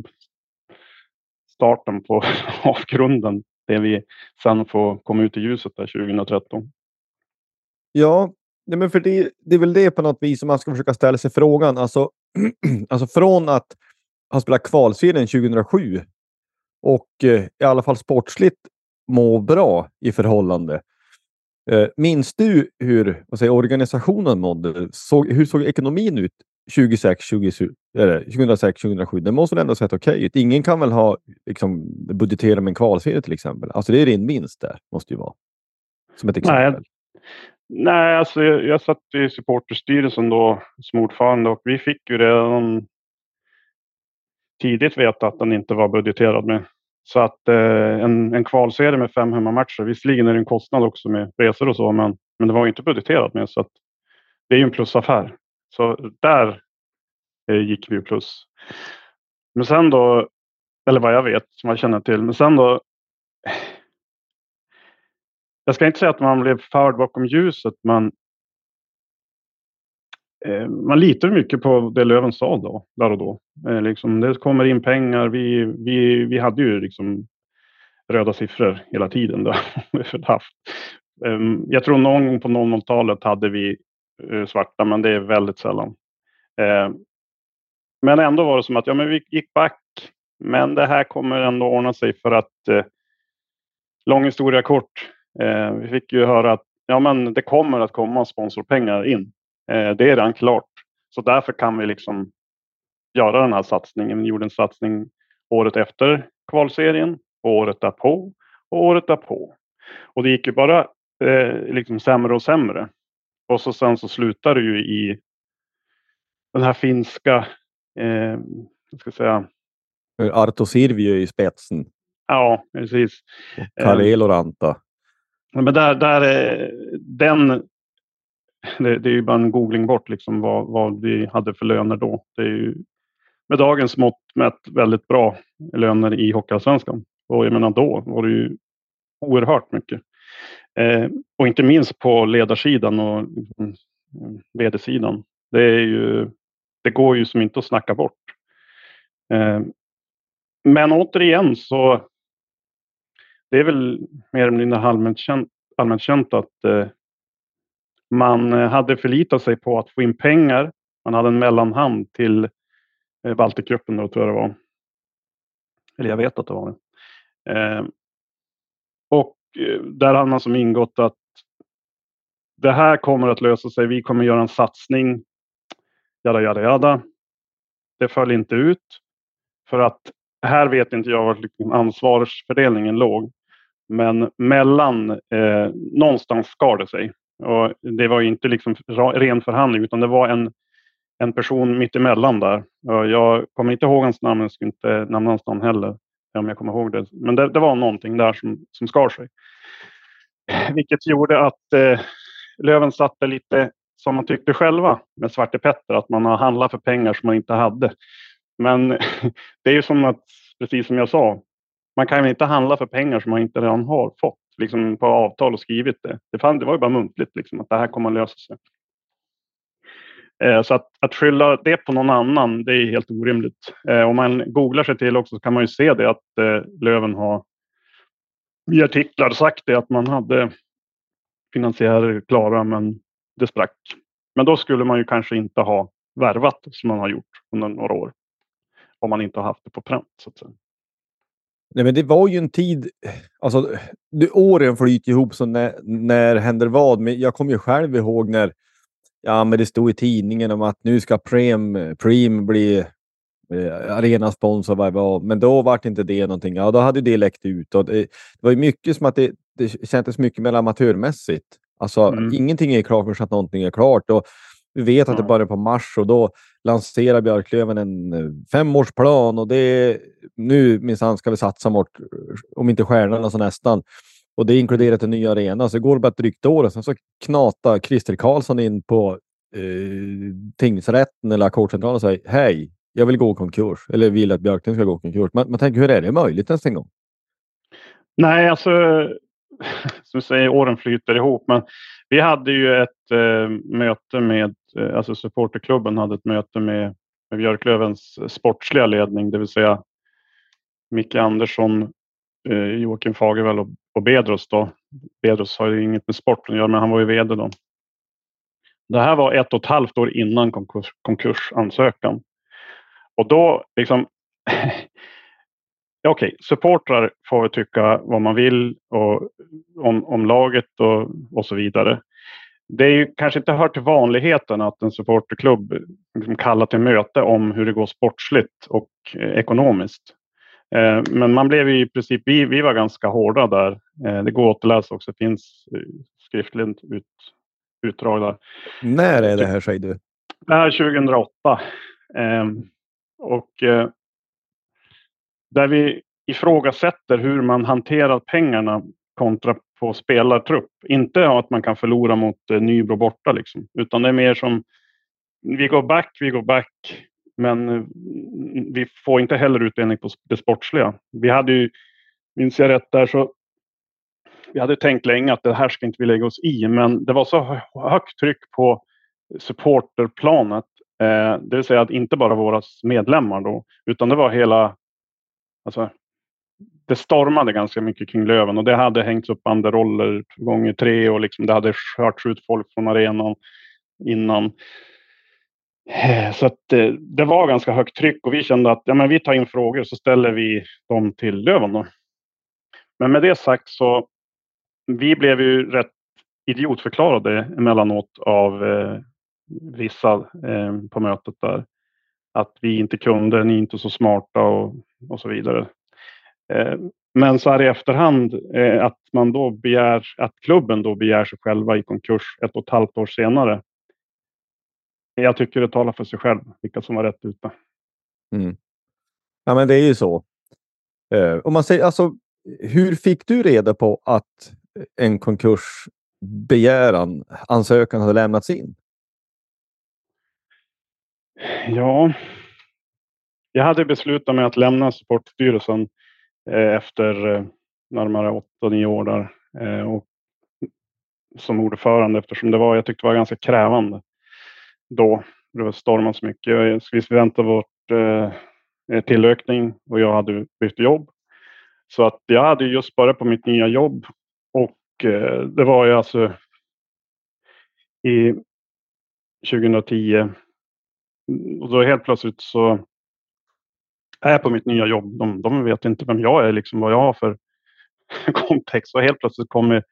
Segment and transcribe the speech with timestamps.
[1.48, 2.22] starten på
[2.62, 3.42] avgrunden.
[3.66, 4.02] Det vi
[4.42, 6.72] sen får komma ut i ljuset där 2013.
[7.92, 8.32] Ja,
[8.66, 10.94] nej men för det, det är väl det på något vis som man ska försöka
[10.94, 11.78] ställa sig frågan.
[11.78, 12.10] Alltså,
[12.88, 13.66] alltså från att
[14.32, 16.00] ha spelat kvalserien 2007
[16.82, 18.60] och eh, i alla fall sportsligt
[19.08, 20.80] må bra i förhållande.
[21.70, 24.88] Eh, minns du hur vad säger, organisationen mådde?
[24.92, 26.32] Såg, hur såg ekonomin ut
[26.76, 29.20] 2006, 2006 2007?
[29.20, 30.36] Det måste väl ändå sett okej okay ut?
[30.36, 31.82] Ingen kan väl ha liksom,
[32.14, 33.70] budgetera med en kvalserie till exempel?
[33.70, 35.32] Alltså det är din vinst där, måste ju vara.
[36.16, 36.72] Som ett exempel.
[36.72, 36.82] Nej,
[37.68, 42.86] Nej, alltså jag, jag satt i supporterstyrelsen då som ordförande och vi fick ju redan
[44.62, 46.64] tidigt veta att den inte var budgeterad med.
[47.04, 51.08] Så att eh, en, en kvalserie med fem hemmamatcher, visserligen är det en kostnad också
[51.08, 53.70] med resor och så, men, men det var inte budgeterat med så att
[54.48, 55.36] det är ju en plusaffär.
[55.68, 56.60] Så där
[57.50, 58.44] eh, gick vi plus.
[59.54, 60.28] Men sen då,
[60.90, 62.80] eller vad jag vet, som jag känner till, men sen då
[65.64, 68.12] jag ska inte säga att man blev förd bakom ljuset, men
[70.46, 73.40] Eh, man litar mycket på det Löven sa då, där och då.
[73.68, 75.28] Eh, liksom, det kommer in pengar.
[75.28, 77.26] Vi, vi, vi hade ju liksom
[78.12, 79.44] röda siffror hela tiden.
[79.44, 79.54] Då.
[81.26, 83.76] Eh, jag tror någon gång på 00-talet hade vi
[84.30, 85.94] eh, svarta, men det är väldigt sällan.
[86.60, 86.90] Eh,
[88.02, 89.80] men ändå var det som att ja, men vi gick back,
[90.38, 92.84] men det här kommer ändå ordna sig för att eh,
[94.06, 95.10] lång historia kort.
[95.40, 99.32] Eh, vi fick ju höra att ja, men det kommer att komma sponsorpengar in.
[99.72, 100.70] Eh, det är redan klart.
[101.10, 102.30] Så därför kan vi liksom
[103.14, 104.22] göra den här satsningen.
[104.22, 105.10] Vi gjorde en satsning
[105.48, 108.32] året efter kvalserien, året därpå
[108.68, 109.54] och året därpå.
[110.14, 110.80] Och det gick ju bara
[111.24, 112.88] eh, liksom sämre och sämre.
[113.48, 115.20] Och så sen så slutade det ju i
[116.52, 117.36] den här finska,
[118.00, 118.38] eh,
[118.98, 119.48] ska jag säga.
[120.32, 121.86] Arto Sirviö i spetsen.
[122.26, 123.20] Ja, precis.
[123.80, 124.76] Karelo Ranta.
[125.52, 127.68] Men där, där den,
[128.78, 131.96] det, det, är ju bara en googling bort liksom vad, vad vi hade för löner
[131.96, 132.24] då.
[132.36, 132.74] Det är ju
[133.48, 135.36] med dagens mått mätt väldigt bra
[135.72, 137.04] löner i Hockeyallsvenskan.
[137.28, 138.56] Och jag menar då var det ju
[139.20, 140.00] oerhört mycket.
[140.78, 141.08] Eh,
[141.38, 145.24] och inte minst på ledarsidan och liksom, eh, vd-sidan.
[145.50, 146.30] Det, är ju,
[146.84, 148.18] det går ju som inte att snacka bort.
[149.34, 149.60] Eh,
[150.64, 152.08] men återigen så
[153.50, 154.00] det är väl
[154.32, 156.86] mer eller mindre allmänt känt, allmänt känt att eh,
[158.16, 160.72] man eh, hade förlitat sig på att få in pengar.
[161.04, 162.48] Man hade en mellanhand till
[163.26, 164.54] eh, Baltikgruppen då tror jag det var.
[165.98, 167.52] Eller jag vet att det var det.
[167.52, 167.84] Eh,
[169.10, 171.16] och eh, där hade man som ingått att
[172.56, 173.86] det här kommer att lösa sig.
[173.86, 175.24] Vi kommer göra en satsning.
[176.24, 177.02] Jada, jada, jada.
[177.98, 179.00] Det föll inte ut.
[179.68, 180.00] För att
[180.46, 183.32] här vet inte jag var liksom ansvarsfördelningen låg.
[183.88, 187.12] Men mellan, eh, någonstans skar det sig.
[187.42, 188.74] Och det var inte liksom
[189.14, 190.52] ren förhandling utan det var en,
[191.18, 192.64] en person mitt emellan där.
[192.86, 195.96] Och jag kommer inte ihåg hans namn, jag ska inte nämna hans namn heller
[196.38, 197.06] om jag kommer ihåg det.
[197.12, 199.28] Men det, det var någonting där som, som skar sig.
[200.74, 202.00] Vilket gjorde att eh,
[202.58, 206.78] Löven satte lite som man tyckte själva med Svarte Petter, att man har handlat för
[206.78, 207.94] pengar som man inte hade.
[208.58, 208.88] Men
[209.64, 210.20] det är ju som att,
[210.58, 211.40] precis som jag sa,
[211.96, 215.54] man kan inte handla för pengar som man inte redan har fått liksom på avtal
[215.54, 216.18] och skrivit det.
[216.32, 218.56] Det, fann, det var ju bara muntligt liksom, att det här kommer att lösa sig.
[220.44, 223.72] Eh, så att, att skylla det på någon annan, det är helt orimligt.
[223.88, 226.62] Eh, om man googlar sig till också så kan man ju se det att eh,
[226.80, 227.44] Löven har
[228.72, 230.50] i artiklar sagt det att man hade
[231.52, 233.00] finansiärer klara men
[233.36, 233.76] det sprack.
[234.34, 237.94] Men då skulle man ju kanske inte ha värvat som man har gjort under några
[237.94, 238.12] år.
[238.98, 240.50] Om man inte har haft det på pränt så att säga.
[241.74, 242.88] Nej, men det var ju en tid,
[243.40, 243.70] alltså
[244.12, 247.00] det, åren flyter ihop så när, när händer vad?
[247.00, 248.52] Men jag kommer ju själv ihåg när
[249.22, 252.78] ja, men det stod i tidningen om att nu ska Preem, Preem bli
[253.54, 254.74] eh, arenasponsor.
[254.74, 255.20] Vad var.
[255.20, 256.54] Men då var inte det någonting.
[256.56, 257.74] Ja, då hade det läckt ut.
[257.74, 258.08] Och det, det
[258.40, 261.46] var ju mycket som att det, det kändes mycket mer amatörmässigt.
[261.78, 262.34] Alltså, mm.
[262.34, 264.10] ingenting är klart förrän någonting är klart.
[264.10, 264.24] Och
[264.74, 266.30] vi vet att det börjar på mars och då
[266.64, 269.98] lanserar Björklöven en eh, femårsplan och det är
[270.36, 271.88] nu minsann ska vi satsa mot
[272.56, 273.82] om inte stjärnorna så nästan.
[274.36, 275.68] Och det inkluderat en ny arena.
[275.68, 276.94] Så det går bara ett drygt år och sen så
[277.24, 279.18] knatar Christer Karlsson in på
[279.56, 279.60] eh,
[280.56, 284.84] tingsrätten eller ackordscentralen och säger hej, jag vill gå konkurs eller vill att Björklöven ska
[284.84, 285.30] gå konkurs.
[285.32, 286.88] Man, man tänker, hur är det möjligt ens en gång?
[288.16, 288.70] Nej, alltså
[290.14, 291.44] som säger, åren flyter ihop.
[291.48, 291.62] Men
[292.08, 296.94] vi hade ju ett eh, möte med, eh, alltså supporterklubben hade ett möte med,
[297.30, 299.82] med Björklövens sportsliga ledning, det vill säga
[300.90, 301.92] Micke Andersson,
[302.48, 304.68] eh, Joakim Fagervall och, och Bedros då.
[305.22, 307.50] Bedros har ju inget med sporten att göra, men han var ju VD då.
[308.88, 312.22] Det här var ett och ett halvt år innan konkurs, konkursansökan.
[313.16, 314.06] Och då liksom
[316.08, 319.28] okej, okay, supportrar får väl tycka vad man vill och,
[319.76, 322.00] om, om laget och, och så vidare.
[322.68, 325.74] Det är ju kanske inte hör till vanligheten att en supporterklubb
[326.18, 330.02] liksom kallar till möte om hur det går sportsligt och eh, ekonomiskt.
[330.74, 333.72] Eh, men man blev i princip, vi, vi var ganska hårda där.
[334.06, 335.80] Eh, det går att återläsa också, det finns eh,
[336.18, 337.04] skriftligt ut,
[337.86, 338.36] utdrag där.
[338.82, 339.98] När är det här säger du?
[340.46, 341.30] Det här är 2008.
[342.14, 342.44] Eh,
[343.18, 343.88] och eh,
[345.54, 348.82] där vi ifrågasätter hur man hanterar pengarna
[349.14, 350.70] kontra på spelartrupp.
[350.88, 353.66] Inte att man kan förlora mot eh, Nybro borta, liksom.
[353.78, 354.64] utan det är mer som
[355.42, 357.04] vi går back, vi går back,
[357.36, 357.82] men eh,
[358.74, 360.94] vi får inte heller utdelning på det sportsliga.
[361.12, 361.70] Vi hade ju,
[362.36, 363.32] minns jag rätt där, så
[364.52, 367.12] vi hade tänkt länge att det här ska inte vi lägga oss i, men det
[367.12, 368.82] var så högt tryck på
[369.38, 370.64] supporterplanet,
[371.02, 374.76] eh, det vill säga att inte bara våra medlemmar då, utan det var hela
[375.64, 375.90] Alltså,
[376.86, 381.20] det stormade ganska mycket kring Löven och det hade hängts upp banderoller gånger tre och
[381.20, 383.34] liksom det hade skörts ut folk från arenan
[384.04, 384.52] innan.
[385.90, 389.08] Eh, så att det, det, var ganska högt tryck och vi kände att ja, men
[389.08, 391.72] vi tar in frågor så ställer vi dem till Löven.
[391.72, 391.86] Då.
[392.98, 394.08] Men med det sagt så
[394.86, 395.90] vi blev ju rätt
[396.46, 398.98] idiotförklarade emellanåt av eh,
[399.76, 400.12] vissa
[400.48, 401.64] eh, på mötet där.
[402.34, 404.74] Att vi inte kunde, ni är inte så smarta och
[405.08, 405.68] och så vidare.
[406.52, 406.78] Eh,
[407.14, 411.38] men så här i efterhand eh, att man då begär att klubben då begär sig
[411.42, 413.62] själva i konkurs ett och ett halvt år senare.
[415.14, 417.50] Jag tycker det talar för sig själv vilka som var rätt ute.
[418.36, 418.56] Mm.
[419.44, 420.24] Ja, men det är ju så.
[421.14, 422.14] Eh, om man säger alltså,
[422.60, 424.52] hur fick du reda på att
[425.00, 428.74] en konkursbegäran, ansökan hade lämnats in?
[431.68, 432.12] Ja,
[433.52, 435.88] jag hade beslutat mig att lämna Sportstyrelsen
[436.50, 437.44] eh, efter eh,
[437.90, 439.32] närmare 8-9 år där.
[439.60, 440.06] Eh, och
[441.38, 444.02] som ordförande eftersom det var, jag tyckte det var ganska krävande
[444.90, 445.22] då.
[445.52, 446.82] Det var stormat så mycket.
[446.92, 451.10] Vi väntade vårt eh, tillökning och jag hade bytt jobb.
[451.88, 454.06] Så att jag hade just börjat på mitt nya jobb
[454.52, 456.32] och eh, det var ju alltså
[458.02, 458.34] i
[459.50, 460.28] 2010
[461.28, 462.78] Mm, och då helt plötsligt så
[464.20, 465.18] är jag på mitt nya jobb.
[465.18, 467.38] De, de vet inte vem jag är, liksom vad jag har för
[468.32, 468.94] kontext.
[468.94, 469.84] Och helt plötsligt kommer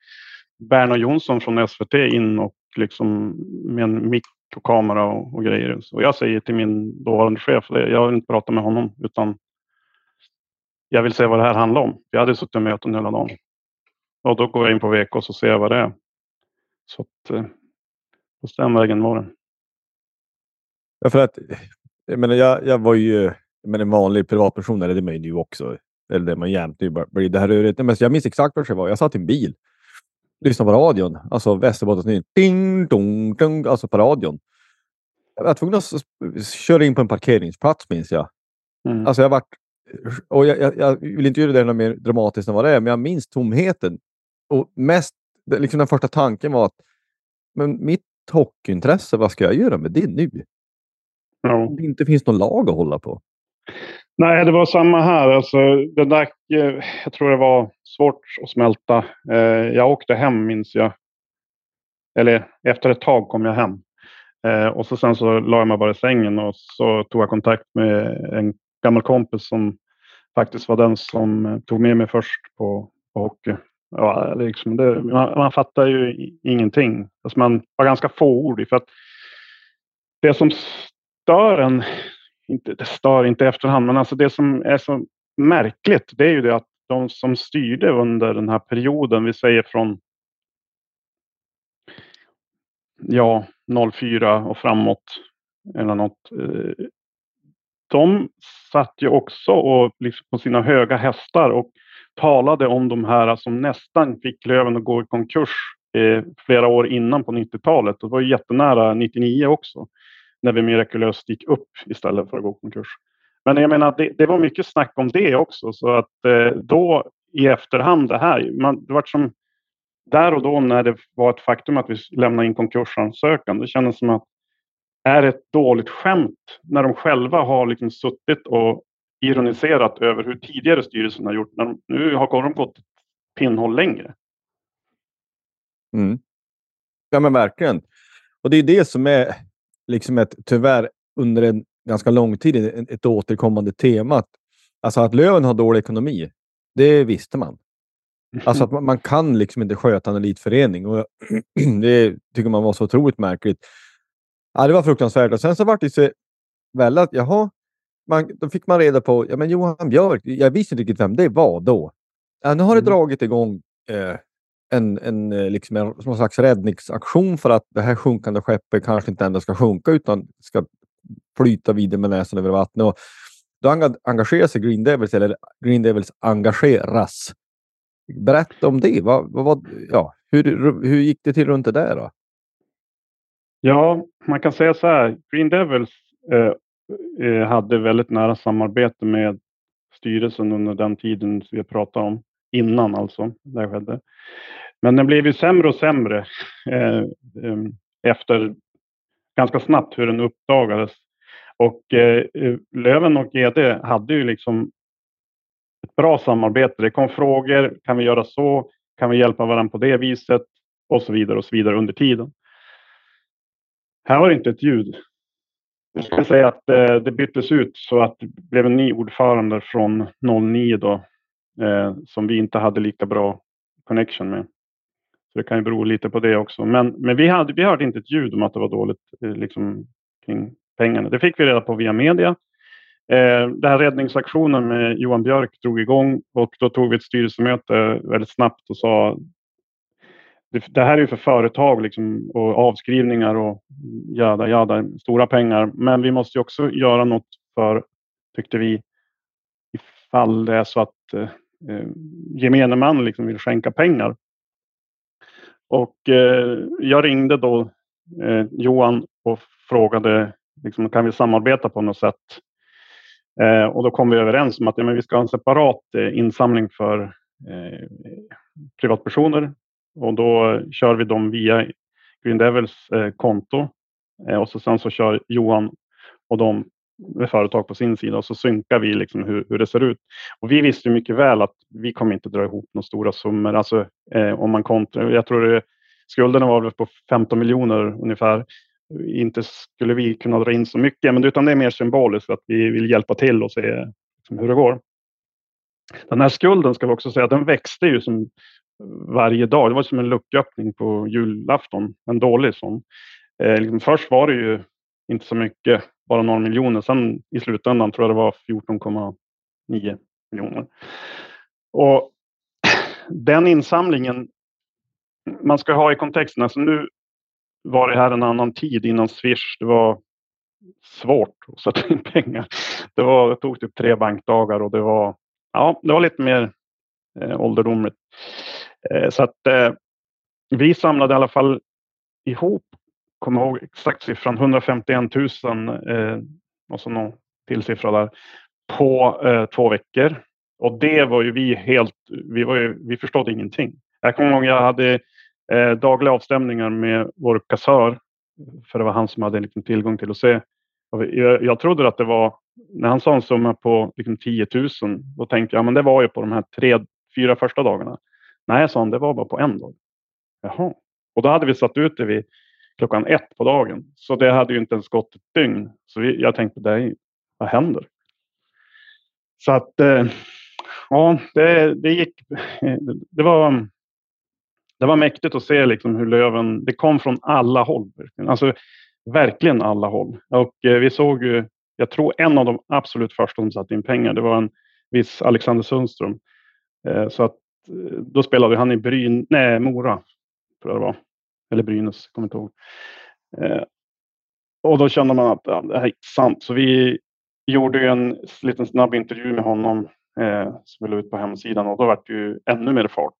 [0.58, 4.24] Berno Jonsson från SVT in och liksom med en mick
[4.56, 5.80] och kamera och, och grejer.
[5.92, 9.38] Och jag säger till min dåvarande chef, jag vill inte prata med honom utan
[10.88, 12.02] jag vill se vad det här handlar om.
[12.10, 13.36] Jag hade suttit i möten hela dagen.
[14.22, 15.92] Och då går jag in på VK och så ser jag vad det är.
[16.86, 17.42] Så att, eh,
[18.40, 19.26] på den vägen var det.
[21.04, 21.38] Ja, för att,
[22.06, 23.32] jag, menar, jag, jag var ju
[23.68, 25.76] men en vanlig privatperson, eller det är man ju nu också.
[26.12, 26.76] Eller det är man jämt.
[26.78, 27.78] Det blir det här rörigt.
[27.78, 28.88] Men jag minns exakt vad det var.
[28.88, 29.54] Jag satt i en bil.
[30.40, 31.18] Lyssnade på radion.
[31.30, 32.26] Alltså Västerbottensnytt.
[32.34, 34.38] Ding, dong, dong, alltså på radion.
[35.34, 38.28] Jag var tvungen att köra in på en parkeringsplats minns jag.
[38.88, 39.06] Mm.
[39.06, 39.48] Alltså jag varit
[40.28, 42.80] och jag, jag, jag, vill inte göra det något mer dramatiskt än vad det är,
[42.80, 43.98] men jag minns tomheten.
[44.48, 45.14] Och mest,
[45.58, 46.74] liksom den första tanken var att
[47.54, 48.00] men mitt
[48.30, 50.30] hockeyintresse, vad ska jag göra med det nu?
[51.42, 51.68] Ja.
[51.76, 53.20] Det inte finns någon lag att hålla på.
[54.18, 55.28] Nej, det var samma här.
[55.28, 59.04] Alltså, det där, eh, jag tror det var svårt att smälta.
[59.32, 60.92] Eh, jag åkte hem, minns jag.
[62.18, 63.78] Eller efter ett tag kom jag hem.
[64.46, 67.30] Eh, och så sen så la jag mig bara i sängen och så tog jag
[67.30, 69.76] kontakt med en gammal kompis som
[70.34, 73.54] faktiskt var den som tog med mig först på, på hockey.
[73.96, 77.08] Ja, liksom det, man, man fattar ju ingenting.
[77.24, 78.86] Alltså man var ganska fåordig för att
[80.22, 80.50] det som
[81.22, 81.82] stör en
[82.48, 85.04] inte, det stör inte i efterhand, men alltså det som är så
[85.36, 89.62] märkligt, det är ju det att de som styrde under den här perioden, vi säger
[89.62, 89.98] från
[93.02, 93.46] ja,
[93.92, 95.02] 04 och framåt
[95.78, 96.32] eller något.
[96.32, 96.86] Eh,
[97.90, 98.28] de
[98.72, 101.70] satt ju också och liksom på sina höga hästar och
[102.14, 105.50] talade om de här som nästan fick Löven att gå i konkurs
[105.96, 107.96] eh, flera år innan på 90-talet.
[108.00, 109.86] Det var ju jättenära 99 också
[110.42, 112.88] när vi mirakulöst gick upp istället för att gå konkurs.
[113.44, 117.10] Men jag menar, det, det var mycket snack om det också, så att eh, då
[117.32, 119.32] i efterhand det här, man, det var som
[120.10, 123.98] där och då när det var ett faktum att vi lämnade in konkursansökan, det kändes
[123.98, 124.24] som att
[125.04, 128.82] är ett dåligt skämt när de själva har liksom suttit och
[129.20, 131.52] ironiserat över hur tidigare styrelsen har gjort.
[131.56, 132.76] När de, nu har de gått
[133.38, 134.14] pinnhåll längre.
[135.96, 136.18] Mm.
[137.10, 137.82] Ja men verkligen.
[138.42, 139.34] Och det är det som är
[139.86, 144.24] liksom ett, tyvärr under en ganska lång tid ett återkommande tema.
[144.80, 146.30] Alltså att Löven har dålig ekonomi,
[146.74, 147.58] det visste man.
[148.44, 151.06] Alltså att man, man kan liksom inte sköta en elitförening och
[151.80, 153.58] det tycker man var så otroligt märkligt.
[154.54, 156.10] Ja, det var fruktansvärt och sen så var det så
[156.72, 157.50] väl att jaha,
[158.08, 160.20] man, då fick man reda på ja, men Johan Björk.
[160.24, 161.92] Jag visste inte riktigt vem det var då.
[162.42, 162.90] Ja, nu har det mm.
[162.90, 164.16] dragit igång eh,
[164.72, 169.10] en, en, eh, liksom en någon slags räddningsaktion för att det här sjunkande skeppet kanske
[169.10, 170.64] inte ändå ska sjunka utan ska
[171.36, 172.86] flyta vidare med näsan över vattnet.
[172.86, 172.94] Och
[173.62, 173.68] då
[174.04, 177.32] engagerar sig Green Devils, eller Green Devils engageras.
[178.14, 179.00] Berätta om det.
[179.00, 180.44] Vad, vad, ja, hur,
[180.82, 181.96] hur gick det till runt det där?
[181.96, 182.10] Då?
[183.60, 185.16] Ja, man kan säga så här.
[185.30, 185.90] Green Devils
[186.32, 186.52] eh,
[187.26, 189.40] eh hade väldigt nära samarbete med
[189.94, 192.22] styrelsen under den tiden vi pratar om.
[192.52, 194.00] Innan alltså, det skedde.
[194.82, 196.26] Men den blev ju sämre och sämre
[196.70, 197.58] eh, eh,
[198.02, 198.54] efter
[199.36, 200.92] ganska snabbt hur den uppdagades.
[201.56, 204.70] Och eh, eh Löven och GD hade ju liksom
[205.86, 206.82] ett bra samarbete.
[206.82, 208.70] Det kom frågor, kan vi göra så?
[208.98, 210.42] Kan vi hjälpa varandra på det viset?
[210.88, 212.32] Och så vidare och så vidare under tiden.
[214.04, 214.96] Här var det inte ett ljud.
[215.92, 219.60] Jag ska säga att eh, det byttes ut så att det blev en ny ordförande
[219.60, 220.06] från
[220.52, 221.04] 09 då,
[221.60, 223.40] eh, som vi inte hade lika bra
[223.84, 224.46] connection med.
[225.32, 226.64] Så det kan ju bero lite på det också.
[226.64, 229.34] Men, men vi, hade, vi hörde inte ett ljud om att det var dåligt eh,
[229.34, 229.86] liksom,
[230.26, 231.08] kring pengarna.
[231.08, 232.28] Det fick vi reda på via media.
[233.12, 238.00] Eh, den här räddningsaktionen med Johan Björk drog igång och då tog vi ett styrelsemöte
[238.04, 239.18] väldigt snabbt och sa
[240.52, 243.62] det, det här är ju för företag liksom, och avskrivningar och
[244.08, 245.70] jada, jada, stora pengar.
[245.74, 247.84] Men vi måste också göra något för,
[248.36, 248.82] tyckte vi,
[249.72, 251.28] ifall det är så att eh,
[251.68, 251.86] eh,
[252.34, 254.16] gemene man liksom vill skänka pengar
[255.72, 257.60] och eh, jag ringde då
[258.22, 259.38] eh, Johan och
[259.68, 260.32] frågade
[260.62, 262.14] liksom, kan vi samarbeta på något sätt.
[263.40, 265.80] Eh, och då kom vi överens om att ja, men vi ska ha en separat
[265.96, 267.02] eh, insamling för
[267.48, 267.88] eh,
[268.80, 269.54] privatpersoner.
[270.00, 271.66] Och då kör vi dem via
[272.24, 273.68] Green Devils eh, konto.
[274.28, 275.70] Eh, och så sen så kör Johan
[276.28, 276.64] och de
[277.14, 279.98] med företag på sin sida och så synkar vi liksom hur, hur det ser ut.
[280.40, 283.54] Och vi visste mycket väl att vi kommer inte dra ihop några stora summor.
[283.54, 285.62] Alltså, eh, om man kontra, jag tror det,
[286.06, 288.44] skulderna var väl på 15 miljoner ungefär.
[289.06, 292.42] Inte skulle vi kunna dra in så mycket, men utan det är mer symboliskt att
[292.46, 293.86] vi vill hjälpa till och se
[294.18, 294.80] liksom, hur det går.
[296.08, 298.30] Den här skulden ska vi också säga, den växte ju som
[299.08, 299.70] varje dag.
[299.70, 302.82] Det var som en lucköppning på julafton, en dålig sån.
[303.42, 304.60] Eh, liksom, först var det ju
[305.12, 306.80] inte så mycket, bara några miljoner.
[306.80, 309.98] Sen i slutändan tror jag det var 14,9
[310.30, 310.66] miljoner.
[311.72, 312.10] Och
[313.08, 314.28] den insamlingen,
[315.40, 316.88] man ska ha i kontexten, alltså nu
[317.62, 319.56] var det här en annan tid innan Swish.
[319.58, 320.00] Det var
[320.84, 322.46] svårt att sätta in pengar.
[322.94, 325.16] Det, var, det tog typ tre bankdagar och det var,
[325.52, 326.52] ja, det var lite mer
[327.20, 327.96] eh, ålderdomligt.
[328.90, 329.72] Eh, så att eh,
[330.50, 331.60] vi samlade i alla fall
[332.24, 332.64] ihop,
[333.22, 335.28] kommer ihåg exakt siffran, 151 000
[335.68, 336.18] eh,
[336.68, 337.12] och så någon
[337.48, 338.10] till siffra där,
[338.78, 340.22] på eh, två veckor.
[340.58, 341.94] Och det var ju vi helt,
[342.24, 343.72] vi, var ju, vi förstod ingenting.
[344.00, 344.98] Jag kommer ihåg jag hade
[345.52, 347.98] eh, dagliga avstämningar med vår kassör,
[348.66, 350.40] för det var han som hade liksom, tillgång till att se.
[350.90, 352.34] Jag, jag trodde att det var,
[352.74, 354.68] när han sa en summa på liksom, 10 000,
[355.16, 356.78] då tänkte jag, men det var ju på de här tre,
[357.16, 357.98] fyra första dagarna.
[358.46, 359.74] Nej, sa han, det var bara på en dag.
[360.42, 360.74] Jaha.
[361.14, 362.24] Och då hade vi satt ut det vid
[362.82, 363.84] klockan ett på dagen.
[363.96, 365.70] Så det hade ju inte ens gått ett dygn.
[365.86, 366.94] Så vi, jag tänkte, det,
[367.38, 367.86] vad händer?
[369.44, 370.06] Så att, eh,
[370.90, 372.14] ja, det, det gick.
[373.10, 373.68] Det var,
[374.78, 377.92] det var mäktigt att se liksom hur löven, det kom från alla håll.
[378.26, 378.52] Alltså
[379.10, 380.18] verkligen alla håll.
[380.28, 381.44] Och eh, vi såg ju,
[381.76, 384.50] jag tror en av de absolut första som satte in pengar, det var en
[384.90, 386.18] viss Alexander Sundström.
[386.88, 387.36] Eh, så att
[387.68, 390.02] eh, då spelade han i Bryn, nej, Mora,
[390.62, 390.96] tror jag det var.
[391.52, 392.50] Eller Brynäs, kommer inte ihåg.
[393.38, 393.62] Eh,
[394.62, 396.42] och då kände man att ja, det här är sant.
[396.42, 396.98] Så vi
[397.46, 399.88] gjorde en liten snabb intervju med honom
[400.20, 403.14] eh, som vi la ut på hemsidan och då var det ju ännu mer fart.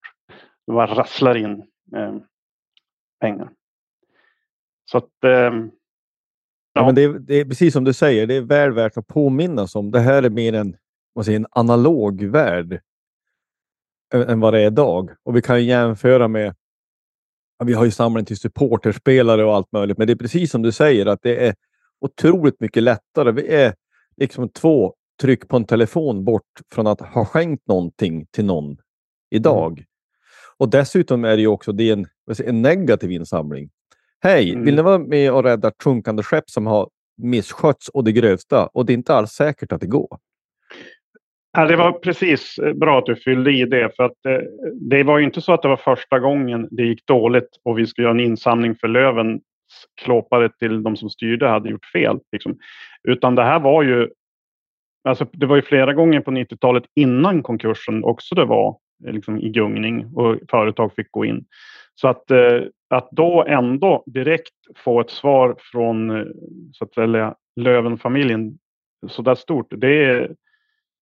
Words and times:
Det 0.67 0.73
var 0.73 0.87
rasslar 0.87 1.37
in 1.37 1.63
eh, 1.97 2.17
pengar. 3.21 3.51
Så 4.85 4.99
att... 4.99 5.25
Eh, 5.25 5.31
ja. 5.31 5.69
ja. 6.73 6.87
men 6.87 6.95
det 6.95 7.03
är, 7.03 7.09
det, 7.09 7.35
är, 7.35 7.45
precis 7.45 7.73
som 7.73 7.85
du 7.85 7.93
säger, 7.93 8.27
det 8.27 8.35
är 8.35 8.41
väl 8.41 8.73
värt 8.73 8.97
att 8.97 9.07
påminnas 9.07 9.75
om. 9.75 9.91
Det 9.91 10.01
här 10.01 10.23
är 10.23 10.31
mer 10.31 10.53
en, 10.53 10.77
vad 11.13 11.25
säger, 11.25 11.39
en 11.39 11.47
analog 11.51 12.23
värld 12.23 12.81
än 14.15 14.41
vad 14.41 14.55
det 14.55 14.61
är 14.61 14.67
idag. 14.67 15.11
Och 15.23 15.37
vi 15.37 15.43
kan 15.43 15.65
jämföra 15.65 16.29
med 16.29 16.55
vi 17.65 17.73
har 17.73 17.85
ju 17.85 17.91
samling 17.91 18.25
till 18.25 18.37
supporterspelare 18.37 19.45
och 19.45 19.55
allt 19.55 19.73
möjligt, 19.73 19.99
men 19.99 20.07
det 20.07 20.13
är 20.13 20.17
precis 20.17 20.51
som 20.51 20.63
du 20.63 20.73
säger 20.73 21.07
att 21.07 21.23
det 21.23 21.47
är 21.47 21.55
otroligt 22.01 22.61
mycket 22.61 22.83
lättare. 22.83 23.33
Vi 23.33 23.49
är 23.49 23.75
liksom 24.17 24.49
två 24.49 24.95
tryck 25.21 25.49
på 25.49 25.57
en 25.57 25.65
telefon 25.65 26.25
bort 26.25 26.61
från 26.73 26.87
att 26.87 27.01
ha 27.01 27.25
skänkt 27.25 27.69
någonting 27.69 28.27
till 28.31 28.45
någon 28.45 28.77
idag. 29.31 29.73
Mm. 29.73 29.85
Och 30.57 30.69
dessutom 30.69 31.25
är 31.25 31.37
det 31.37 31.43
ju 31.43 31.47
också 31.47 31.73
det 31.73 31.91
en, 31.91 32.07
en 32.45 32.63
negativ 32.63 33.13
insamling. 33.13 33.71
Hej, 34.21 34.51
mm. 34.51 34.65
vill 34.65 34.77
ni 34.77 34.83
vara 34.83 34.99
med 34.99 35.33
och 35.33 35.45
rädda 35.45 35.69
ett 35.69 35.83
sjunkande 35.85 36.23
skepp 36.23 36.51
som 36.51 36.67
har 36.67 36.89
misskötts 37.17 37.89
och 37.89 38.05
det 38.05 38.13
grövsta? 38.13 38.67
Och 38.67 38.87
det 38.87 38.93
är 38.93 38.95
inte 38.95 39.15
alls 39.15 39.31
säkert 39.31 39.73
att 39.73 39.81
det 39.81 39.87
går. 39.87 40.19
Ja, 41.53 41.65
det 41.65 41.77
var 41.77 41.93
precis 41.93 42.59
eh, 42.59 42.73
bra 42.73 42.99
att 42.99 43.07
du 43.07 43.17
fyllde 43.17 43.53
i 43.53 43.65
det. 43.65 43.97
För 43.97 44.05
att, 44.05 44.17
det, 44.23 44.49
det 44.81 45.03
var 45.03 45.19
ju 45.19 45.25
inte 45.25 45.41
så 45.41 45.53
att 45.53 45.63
det 45.63 45.69
var 45.69 45.77
första 45.77 46.19
gången 46.19 46.69
det 46.71 46.83
gick 46.83 47.07
dåligt 47.07 47.49
och 47.65 47.79
vi 47.79 47.87
skulle 47.87 48.05
göra 48.05 48.15
en 48.15 48.21
insamling 48.21 48.75
för 48.75 48.89
Löven 48.89 49.41
klåpade 50.03 50.49
till 50.49 50.83
de 50.83 50.97
som 50.97 51.11
styrde 51.11 51.49
hade 51.49 51.71
gjort 51.71 51.87
fel. 51.87 52.19
Liksom. 52.33 52.59
Utan 53.09 53.35
det 53.35 53.43
här 53.43 53.61
var 53.61 53.83
ju, 53.83 54.09
alltså 55.05 55.27
det 55.33 55.47
var 55.47 55.57
ju 55.57 55.63
flera 55.63 55.93
gånger 55.93 56.21
på 56.21 56.31
90-talet 56.31 56.85
innan 56.95 57.43
konkursen 57.43 58.05
också 58.05 58.35
det 58.35 58.45
var 58.45 58.77
eh, 59.07 59.13
liksom, 59.13 59.41
i 59.41 59.49
gungning 59.49 60.07
och 60.15 60.39
företag 60.51 60.95
fick 60.95 61.11
gå 61.11 61.25
in. 61.25 61.45
Så 61.95 62.09
att, 62.09 62.31
att 62.91 63.09
då 63.11 63.45
ändå 63.49 64.05
direkt 64.07 64.55
få 64.77 65.01
ett 65.01 65.11
svar 65.11 65.57
från 65.59 66.27
så 66.73 66.85
att 66.85 66.95
säga, 66.95 67.35
Lövenfamiljen 67.57 68.59
så 69.09 69.23
där 69.23 69.35
stort, 69.35 69.67
det 69.71 70.05
är 70.05 70.35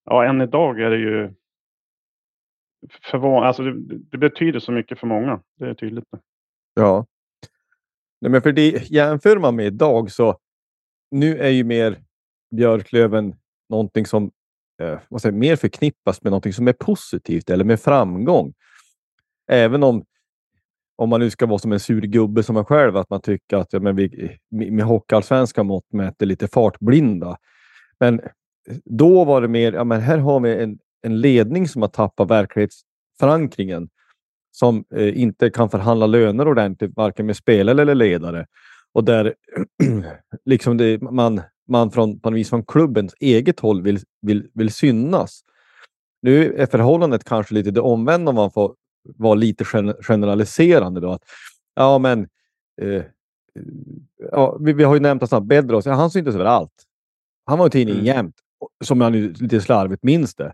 ja, 0.05 0.24
än 0.24 0.40
idag 0.40 0.80
är 0.80 0.90
det 0.90 0.98
ju 0.98 1.34
förvånande. 3.03 3.48
Alltså 3.48 3.62
det, 3.62 3.98
det, 3.98 4.18
betyder 4.18 4.61
så 4.61 4.72
mycket 4.72 4.98
för 4.98 5.07
många. 5.07 5.40
Det 5.59 5.68
är 5.68 5.74
tydligt. 5.74 6.05
Ja. 6.74 7.07
Nej, 8.20 8.30
men 8.30 8.42
för 8.42 8.53
det 8.53 8.90
jämför 8.90 9.36
man 9.38 9.57
med 9.57 9.66
idag 9.66 10.11
så 10.11 10.38
nu 11.11 11.38
är 11.38 11.48
ju 11.48 11.64
mer 11.64 11.98
Björklöven 12.51 13.34
någonting 13.68 14.07
som 14.07 14.30
eh, 14.82 14.98
vad 15.09 15.22
säger, 15.22 15.36
mer 15.36 15.57
förknippas 15.57 16.22
med 16.22 16.30
någonting 16.30 16.53
som 16.53 16.68
är 16.68 16.72
positivt 16.72 17.51
eller 17.51 17.64
med 17.64 17.80
framgång. 17.80 18.55
Även 19.48 19.82
om 19.82 20.05
om 21.01 21.09
man 21.09 21.20
nu 21.20 21.30
ska 21.30 21.46
vara 21.46 21.59
som 21.59 21.72
en 21.72 21.80
sur 21.80 22.01
gubbe 22.01 22.42
som 22.42 22.55
man 22.55 22.64
själv, 22.64 22.96
att 22.96 23.11
man 23.11 23.20
tycker 23.20 23.57
att 23.57 23.72
ja, 23.72 23.80
men 23.80 23.96
vi, 23.96 24.24
eh, 24.24 24.70
med 24.72 24.84
hockeyallsvenska 24.84 25.62
mått 25.62 25.92
mätt 25.92 26.22
är 26.22 26.26
lite 26.26 26.48
fartblinda. 26.48 27.36
Men 28.01 28.20
då 28.85 29.25
var 29.25 29.41
det 29.41 29.49
mer, 29.49 29.73
ja 29.73 29.85
men 29.85 30.01
här 30.01 30.18
har 30.18 30.41
vi 30.41 30.62
en, 30.62 30.79
en 31.03 31.21
ledning 31.21 31.68
som 31.68 31.83
har 31.83 31.89
tappat 31.89 32.31
verklighetsförankringen. 32.31 33.89
Som 34.53 34.85
eh, 34.95 35.21
inte 35.21 35.51
kan 35.51 35.71
förhandla 35.71 36.07
löner 36.07 36.49
ordentligt, 36.49 36.97
varken 36.97 37.27
med 37.27 37.37
spelare 37.37 37.83
eller 37.83 37.95
ledare. 37.95 38.47
Och 38.93 39.05
där 39.05 39.35
liksom 40.45 40.77
det, 40.77 41.03
man, 41.03 41.41
man 41.68 41.91
från, 41.91 42.21
på 42.21 42.31
vis 42.31 42.51
från 42.51 42.64
klubbens 42.64 43.14
eget 43.21 43.61
håll 43.61 43.83
vill, 43.83 43.99
vill, 44.23 44.49
vill 44.55 44.73
synas. 44.73 45.41
Nu 46.23 46.55
är 46.55 46.66
förhållandet 46.66 47.25
kanske 47.25 47.55
lite 47.55 47.71
det 47.71 47.81
omvända 47.81 48.31
om 48.31 48.37
man 48.37 48.51
får 48.51 48.75
vara 49.16 49.35
lite 49.35 49.64
generaliserande. 50.01 51.01
Då, 51.01 51.12
att, 51.12 51.23
ja, 51.75 51.99
men, 51.99 52.29
eh, 52.83 53.03
ja, 54.33 54.59
vi, 54.61 54.73
vi, 54.73 54.85
har 54.85 54.95
ju 54.95 55.01
nämnt 55.01 55.33
att 55.33 55.45
Bedros, 55.45 55.87
han 55.87 56.11
syntes 56.11 56.35
överallt. 56.35 56.85
Han 57.47 57.59
var 57.59 57.66
i 57.66 57.71
tidningen 57.71 58.01
mm. 58.01 58.16
jämt 58.16 58.37
som 58.84 59.00
jag 59.00 59.12
lite 59.12 59.61
slarvigt 59.61 60.02
minns 60.02 60.34
det. 60.34 60.52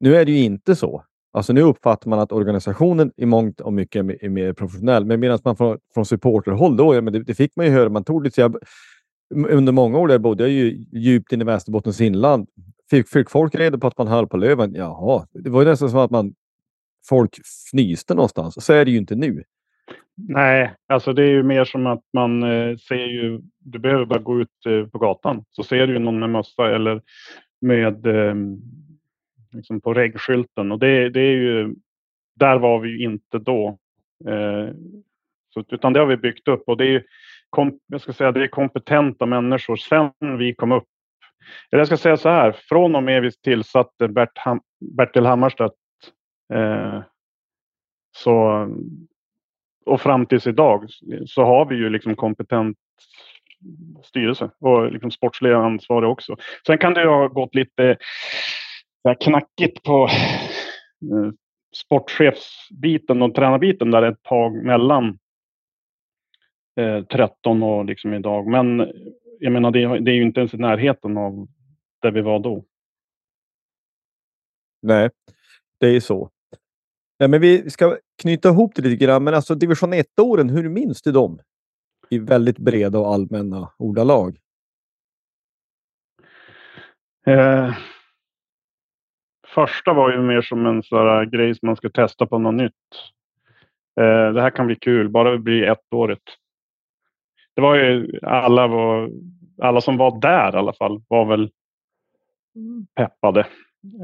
Nu 0.00 0.16
är 0.16 0.24
det 0.24 0.32
ju 0.32 0.38
inte 0.38 0.76
så. 0.76 1.04
Alltså 1.32 1.52
nu 1.52 1.62
uppfattar 1.62 2.10
man 2.10 2.18
att 2.18 2.32
organisationen 2.32 3.12
i 3.16 3.26
mångt 3.26 3.60
och 3.60 3.72
mycket 3.72 4.22
är 4.22 4.28
mer 4.28 4.52
professionell. 4.52 5.04
Men 5.04 5.20
medan 5.20 5.38
man 5.44 5.56
från, 5.56 5.78
från 5.94 6.06
supporterhåll, 6.06 6.76
då, 6.76 6.94
ja, 6.94 7.00
men 7.00 7.12
det, 7.12 7.22
det, 7.22 7.34
fick 7.34 7.56
man 7.56 7.66
ju 7.66 7.72
höra. 7.72 7.88
Man 7.88 8.04
tog 8.04 8.24
lite, 8.24 8.40
jag, 8.40 8.56
under 9.34 9.72
många 9.72 9.98
år 9.98 10.08
där 10.08 10.18
bodde 10.18 10.44
jag 10.44 10.50
ju 10.50 10.86
djupt 10.92 11.32
inne 11.32 11.42
i 11.42 11.46
Västerbottens 11.46 12.00
inland. 12.00 12.48
Fick, 12.90 13.08
fick 13.08 13.30
folk 13.30 13.54
reda 13.54 13.78
på 13.78 13.86
att 13.86 13.98
man 13.98 14.08
höll 14.08 14.26
på 14.26 14.36
Löven? 14.36 14.74
Jaha, 14.74 15.26
det 15.30 15.50
var 15.50 15.62
ju 15.62 15.68
nästan 15.68 15.90
som 15.90 15.98
att 15.98 16.10
man 16.10 16.34
folk 17.08 17.38
fnyste 17.70 18.14
någonstans. 18.14 18.64
Så 18.64 18.72
är 18.72 18.84
det 18.84 18.90
ju 18.90 18.98
inte 18.98 19.14
nu. 19.14 19.42
Nej, 20.14 20.74
alltså 20.88 21.12
det 21.12 21.22
är 21.22 21.30
ju 21.30 21.42
mer 21.42 21.64
som 21.64 21.86
att 21.86 22.04
man 22.12 22.42
eh, 22.42 22.76
ser 22.76 23.06
ju, 23.06 23.40
du 23.58 23.78
behöver 23.78 24.04
bara 24.04 24.18
gå 24.18 24.40
ut 24.40 24.66
eh, 24.66 24.86
på 24.86 24.98
gatan 24.98 25.44
så 25.50 25.62
ser 25.62 25.86
du 25.86 25.92
ju 25.92 25.98
någon 25.98 26.18
med 26.18 26.30
mössa 26.30 26.74
eller 26.74 27.02
med 27.60 28.06
ehm, 28.06 28.60
liksom 29.52 29.80
på 29.80 29.94
regskylten. 29.94 30.72
Och 30.72 30.78
det, 30.78 31.10
det 31.10 31.20
är 31.20 31.34
ju, 31.34 31.74
där 32.36 32.58
var 32.58 32.80
vi 32.80 32.88
ju 32.88 32.98
inte 32.98 33.38
då. 33.38 33.78
Eh, 34.26 34.68
så, 35.54 35.64
utan 35.68 35.92
det 35.92 36.00
har 36.00 36.06
vi 36.06 36.16
byggt 36.16 36.48
upp 36.48 36.62
och 36.66 36.76
det 36.76 36.86
är, 36.86 37.04
jag 37.86 38.00
ska 38.00 38.12
säga, 38.12 38.32
det 38.32 38.42
är 38.42 38.48
kompetenta 38.48 39.26
människor 39.26 39.76
sen 39.76 40.38
vi 40.38 40.54
kom 40.54 40.72
upp. 40.72 40.88
Eller 41.70 41.80
jag 41.80 41.86
ska 41.86 41.96
säga 41.96 42.16
så 42.16 42.28
här, 42.28 42.52
från 42.52 42.96
och 42.96 43.02
med 43.02 43.22
vi 43.22 43.32
tillsatte 43.32 44.08
Bert 44.08 44.38
Ham, 44.38 44.60
Bertil 44.96 45.26
Hammarstedt 45.26 45.74
eh, 46.54 47.02
så, 48.16 48.68
och 49.88 50.00
fram 50.00 50.26
tills 50.26 50.46
idag 50.46 50.86
så 51.26 51.44
har 51.44 51.66
vi 51.66 51.76
ju 51.76 51.90
liksom 51.90 52.16
kompetent 52.16 52.76
styrelse 54.04 54.50
och 54.60 54.92
liksom 54.92 55.10
sportsliga 55.10 55.56
ansvarig 55.56 56.10
också. 56.10 56.36
Sen 56.66 56.78
kan 56.78 56.94
det 56.94 57.02
ju 57.02 57.08
ha 57.08 57.28
gått 57.28 57.54
lite 57.54 57.96
knackigt 59.20 59.82
på 59.82 60.08
eh, 61.12 61.32
sportchefsbiten 61.76 63.22
och 63.22 63.34
tränarbiten 63.34 63.90
där 63.90 64.02
ett 64.02 64.22
tag 64.22 64.64
mellan 64.64 65.18
eh, 66.80 67.04
13 67.04 67.62
och 67.62 67.84
liksom 67.84 68.14
idag. 68.14 68.46
Men 68.46 68.92
jag 69.40 69.52
menar, 69.52 69.70
det, 69.70 69.98
det 69.98 70.10
är 70.10 70.14
ju 70.14 70.22
inte 70.22 70.40
ens 70.40 70.54
i 70.54 70.58
närheten 70.58 71.16
av 71.16 71.48
där 72.02 72.10
vi 72.10 72.20
var 72.20 72.38
då. 72.38 72.64
Nej, 74.82 75.10
det 75.80 75.86
är 75.86 75.90
ju 75.90 76.00
så. 76.00 76.30
Ja, 77.20 77.28
men 77.28 77.40
vi 77.40 77.70
ska 77.70 77.96
knyta 78.22 78.48
ihop 78.48 78.72
det 78.74 78.82
lite 78.82 79.04
grann, 79.04 79.24
men 79.24 79.34
alltså 79.34 79.54
division 79.54 79.94
1-åren, 79.94 80.50
hur 80.50 80.68
minns 80.68 81.02
du 81.02 81.12
dem? 81.12 81.40
I 82.10 82.18
väldigt 82.18 82.58
breda 82.58 82.98
och 82.98 83.14
allmänna 83.14 83.72
ordalag. 83.78 84.38
Eh, 87.26 87.74
första 89.46 89.92
var 89.92 90.12
ju 90.12 90.22
mer 90.22 90.40
som 90.40 90.66
en 90.66 90.82
sån 90.82 91.30
grej 91.30 91.54
som 91.54 91.66
man 91.66 91.76
ska 91.76 91.90
testa 91.90 92.26
på 92.26 92.38
något 92.38 92.54
nytt. 92.54 92.74
Eh, 94.00 94.32
det 94.32 94.42
här 94.42 94.50
kan 94.50 94.66
bli 94.66 94.76
kul, 94.76 95.08
bara 95.08 95.30
det 95.30 95.38
blir 95.38 95.62
ettårigt. 95.62 96.36
Det 97.54 97.62
var 97.62 97.74
ju 97.76 98.18
alla, 98.22 98.66
var, 98.66 99.10
alla 99.62 99.80
som 99.80 99.96
var 99.96 100.20
där 100.20 100.54
i 100.54 100.58
alla 100.58 100.72
fall 100.72 101.02
var 101.08 101.24
väl 101.24 101.50
peppade. 102.94 103.46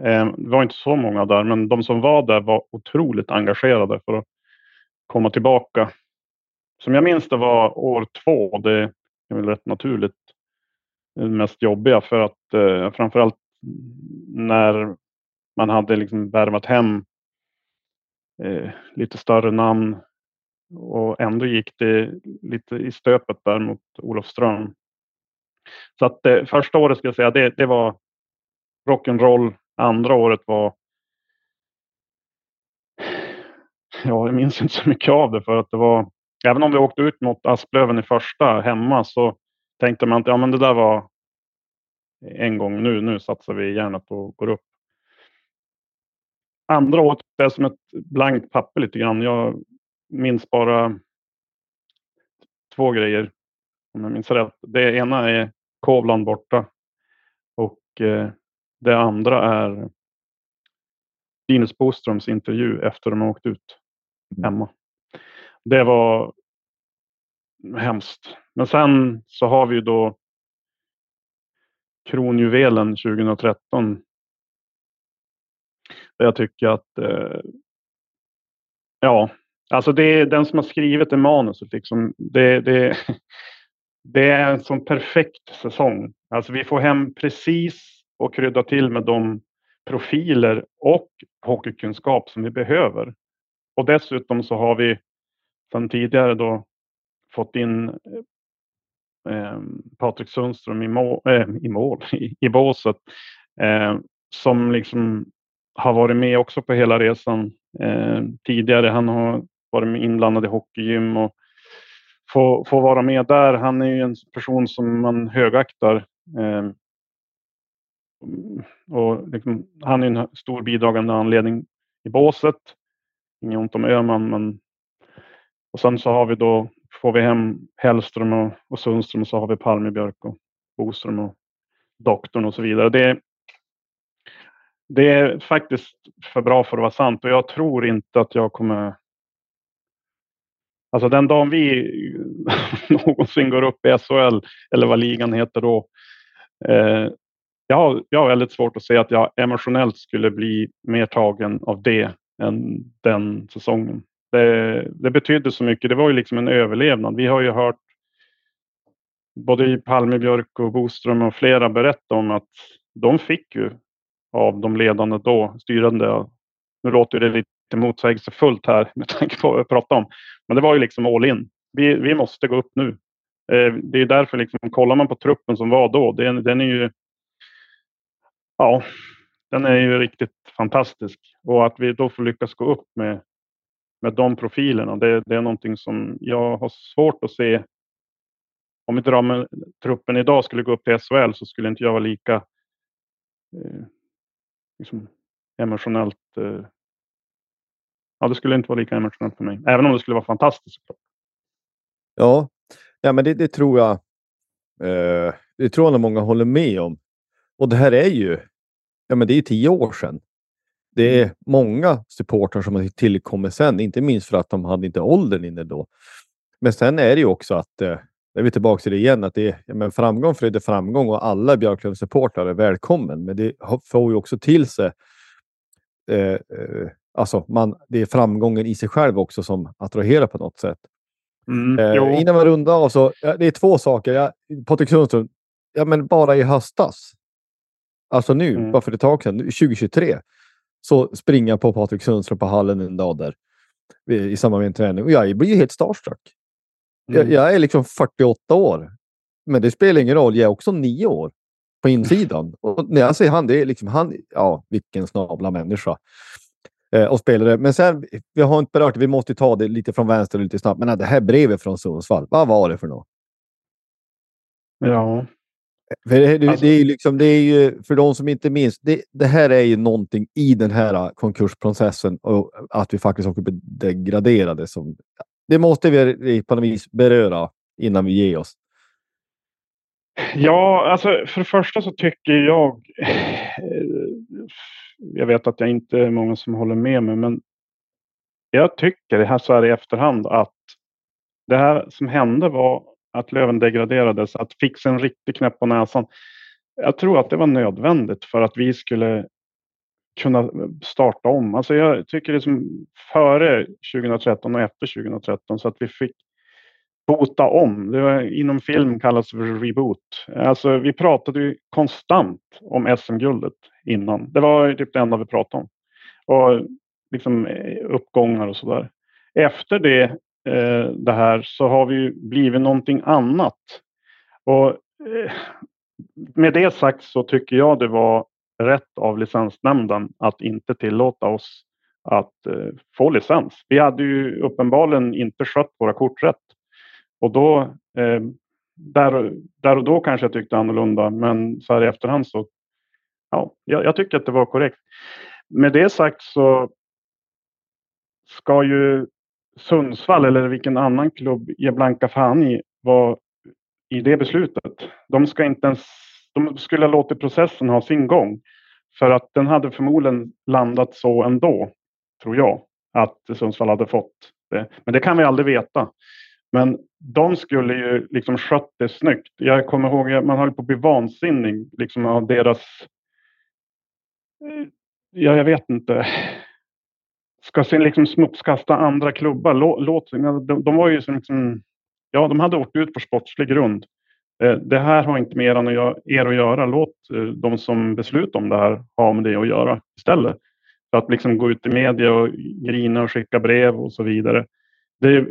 Ehm, 0.04 0.34
det 0.38 0.48
var 0.50 0.62
inte 0.62 0.74
så 0.74 0.96
många 0.96 1.24
där, 1.24 1.44
men 1.44 1.68
de 1.68 1.82
som 1.82 2.00
var 2.00 2.26
där 2.26 2.40
var 2.40 2.62
otroligt 2.70 3.30
engagerade 3.30 4.00
för 4.04 4.12
att 4.12 4.24
komma 5.06 5.30
tillbaka. 5.30 5.90
Som 6.82 6.94
jag 6.94 7.04
minns 7.04 7.28
det 7.28 7.36
var 7.36 7.78
år 7.78 8.06
två, 8.24 8.58
det 8.58 8.92
är 9.28 9.34
väl 9.34 9.46
rätt 9.46 9.66
naturligt 9.66 10.14
det 11.14 11.28
mest 11.28 11.62
jobbiga 11.62 12.00
för 12.00 12.20
att 12.20 12.54
eh, 12.54 12.92
framförallt 12.92 13.36
när 14.28 14.96
man 15.56 15.68
hade 15.68 15.96
liksom 15.96 16.30
värvat 16.30 16.66
hem 16.66 17.04
eh, 18.42 18.70
lite 18.94 19.18
större 19.18 19.50
namn 19.50 19.96
och 20.76 21.20
ändå 21.20 21.46
gick 21.46 21.72
det 21.78 22.12
lite 22.42 22.76
i 22.76 22.92
stöpet 22.92 23.36
där 23.44 23.58
mot 23.58 23.80
Olofström. 23.98 24.74
Så 25.98 26.06
att 26.06 26.26
eh, 26.26 26.44
första 26.44 26.78
året 26.78 26.98
ska 26.98 27.08
jag 27.08 27.14
säga 27.14 27.30
det, 27.30 27.50
det 27.56 27.66
var 27.66 27.96
rock'n'roll. 28.88 29.54
Andra 29.76 30.14
året 30.14 30.40
var 30.46 30.74
Ja, 34.04 34.26
jag 34.26 34.34
minns 34.34 34.62
inte 34.62 34.74
så 34.74 34.88
mycket 34.88 35.12
av 35.12 35.30
det 35.30 35.42
för 35.42 35.56
att 35.56 35.70
det 35.70 35.76
var 35.76 36.10
Även 36.46 36.62
om 36.62 36.70
vi 36.70 36.78
åkte 36.78 37.02
ut 37.02 37.20
mot 37.20 37.46
Asplöven 37.46 37.98
i 37.98 38.02
första 38.02 38.60
hemma 38.60 39.04
så 39.04 39.36
tänkte 39.80 40.06
man 40.06 40.20
att 40.20 40.26
ja, 40.26 40.36
men 40.36 40.50
det 40.50 40.58
där 40.58 40.74
var 40.74 41.08
en 42.20 42.58
gång 42.58 42.82
nu. 42.82 43.00
Nu 43.00 43.20
satsar 43.20 43.54
vi 43.54 43.74
järnet 43.74 44.10
och 44.10 44.36
går 44.36 44.48
upp. 44.48 44.60
Andra 46.66 47.00
året 47.00 47.18
är 47.42 47.48
som 47.48 47.64
ett 47.64 47.78
blankt 47.92 48.50
papper 48.50 48.80
lite 48.80 48.98
grann. 48.98 49.22
Jag 49.22 49.64
minns 50.08 50.50
bara 50.50 50.98
två 52.76 52.90
grejer 52.90 53.32
om 53.94 54.02
jag 54.02 54.12
minns 54.12 54.30
rätt. 54.30 54.54
Det 54.60 54.96
ena 54.96 55.30
är 55.30 55.52
Kovland 55.80 56.24
borta 56.24 56.66
och 57.54 58.00
eh, 58.00 58.30
det 58.84 58.98
andra 58.98 59.44
är 59.44 59.90
Linus 61.48 61.78
Boströms 61.78 62.28
intervju 62.28 62.80
efter 62.82 63.10
de 63.10 63.22
åkt 63.22 63.46
ut 63.46 63.78
hemma. 64.42 64.70
Det 65.64 65.84
var 65.84 66.32
hemskt. 67.76 68.36
Men 68.54 68.66
sen 68.66 69.22
så 69.26 69.46
har 69.46 69.66
vi 69.66 69.74
ju 69.74 69.80
då 69.80 70.18
kronjuvelen 72.04 72.96
2013. 72.96 74.02
Där 76.18 76.24
jag 76.24 76.36
tycker 76.36 76.66
att 76.66 76.98
eh, 76.98 77.40
ja, 79.00 79.30
alltså 79.70 79.92
det 79.92 80.02
är 80.02 80.26
den 80.26 80.46
som 80.46 80.58
har 80.58 80.64
skrivit 80.64 81.10
det 81.10 81.16
manuset 81.16 81.72
liksom. 81.72 82.14
Det, 82.16 82.60
det, 82.60 82.96
det 84.04 84.30
är 84.30 84.52
en 84.52 84.64
sån 84.64 84.84
perfekt 84.84 85.48
säsong. 85.62 86.14
Alltså 86.30 86.52
vi 86.52 86.64
får 86.64 86.80
hem 86.80 87.14
precis 87.14 87.93
och 88.18 88.34
krydda 88.34 88.62
till 88.62 88.90
med 88.90 89.04
de 89.04 89.40
profiler 89.86 90.64
och 90.80 91.08
hockeykunskap 91.46 92.30
som 92.30 92.42
vi 92.42 92.50
behöver. 92.50 93.14
Och 93.76 93.84
dessutom 93.84 94.42
så 94.42 94.56
har 94.56 94.74
vi 94.74 94.98
sedan 95.72 95.88
tidigare 95.88 96.34
då 96.34 96.64
fått 97.34 97.56
in 97.56 97.88
eh, 99.28 99.58
Patrik 99.98 100.28
Sundström 100.28 100.82
i, 100.82 100.88
mål, 100.88 101.20
eh, 101.24 101.46
i, 101.62 101.68
mål, 101.68 102.04
i, 102.12 102.34
i 102.40 102.48
båset. 102.48 102.96
Eh, 103.60 103.98
som 104.34 104.72
liksom 104.72 105.26
har 105.74 105.92
varit 105.92 106.16
med 106.16 106.38
också 106.38 106.62
på 106.62 106.72
hela 106.72 106.98
resan 106.98 107.52
eh, 107.80 108.22
tidigare. 108.46 108.88
Han 108.88 109.08
har 109.08 109.42
varit 109.70 110.02
inblandad 110.02 110.44
i 110.44 110.48
hockeygym 110.48 111.16
och 111.16 111.34
får, 112.32 112.64
får 112.64 112.80
vara 112.80 113.02
med 113.02 113.26
där. 113.26 113.54
Han 113.54 113.82
är 113.82 113.86
ju 113.86 114.00
en 114.00 114.14
person 114.32 114.68
som 114.68 115.00
man 115.00 115.28
högaktar. 115.28 115.96
Eh, 116.38 116.70
Mm. 118.24 118.62
Och 118.90 119.28
liksom, 119.28 119.66
han 119.80 120.02
är 120.02 120.06
en 120.06 120.28
stor 120.36 120.62
bidragande 120.62 121.12
anledning 121.12 121.66
i 122.04 122.08
båset. 122.08 122.56
Inget 123.44 123.58
ont 123.58 123.74
om 123.74 123.84
Öhman, 123.84 124.30
men 124.30 124.60
och 125.72 125.80
sen 125.80 125.98
så 125.98 126.10
har 126.10 126.26
vi 126.26 126.34
då, 126.34 126.68
får 127.00 127.12
vi 127.12 127.20
hem 127.20 127.58
Hellström 127.76 128.32
och, 128.32 128.52
och 128.68 128.78
Sundström 128.78 129.22
och 129.22 129.28
så 129.28 129.38
har 129.38 129.46
vi 129.46 129.56
Palmebjörk 129.56 130.24
och 130.24 130.36
Boström 130.76 131.18
och 131.18 131.34
doktorn 131.98 132.44
och 132.44 132.54
så 132.54 132.62
vidare. 132.62 132.88
Det, 132.90 133.20
det 134.88 135.08
är 135.08 135.38
faktiskt 135.38 135.96
för 136.32 136.42
bra 136.42 136.64
för 136.64 136.76
att 136.76 136.80
vara 136.80 136.90
sant 136.90 137.24
och 137.24 137.30
jag 137.30 137.48
tror 137.48 137.86
inte 137.86 138.20
att 138.20 138.34
jag 138.34 138.52
kommer 138.52 138.94
Alltså 140.94 141.08
den 141.08 141.28
dagen 141.28 141.50
vi 141.50 141.90
någonsin 142.88 143.50
går 143.50 143.62
upp 143.62 143.86
i 143.86 143.98
SHL 143.98 144.40
eller 144.74 144.86
vad 144.86 144.98
ligan 144.98 145.32
heter 145.32 145.60
då. 145.60 145.88
Eh, 146.68 147.08
jag, 147.66 147.76
har, 147.76 148.04
jag 148.08 148.20
har 148.20 148.28
väldigt 148.28 148.52
svårt 148.52 148.76
att 148.76 148.82
se 148.82 148.96
att 148.96 149.10
jag 149.10 149.30
emotionellt 149.36 149.96
skulle 149.96 150.30
bli 150.30 150.68
mer 150.82 151.06
tagen 151.06 151.60
av 151.62 151.82
det 151.82 152.10
än 152.42 152.84
den 153.00 153.48
säsongen. 153.48 154.02
Det, 154.32 154.88
det 154.94 155.10
betydde 155.10 155.50
så 155.50 155.64
mycket. 155.64 155.88
Det 155.88 155.94
var 155.94 156.08
ju 156.08 156.14
liksom 156.14 156.38
en 156.38 156.48
överlevnad. 156.48 157.16
Vi 157.16 157.26
har 157.26 157.40
ju 157.40 157.50
hört 157.50 157.78
både 159.40 159.78
Palmebjörk 159.78 160.58
och 160.58 160.72
Boström 160.72 161.22
och 161.22 161.34
flera 161.34 161.68
berätta 161.68 162.14
om 162.14 162.30
att 162.30 162.48
de 162.94 163.18
fick 163.18 163.54
ju 163.54 163.70
av 164.32 164.60
de 164.60 164.76
ledande 164.76 165.18
då, 165.18 165.56
styrande. 165.60 166.26
Nu 166.82 166.90
låter 166.90 167.20
det 167.20 167.28
lite 167.28 167.76
motsägelsefullt 167.76 168.66
här 168.66 168.92
med 168.94 169.08
tanke 169.08 169.40
på 169.40 169.50
vad 169.50 169.60
jag 169.60 169.68
pratar 169.68 169.96
om. 169.96 170.06
Men 170.48 170.54
det 170.54 170.60
var 170.60 170.74
ju 170.74 170.80
liksom 170.80 171.06
all 171.06 171.24
in. 171.24 171.48
Vi, 171.72 171.94
vi 171.94 172.14
måste 172.14 172.48
gå 172.48 172.56
upp 172.56 172.70
nu. 172.74 172.88
Eh, 173.52 173.74
det 173.74 174.00
är 174.00 174.06
därför, 174.06 174.36
liksom, 174.36 174.58
kollar 174.70 174.96
man 174.96 175.08
på 175.08 175.14
truppen 175.14 175.56
som 175.56 175.70
var 175.70 175.88
då, 175.88 176.12
den, 176.12 176.42
den 176.42 176.60
är 176.60 176.64
ju... 176.64 176.90
Ja, 178.56 178.82
den 179.50 179.64
är 179.64 179.76
ju 179.76 179.98
riktigt 179.98 180.32
fantastisk. 180.56 181.20
Och 181.42 181.66
att 181.66 181.74
vi 181.78 181.92
då 181.92 182.08
får 182.08 182.22
lyckas 182.22 182.54
gå 182.54 182.72
upp 182.72 182.86
med, 182.94 183.20
med 184.02 184.14
de 184.14 184.36
profilerna, 184.36 184.96
det, 184.96 185.22
det 185.26 185.34
är 185.34 185.40
någonting 185.40 185.76
som 185.76 186.18
jag 186.20 186.56
har 186.56 186.68
svårt 186.68 187.24
att 187.24 187.32
se. 187.32 187.62
Om 188.86 188.98
inte 188.98 189.22
med, 189.22 189.48
truppen 189.82 190.16
idag 190.16 190.44
skulle 190.44 190.62
gå 190.62 190.72
upp 190.72 190.84
till 190.84 190.98
SHL 190.98 191.32
så 191.34 191.46
skulle 191.46 191.68
inte 191.68 191.84
jag 191.84 191.92
vara 191.92 192.02
lika 192.02 192.34
eh, 193.56 193.84
liksom, 194.78 195.08
emotionellt 195.58 196.36
eh, 196.36 196.64
ja, 198.18 198.28
det 198.28 198.34
skulle 198.34 198.54
inte 198.54 198.68
vara 198.68 198.80
lika 198.80 198.96
emotionellt 198.96 199.36
för 199.36 199.44
mig. 199.44 199.60
Även 199.66 199.86
om 199.86 199.92
det 199.92 199.98
skulle 199.98 200.14
vara 200.14 200.24
fantastiskt. 200.24 200.82
Ja, 202.14 202.48
ja 203.00 203.12
men 203.12 203.24
det, 203.24 203.34
det 203.34 203.48
tror 203.48 203.78
jag. 203.78 203.90
Eh, 204.88 205.34
det 205.58 205.68
tror 205.68 205.92
jag 205.92 206.00
många 206.00 206.20
håller 206.20 206.44
med 206.44 206.80
om. 206.80 206.98
Och 207.58 207.68
det 207.68 207.76
här 207.76 207.92
är 207.92 208.10
ju. 208.10 208.38
Ja, 209.06 209.14
men 209.14 209.28
det 209.28 209.34
är 209.34 209.42
tio 209.42 209.68
år 209.68 209.92
sedan. 209.92 210.20
Det 210.94 211.20
är 211.20 211.34
många 211.46 212.04
supportrar 212.08 212.62
som 212.62 212.74
har 212.74 212.88
tillkommit 212.88 213.54
sen, 213.54 213.80
inte 213.80 214.00
minst 214.00 214.26
för 214.26 214.36
att 214.36 214.50
de 214.50 214.64
hade 214.64 214.86
inte 214.86 215.00
åldern 215.00 215.44
inne 215.44 215.64
då. 215.64 215.86
Men 216.60 216.72
sen 216.72 216.98
är 216.98 217.14
det 217.14 217.20
ju 217.20 217.26
också 217.26 217.54
att 217.54 217.80
eh, 217.82 217.98
är 218.34 218.42
vi 218.42 218.50
tillbaka 218.50 218.82
till 218.82 218.92
det 218.92 218.98
igen, 218.98 219.24
att 219.24 219.34
det 219.34 219.48
är 219.48 219.62
ja, 219.66 219.74
men 219.74 219.92
framgång 219.92 220.34
föder 220.34 220.60
framgång 220.60 221.08
och 221.08 221.26
alla 221.26 221.56
Björklövens-supportrar 221.56 222.46
är 222.46 222.54
välkommen. 222.54 223.24
Men 223.24 223.36
det 223.36 223.52
får 223.84 224.10
ju 224.10 224.16
också 224.16 224.38
till 224.38 224.66
sig 224.66 224.90
eh, 226.10 226.18
eh, 226.18 226.38
alltså 227.14 227.44
man, 227.48 227.74
det 227.88 228.02
är 228.02 228.06
framgången 228.06 228.66
i 228.66 228.74
sig 228.74 228.88
själv 228.88 229.18
också 229.18 229.42
som 229.42 229.72
attraherar 229.78 230.26
på 230.26 230.38
något 230.38 230.58
sätt. 230.58 230.78
Mm, 231.48 231.78
Eh, 231.78 232.20
innan 232.20 232.34
vi 232.34 232.44
rundar 232.44 232.72
av 232.72 232.88
så, 232.88 233.12
det 233.20 233.46
är 233.46 233.50
två 233.50 233.78
saker. 233.78 234.12
Jag, 234.12 234.32
Patrik 234.66 234.88
Sundström, 234.88 235.28
ja 235.72 235.84
men 235.84 236.06
bara 236.06 236.36
i 236.36 236.42
höstas, 236.42 237.12
alltså 238.10 238.34
nu, 238.34 238.56
Mm. 238.56 238.72
bara 238.72 238.82
för 238.82 238.92
ett 238.92 239.00
tag 239.00 239.22
sedan, 239.22 239.38
2023, 239.38 240.20
så 240.80 241.16
springer 241.16 241.52
jag 241.52 241.60
på 241.60 241.72
Patrik 241.72 242.02
Sundström 242.02 242.38
på 242.38 242.46
hallen 242.46 242.80
en 242.80 242.96
dag 242.96 243.16
där 243.18 243.34
i 244.10 244.14
i 244.14 244.36
samband 244.36 244.60
med 244.60 244.66
en 244.66 244.72
träning 244.72 245.04
och 245.04 245.10
jag 245.10 245.36
blir 245.36 245.56
helt 245.56 245.72
starstruck. 245.72 246.20
Jag, 247.06 247.20
Mm. 247.22 247.32
jag 247.32 247.54
är 247.54 247.58
liksom 247.58 247.84
48 247.84 248.54
år, 248.54 248.92
men 249.46 249.62
det 249.62 249.70
spelar 249.70 250.00
ingen 250.00 250.14
roll. 250.14 250.36
Jag 250.36 250.44
är 250.44 250.48
också 250.50 250.72
nio 250.72 251.06
år 251.06 251.32
på 251.82 251.88
insidan. 251.88 252.54
Och 252.60 252.90
när 252.90 253.00
jag 253.00 253.16
säger 253.16 253.30
han, 253.30 253.46
det 253.46 253.60
är 253.60 253.66
liksom 253.66 253.88
han, 253.88 254.14
ja, 254.30 254.64
vilken 254.68 255.06
snabla 255.06 255.50
människa. 255.50 255.96
Eh, 256.92 257.04
och 257.06 257.18
spelare. 257.20 257.58
Men 257.58 257.74
sen, 257.74 258.04
vi 258.34 258.42
har 258.42 258.58
inte 258.58 258.70
berört 258.72 258.94
det, 258.94 259.00
vi 259.00 259.06
måste 259.06 259.34
ta 259.34 259.56
det 259.56 259.68
lite 259.68 259.92
från 259.92 260.06
vänster 260.06 260.38
och 260.38 260.42
lite 260.42 260.58
snabbt. 260.58 260.80
Men 260.80 260.98
det 260.98 261.04
här 261.04 261.20
brevet 261.20 261.62
från 261.62 261.78
Sundsvall, 261.78 262.26
vad 262.30 262.48
var 262.48 262.68
det 262.68 262.78
för 262.78 262.86
något? 262.86 263.06
Ja. 264.78 265.26
För 266.08 266.20
det, 266.20 266.38
det, 266.38 266.48
Alltså- 266.48 266.64
det 266.64 266.70
är 266.70 266.84
liksom, 266.84 267.18
det 267.18 267.24
är 267.24 267.42
ju, 267.42 267.82
för 267.82 267.94
de 267.94 268.14
som 268.14 268.28
inte 268.28 268.50
minns, 268.50 268.78
det, 268.78 269.02
det 269.12 269.26
här 269.26 269.50
är 269.50 269.60
ju 269.60 269.76
någonting 269.76 270.26
i 270.34 270.54
den 270.54 270.70
här 270.70 271.10
konkursprocessen 271.14 272.18
och 272.22 272.50
att 272.70 272.94
vi 272.94 272.98
faktiskt 272.98 273.28
också 273.28 273.42
blir 273.42 273.60
degraderade. 273.62 274.66
Som, 274.66 274.96
det 275.48 275.58
måste 275.58 275.90
vi 276.14 276.42
på 276.42 276.54
något 276.54 276.64
vis 276.64 276.90
beröra 276.90 277.50
innan 277.82 278.04
vi 278.04 278.12
ger 278.12 278.38
oss. 278.38 278.52
Ja, 280.34 280.90
alltså 280.90 281.08
för 281.26 281.40
det 281.40 281.44
första 281.44 281.82
så 281.82 281.92
tycker 281.92 282.32
jag... 282.32 282.80
Jag 284.98 285.26
vet 285.26 285.46
att 285.46 285.60
jag 285.60 285.70
inte 285.70 285.98
är 285.98 286.10
många 286.10 286.36
som 286.36 286.54
håller 286.54 286.74
med 286.74 287.02
mig, 287.02 287.16
men 287.16 287.40
jag 288.50 288.76
tycker 288.76 289.18
det 289.18 289.24
här 289.24 289.38
så 289.38 289.54
här 289.54 289.64
i 289.64 289.70
efterhand 289.70 290.26
att 290.26 290.54
det 291.46 291.56
här 291.56 291.86
som 291.90 292.08
hände 292.08 292.48
var 292.48 292.84
att 293.14 293.32
Löven 293.32 293.58
degraderades, 293.58 294.36
att 294.36 294.54
fixa 294.60 294.88
en 294.88 294.98
riktig 294.98 295.36
knäpp 295.36 295.58
på 295.58 295.66
näsan. 295.66 296.06
Jag 296.76 296.98
tror 296.98 297.18
att 297.18 297.30
det 297.30 297.36
var 297.36 297.46
nödvändigt 297.46 298.24
för 298.24 298.42
att 298.42 298.56
vi 298.56 298.74
skulle 298.74 299.26
kunna 300.20 300.50
starta 300.82 301.28
om. 301.28 301.54
Alltså 301.54 301.74
jag 301.74 302.08
tycker 302.08 302.32
liksom 302.32 302.68
före 303.12 303.66
2013 303.94 304.54
och 304.54 304.60
efter 304.60 304.86
2013 304.86 305.58
så 305.58 305.68
att 305.68 305.76
vi 305.80 305.88
fick 305.88 306.16
bota 307.06 307.42
om. 307.44 307.92
Det 307.92 308.00
var, 308.00 308.22
inom 308.22 308.60
film 308.60 309.00
kallas 309.00 309.30
det 309.30 309.36
för 309.36 309.60
reboot. 309.60 310.26
Alltså 310.36 310.78
vi 310.78 310.92
pratade 310.92 311.40
ju 311.40 311.56
konstant 311.70 312.40
om 312.60 312.96
SM-guldet 312.98 313.52
innan. 313.84 314.32
Det 314.32 314.40
var 314.40 314.74
typ 314.74 314.92
det 314.92 314.98
enda 314.98 315.16
vi 315.16 315.26
pratade 315.26 315.62
om. 315.62 315.68
Och 316.26 316.66
liksom 317.10 317.46
eh, 317.46 317.84
uppgångar 317.84 318.46
och 318.46 318.56
sådär. 318.56 318.90
Efter 319.34 319.78
det, 319.78 320.16
eh, 320.48 320.86
det 320.86 321.12
här 321.12 321.42
så 321.42 321.68
har 321.68 321.86
vi 321.86 321.94
ju 321.94 322.12
blivit 322.14 322.60
någonting 322.60 323.02
annat. 323.04 323.58
Och 324.44 324.68
eh, 324.68 325.32
med 326.34 326.52
det 326.52 326.74
sagt 326.74 327.02
så 327.02 327.22
tycker 327.22 327.56
jag 327.56 327.78
det 327.78 327.88
var 327.88 328.26
rätt 328.62 328.98
av 329.00 329.18
licensnämnden 329.18 330.08
att 330.18 330.40
inte 330.40 330.74
tillåta 330.74 331.26
oss 331.26 331.64
att 332.08 332.46
eh, 332.46 332.68
få 332.96 333.10
licens. 333.10 333.64
Vi 333.68 333.78
hade 333.78 334.02
ju 334.02 334.40
uppenbarligen 334.40 335.14
inte 335.14 335.44
skött 335.44 335.70
våra 335.78 335.92
kort 335.92 336.22
rätt. 336.22 336.36
Och 337.20 337.30
då, 337.32 337.60
eh, 337.98 338.20
där, 338.76 339.14
och- 339.14 339.32
där 339.62 339.76
och 339.76 339.84
då 339.84 340.00
kanske 340.00 340.24
jag 340.24 340.32
tyckte 340.32 340.56
annorlunda, 340.56 341.10
men 341.10 341.60
så 341.60 341.74
här 341.74 341.84
i 341.84 341.86
efterhand 341.86 342.26
så, 342.26 342.46
ja, 343.30 343.54
jag, 343.64 343.84
jag 343.84 343.96
tycker 343.96 344.16
att 344.16 344.26
det 344.26 344.32
var 344.32 344.46
korrekt. 344.46 344.78
Med 345.48 345.72
det 345.72 345.90
sagt 345.90 346.22
så 346.22 346.70
ska 348.30 348.62
ju 348.64 349.06
Sundsvall 349.56 350.24
eller 350.24 350.48
vilken 350.48 350.76
annan 350.76 351.10
klubb 351.10 351.50
ger 351.58 351.70
blanka 351.70 352.08
fan 352.08 352.42
i 352.42 352.62
var 352.80 353.18
i 353.88 354.00
det 354.00 354.16
beslutet. 354.16 354.72
De 355.08 355.26
ska 355.26 355.44
inte 355.44 355.66
ens, 355.66 355.86
de 356.32 356.56
skulle 356.56 356.86
ha 356.86 356.92
låtit 356.92 357.20
processen 357.20 357.68
ha 357.68 357.82
sin 357.82 358.06
gång. 358.06 358.40
För 358.98 359.10
att 359.10 359.30
den 359.32 359.46
hade 359.46 359.70
förmodligen 359.70 360.32
landat 360.46 360.94
så 360.94 361.22
ändå, 361.22 361.70
tror 362.22 362.36
jag, 362.36 362.62
att 362.92 363.18
Sundsvall 363.36 363.68
hade 363.68 363.86
fått 363.86 364.12
det. 364.50 364.68
Men 364.84 364.92
det 364.92 365.00
kan 365.00 365.16
vi 365.16 365.24
aldrig 365.24 365.46
veta. 365.46 365.90
Men 366.52 366.78
de 366.98 367.36
skulle 367.36 367.74
ju 367.74 368.06
liksom 368.10 368.38
skött 368.38 368.70
det 368.78 368.88
snyggt. 368.88 369.32
Jag 369.36 369.66
kommer 369.66 369.88
ihåg, 369.88 370.24
man 370.24 370.38
höll 370.38 370.52
på 370.52 370.62
att 370.62 370.66
bli 370.66 370.76
vansinnig 370.76 371.68
liksom 371.78 372.06
av 372.06 372.26
deras... 372.26 372.60
Eh, 374.44 374.66
ja, 375.10 375.36
jag 375.36 375.44
vet 375.44 375.68
inte. 375.68 376.06
Ska 377.46 377.64
sen 377.64 377.82
liksom 377.82 378.06
smutskasta 378.06 378.76
andra 378.76 379.12
klubbar. 379.12 379.54
Låt, 379.80 380.10
de, 380.10 380.64
de 380.64 380.76
var 380.76 380.88
ju 380.88 381.02
som 381.02 381.14
liksom... 381.14 381.62
Ja, 382.10 382.28
de 382.28 382.40
hade 382.40 382.56
åkt 382.56 382.76
ut 382.76 382.92
på 382.92 383.00
sportslig 383.00 383.48
grund. 383.48 383.84
Eh, 384.42 384.52
det 384.52 384.78
här 384.78 385.02
har 385.02 385.18
inte 385.18 385.36
med 385.36 385.46
er 385.46 385.54
att 385.54 385.98
er 386.04 386.26
att 386.26 386.34
göra. 386.34 386.66
Låt 386.66 386.94
eh, 387.14 387.22
de 387.22 387.58
som 387.58 387.94
beslutar 387.94 388.38
om 388.38 388.48
det 388.48 388.56
här 388.56 388.84
ha 388.96 389.12
med 389.12 389.24
det 389.24 389.36
att 389.36 389.48
göra 389.48 389.80
istället. 389.98 390.36
För 390.90 390.98
att 390.98 391.10
liksom 391.10 391.38
gå 391.38 391.50
ut 391.50 391.66
i 391.66 391.68
media 391.68 392.12
och 392.12 392.28
grina 392.66 393.02
och 393.02 393.12
skicka 393.12 393.40
brev 393.40 393.80
och 393.80 393.92
så 393.92 394.02
vidare. 394.02 394.46
Det 395.00 395.26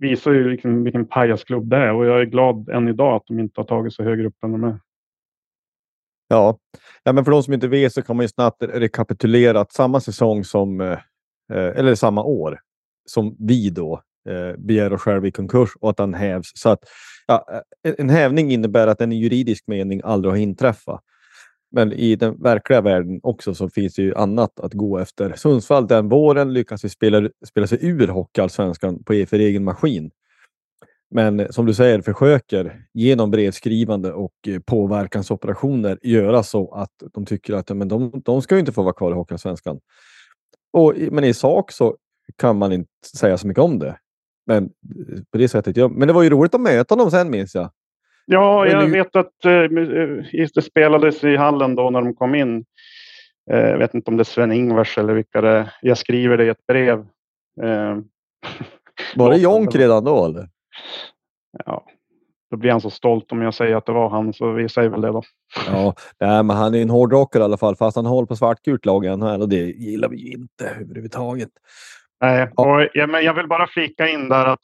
visar 0.00 0.32
ju 0.32 0.50
liksom 0.50 0.84
vilken 0.84 1.06
pajasklubb 1.06 1.68
det 1.68 1.76
är 1.76 1.92
och 1.92 2.06
jag 2.06 2.20
är 2.20 2.24
glad 2.24 2.68
än 2.68 2.88
idag 2.88 3.16
att 3.16 3.26
de 3.26 3.40
inte 3.40 3.60
har 3.60 3.66
tagit 3.66 3.94
sig 3.94 4.04
högre 4.04 4.26
upp 4.26 4.44
än 4.44 4.52
de 4.52 4.64
är. 4.64 4.78
Ja. 6.28 6.58
ja, 7.02 7.12
men 7.12 7.24
för 7.24 7.32
de 7.32 7.42
som 7.42 7.54
inte 7.54 7.68
vet 7.68 7.92
så 7.92 8.02
kan 8.02 8.16
man 8.16 8.24
ju 8.24 8.28
snabbt 8.28 8.62
rekapitulera 8.62 9.60
att 9.60 9.72
samma 9.72 10.00
säsong 10.00 10.44
som, 10.44 10.80
eh, 10.80 10.98
Eh, 11.52 11.78
eller 11.78 11.94
samma 11.94 12.22
år 12.22 12.60
som 13.06 13.36
vi 13.38 13.70
då 13.70 14.02
eh, 14.28 14.56
begär 14.58 14.92
oss 14.92 15.00
själva 15.00 15.26
i 15.26 15.32
konkurs 15.32 15.70
och 15.80 15.90
att 15.90 15.96
den 15.96 16.14
hävs. 16.14 16.52
Så 16.54 16.68
att 16.68 16.80
ja, 17.26 17.46
eh, 17.84 17.94
en 17.98 18.10
hävning 18.10 18.52
innebär 18.52 18.86
att 18.86 18.98
den 18.98 19.12
i 19.12 19.16
juridisk 19.16 19.66
mening 19.66 20.00
aldrig 20.04 20.32
har 20.32 20.38
inträffat. 20.38 21.00
Men 21.70 21.92
i 21.92 22.16
den 22.16 22.42
verkliga 22.42 22.80
världen 22.80 23.20
också 23.22 23.54
så 23.54 23.68
finns 23.68 23.94
det 23.94 24.02
ju 24.02 24.14
annat 24.14 24.60
att 24.60 24.72
gå 24.72 24.98
efter. 24.98 25.32
Sundsvall 25.36 25.86
den 25.86 26.08
våren 26.08 26.52
lyckas 26.52 26.84
vi 26.84 26.88
spela, 26.88 27.28
spela 27.46 27.66
sig 27.66 27.78
ur 27.80 28.08
Hockeyallsvenskan 28.08 29.04
på 29.04 29.14
e, 29.14 29.26
för 29.26 29.38
egen 29.38 29.64
maskin. 29.64 30.10
Men 31.10 31.52
som 31.52 31.66
du 31.66 31.74
säger, 31.74 32.00
försöker 32.00 32.86
genom 32.94 33.30
brevskrivande 33.30 34.12
och 34.12 34.34
eh, 34.46 34.60
påverkansoperationer 34.60 35.98
göra 36.02 36.42
så 36.42 36.74
att 36.74 36.92
de 37.12 37.26
tycker 37.26 37.54
att 37.54 37.68
men 37.68 37.88
de, 37.88 38.22
de 38.24 38.42
ska 38.42 38.54
ju 38.54 38.60
inte 38.60 38.72
få 38.72 38.82
vara 38.82 38.94
kvar 38.94 39.10
i 39.10 39.14
Hockeyallsvenskan. 39.14 39.80
Och, 40.72 40.94
Men 41.10 41.24
i 41.24 41.34
sak 41.34 41.72
så 41.72 41.96
kan 42.36 42.58
man 42.58 42.72
inte 42.72 42.88
säga 43.16 43.38
så 43.38 43.46
mycket 43.46 43.62
om 43.64 43.78
det. 43.78 43.98
Men 44.46 44.64
eh, 44.64 45.22
på 45.32 45.38
det 45.38 45.48
sättet. 45.48 45.76
Ja. 45.76 45.88
Men 45.88 46.08
det 46.08 46.14
var 46.14 46.22
ju 46.22 46.30
roligt 46.30 46.54
att 46.54 46.60
möta 46.60 46.96
dem 46.96 47.10
sen 47.10 47.30
minns 47.30 47.54
jag. 47.54 47.70
Ja, 48.26 48.66
jag 48.66 48.86
vet 48.86 49.16
att 49.16 49.44
eh, 49.44 49.52
eh, 49.52 50.48
det 50.54 50.62
spelades 50.62 51.24
i 51.24 51.36
hallen 51.36 51.74
då 51.74 51.90
när 51.90 52.02
de 52.02 52.14
kom 52.14 52.34
in. 52.34 52.64
Eh, 53.50 53.58
Jag 53.60 53.78
vet 53.78 53.94
inte 53.94 54.10
om 54.10 54.16
det 54.16 54.22
är 54.22 54.24
Sven-Ingvars 54.24 54.98
eller 54.98 55.14
vilka 55.14 55.40
det 55.40 55.48
är. 55.48 55.72
Jag 55.82 55.98
skriver 55.98 56.36
det 56.36 56.44
i 56.44 56.48
ett 56.48 56.66
brev. 56.66 56.98
Eh, 57.62 57.96
Var 59.16 59.30
det 59.30 59.36
Jonk 59.36 59.74
redan 59.74 60.04
då 60.04 60.24
eller? 60.24 60.48
Ja, 61.66 61.86
då 62.50 62.56
blir 62.56 62.70
han 62.70 62.80
så 62.80 62.90
stolt 62.90 63.32
om 63.32 63.42
jag 63.42 63.54
säger 63.54 63.76
att 63.76 63.86
det 63.86 63.92
var 63.92 64.08
han, 64.08 64.32
så 64.32 64.52
vi 64.52 64.68
säger 64.68 64.88
väl 64.88 65.00
det 65.00 65.08
då. 65.08 65.22
Ja, 65.66 65.94
nej, 66.20 66.42
men 66.42 66.56
han 66.56 66.74
är 66.74 66.82
en 66.82 66.90
hårdrockare 66.90 67.42
i 67.42 67.44
alla 67.44 67.56
fall, 67.56 67.76
fast 67.76 67.96
han 67.96 68.06
håller 68.06 68.26
på 68.26 68.36
svartgult 68.36 68.84
lag 68.84 69.04
i 69.04 69.08
och 69.08 69.48
det 69.48 69.56
gillar 69.56 70.08
vi 70.08 70.16
ju 70.16 70.32
inte 70.32 70.68
överhuvudtaget. 70.80 71.50
Nej, 72.20 72.50
och, 72.54 72.88
ja, 72.94 73.06
men 73.06 73.24
jag 73.24 73.34
vill 73.34 73.48
bara 73.48 73.66
flika 73.66 74.08
in 74.08 74.28
där 74.28 74.46
att 74.46 74.60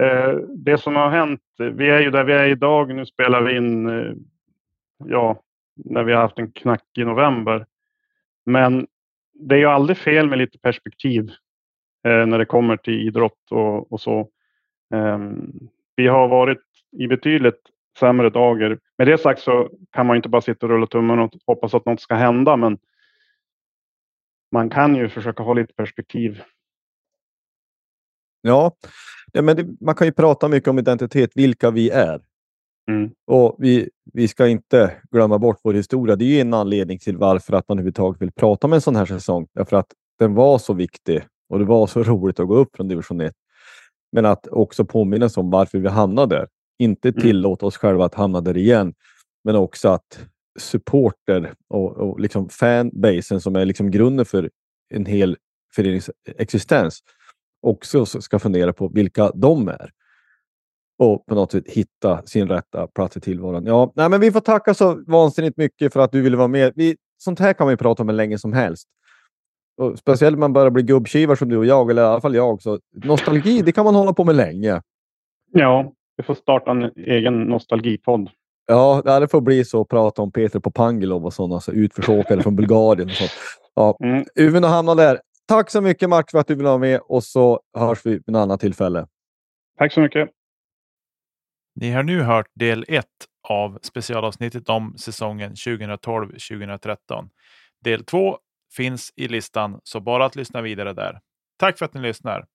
eh, 0.00 0.32
det 0.56 0.78
som 0.78 0.96
har 0.96 1.10
hänt, 1.10 1.40
vi 1.72 1.90
är 1.90 2.00
ju 2.00 2.10
där 2.10 2.24
vi 2.24 2.32
är 2.32 2.48
idag, 2.48 2.94
nu 2.94 3.06
spelar 3.06 3.42
vi 3.42 3.56
in, 3.56 3.88
eh, 3.88 4.12
ja, 5.04 5.42
när 5.84 6.04
vi 6.04 6.12
har 6.12 6.22
haft 6.22 6.38
en 6.38 6.52
knackig 6.52 7.06
november. 7.06 7.66
Men 8.46 8.86
det 9.34 9.54
är 9.54 9.58
ju 9.58 9.66
aldrig 9.66 9.98
fel 9.98 10.28
med 10.28 10.38
lite 10.38 10.58
perspektiv 10.58 11.30
eh, 12.06 12.26
när 12.26 12.38
det 12.38 12.44
kommer 12.44 12.76
till 12.76 13.06
idrott 13.08 13.50
och, 13.50 13.92
och 13.92 14.00
så. 14.00 14.28
Ehm, 14.94 15.52
vi 15.96 16.06
har 16.06 16.28
varit 16.28 16.67
i 16.92 17.06
betydligt 17.06 17.60
sämre 17.98 18.30
dagar. 18.30 18.78
Med 18.98 19.06
det 19.06 19.18
sagt 19.18 19.40
så 19.40 19.70
kan 19.92 20.06
man 20.06 20.16
inte 20.16 20.28
bara 20.28 20.42
sitta 20.42 20.66
och 20.66 20.70
rulla 20.70 20.86
tummen 20.86 21.18
och 21.18 21.32
hoppas 21.46 21.74
att 21.74 21.86
något 21.86 22.00
ska 22.00 22.14
hända, 22.14 22.56
men 22.56 22.78
man 24.52 24.70
kan 24.70 24.96
ju 24.96 25.08
försöka 25.08 25.42
ha 25.42 25.54
lite 25.54 25.74
perspektiv. 25.74 26.42
Ja, 28.42 28.76
ja 29.32 29.42
men 29.42 29.56
det, 29.56 29.66
man 29.80 29.94
kan 29.94 30.06
ju 30.06 30.12
prata 30.12 30.48
mycket 30.48 30.68
om 30.68 30.78
identitet, 30.78 31.30
vilka 31.34 31.70
vi 31.70 31.90
är. 31.90 32.20
Mm. 32.90 33.10
Och 33.26 33.56
vi, 33.58 33.90
vi 34.12 34.28
ska 34.28 34.48
inte 34.48 34.96
glömma 35.10 35.38
bort 35.38 35.60
vår 35.62 35.74
historia. 35.74 36.16
Det 36.16 36.24
är 36.24 36.34
ju 36.34 36.40
en 36.40 36.54
anledning 36.54 36.98
till 36.98 37.16
varför 37.16 37.52
att 37.52 37.68
man 37.68 37.78
överhuvudtaget 37.78 38.22
vill 38.22 38.32
prata 38.32 38.66
om 38.66 38.72
en 38.72 38.80
sån 38.80 38.96
här 38.96 39.06
säsong. 39.06 39.46
Därför 39.54 39.76
att 39.76 39.92
den 40.18 40.34
var 40.34 40.58
så 40.58 40.74
viktig 40.74 41.22
och 41.48 41.58
det 41.58 41.64
var 41.64 41.86
så 41.86 42.02
roligt 42.02 42.40
att 42.40 42.48
gå 42.48 42.56
upp 42.56 42.76
från 42.76 42.88
division 42.88 43.20
1. 43.20 43.34
Men 44.12 44.26
att 44.26 44.46
också 44.46 44.84
påminnas 44.84 45.36
om 45.36 45.50
varför 45.50 45.78
vi 45.78 45.88
hamnade 45.88 46.36
där. 46.36 46.48
Inte 46.78 47.08
Mm. 47.08 47.20
tillåta 47.20 47.66
oss 47.66 47.76
själva 47.76 48.04
att 48.04 48.14
hamna 48.14 48.40
där 48.40 48.56
igen. 48.56 48.94
Men 49.44 49.56
också 49.56 49.88
att 49.88 50.18
supporter 50.58 51.54
och, 51.68 51.96
och 51.96 52.20
liksom 52.20 52.48
fanbasen 52.48 53.40
som 53.40 53.56
är 53.56 53.64
liksom 53.64 53.90
grunden 53.90 54.26
för 54.26 54.50
en 54.94 55.06
hel 55.06 55.36
förenings 55.74 56.10
existens 56.36 57.00
också 57.62 58.06
ska 58.06 58.38
fundera 58.38 58.72
på 58.72 58.88
vilka 58.88 59.30
de 59.30 59.68
är. 59.68 59.90
Och 60.98 61.26
på 61.26 61.34
något 61.34 61.52
sätt 61.52 61.68
hitta 61.68 62.26
sin 62.26 62.48
rätta 62.48 62.86
plats 62.86 63.16
i 63.16 63.20
tillvaron. 63.20 63.66
Ja, 63.66 63.92
nej, 63.96 64.08
men 64.08 64.20
vi 64.20 64.32
får 64.32 64.40
tacka 64.40 64.74
så 64.74 65.04
vansinnigt 65.06 65.56
mycket 65.56 65.92
för 65.92 66.00
att 66.00 66.12
du 66.12 66.22
ville 66.22 66.36
vara 66.36 66.48
med. 66.48 66.72
Vi, 66.76 66.96
sånt 67.18 67.38
här 67.40 67.52
kan 67.52 67.66
man 67.66 67.72
ju 67.72 67.76
prata 67.76 68.02
om 68.02 68.08
hur 68.08 68.16
länge 68.16 68.38
som 68.38 68.52
helst. 68.52 68.88
Och 69.76 69.98
speciellt 69.98 70.34
när 70.34 70.40
man 70.40 70.52
börjar 70.52 70.70
bli 70.70 70.82
gubbkivar 70.82 71.34
som 71.34 71.48
du 71.48 71.56
och 71.56 71.66
jag, 71.66 71.90
eller 71.90 72.02
i 72.02 72.04
alla 72.04 72.20
fall 72.20 72.34
jag. 72.34 72.62
Så 72.62 72.78
nostalgi, 72.92 73.62
det 73.62 73.72
kan 73.72 73.84
man 73.84 73.94
hålla 73.94 74.12
på 74.12 74.24
med 74.24 74.36
länge. 74.36 74.82
Ja, 75.52 75.92
vi 76.18 76.24
får 76.24 76.34
starta 76.34 76.70
en 76.70 76.92
egen 76.96 77.42
nostalgipodd. 77.42 78.30
Ja, 78.66 79.02
det 79.20 79.28
får 79.28 79.40
bli 79.40 79.64
så 79.64 79.80
att 79.80 79.88
prata 79.88 80.22
om 80.22 80.32
Peter 80.32 80.60
Popangilov 80.60 81.26
och 81.26 81.34
sådana 81.34 81.60
så 81.60 81.72
utförsåkare 81.72 82.42
från 82.42 82.56
Bulgarien. 82.56 83.08
Och 83.08 83.14
sånt. 83.14 83.30
Ja, 83.74 83.96
Mm. 84.00 84.24
Uven 84.34 84.64
och 84.64 84.70
hamna 84.70 84.94
där. 84.94 85.20
Tack 85.48 85.70
så 85.70 85.80
mycket 85.80 86.08
Max 86.08 86.30
för 86.30 86.38
att 86.38 86.46
du 86.46 86.54
vill 86.54 86.64
vara 86.64 86.78
med 86.78 87.00
och 87.04 87.24
så 87.24 87.60
hörs 87.78 88.06
vi 88.06 88.10
vid 88.10 88.28
ett 88.28 88.36
annat 88.36 88.60
tillfälle. 88.60 89.06
Tack 89.78 89.92
så 89.92 90.00
mycket. 90.00 90.28
Ni 91.80 91.90
har 91.90 92.02
nu 92.02 92.22
hört 92.22 92.46
del 92.54 92.84
1 92.88 93.06
av 93.48 93.78
specialavsnittet 93.82 94.68
om 94.68 94.94
säsongen 94.98 95.54
2012-2013. 95.54 97.28
Del 97.84 98.04
2 98.04 98.38
finns 98.76 99.12
i 99.16 99.28
listan, 99.28 99.80
så 99.82 100.00
bara 100.00 100.24
att 100.24 100.36
lyssna 100.36 100.62
vidare 100.62 100.92
där. 100.92 101.20
Tack 101.58 101.78
för 101.78 101.84
att 101.84 101.94
ni 101.94 102.00
lyssnar. 102.00 102.46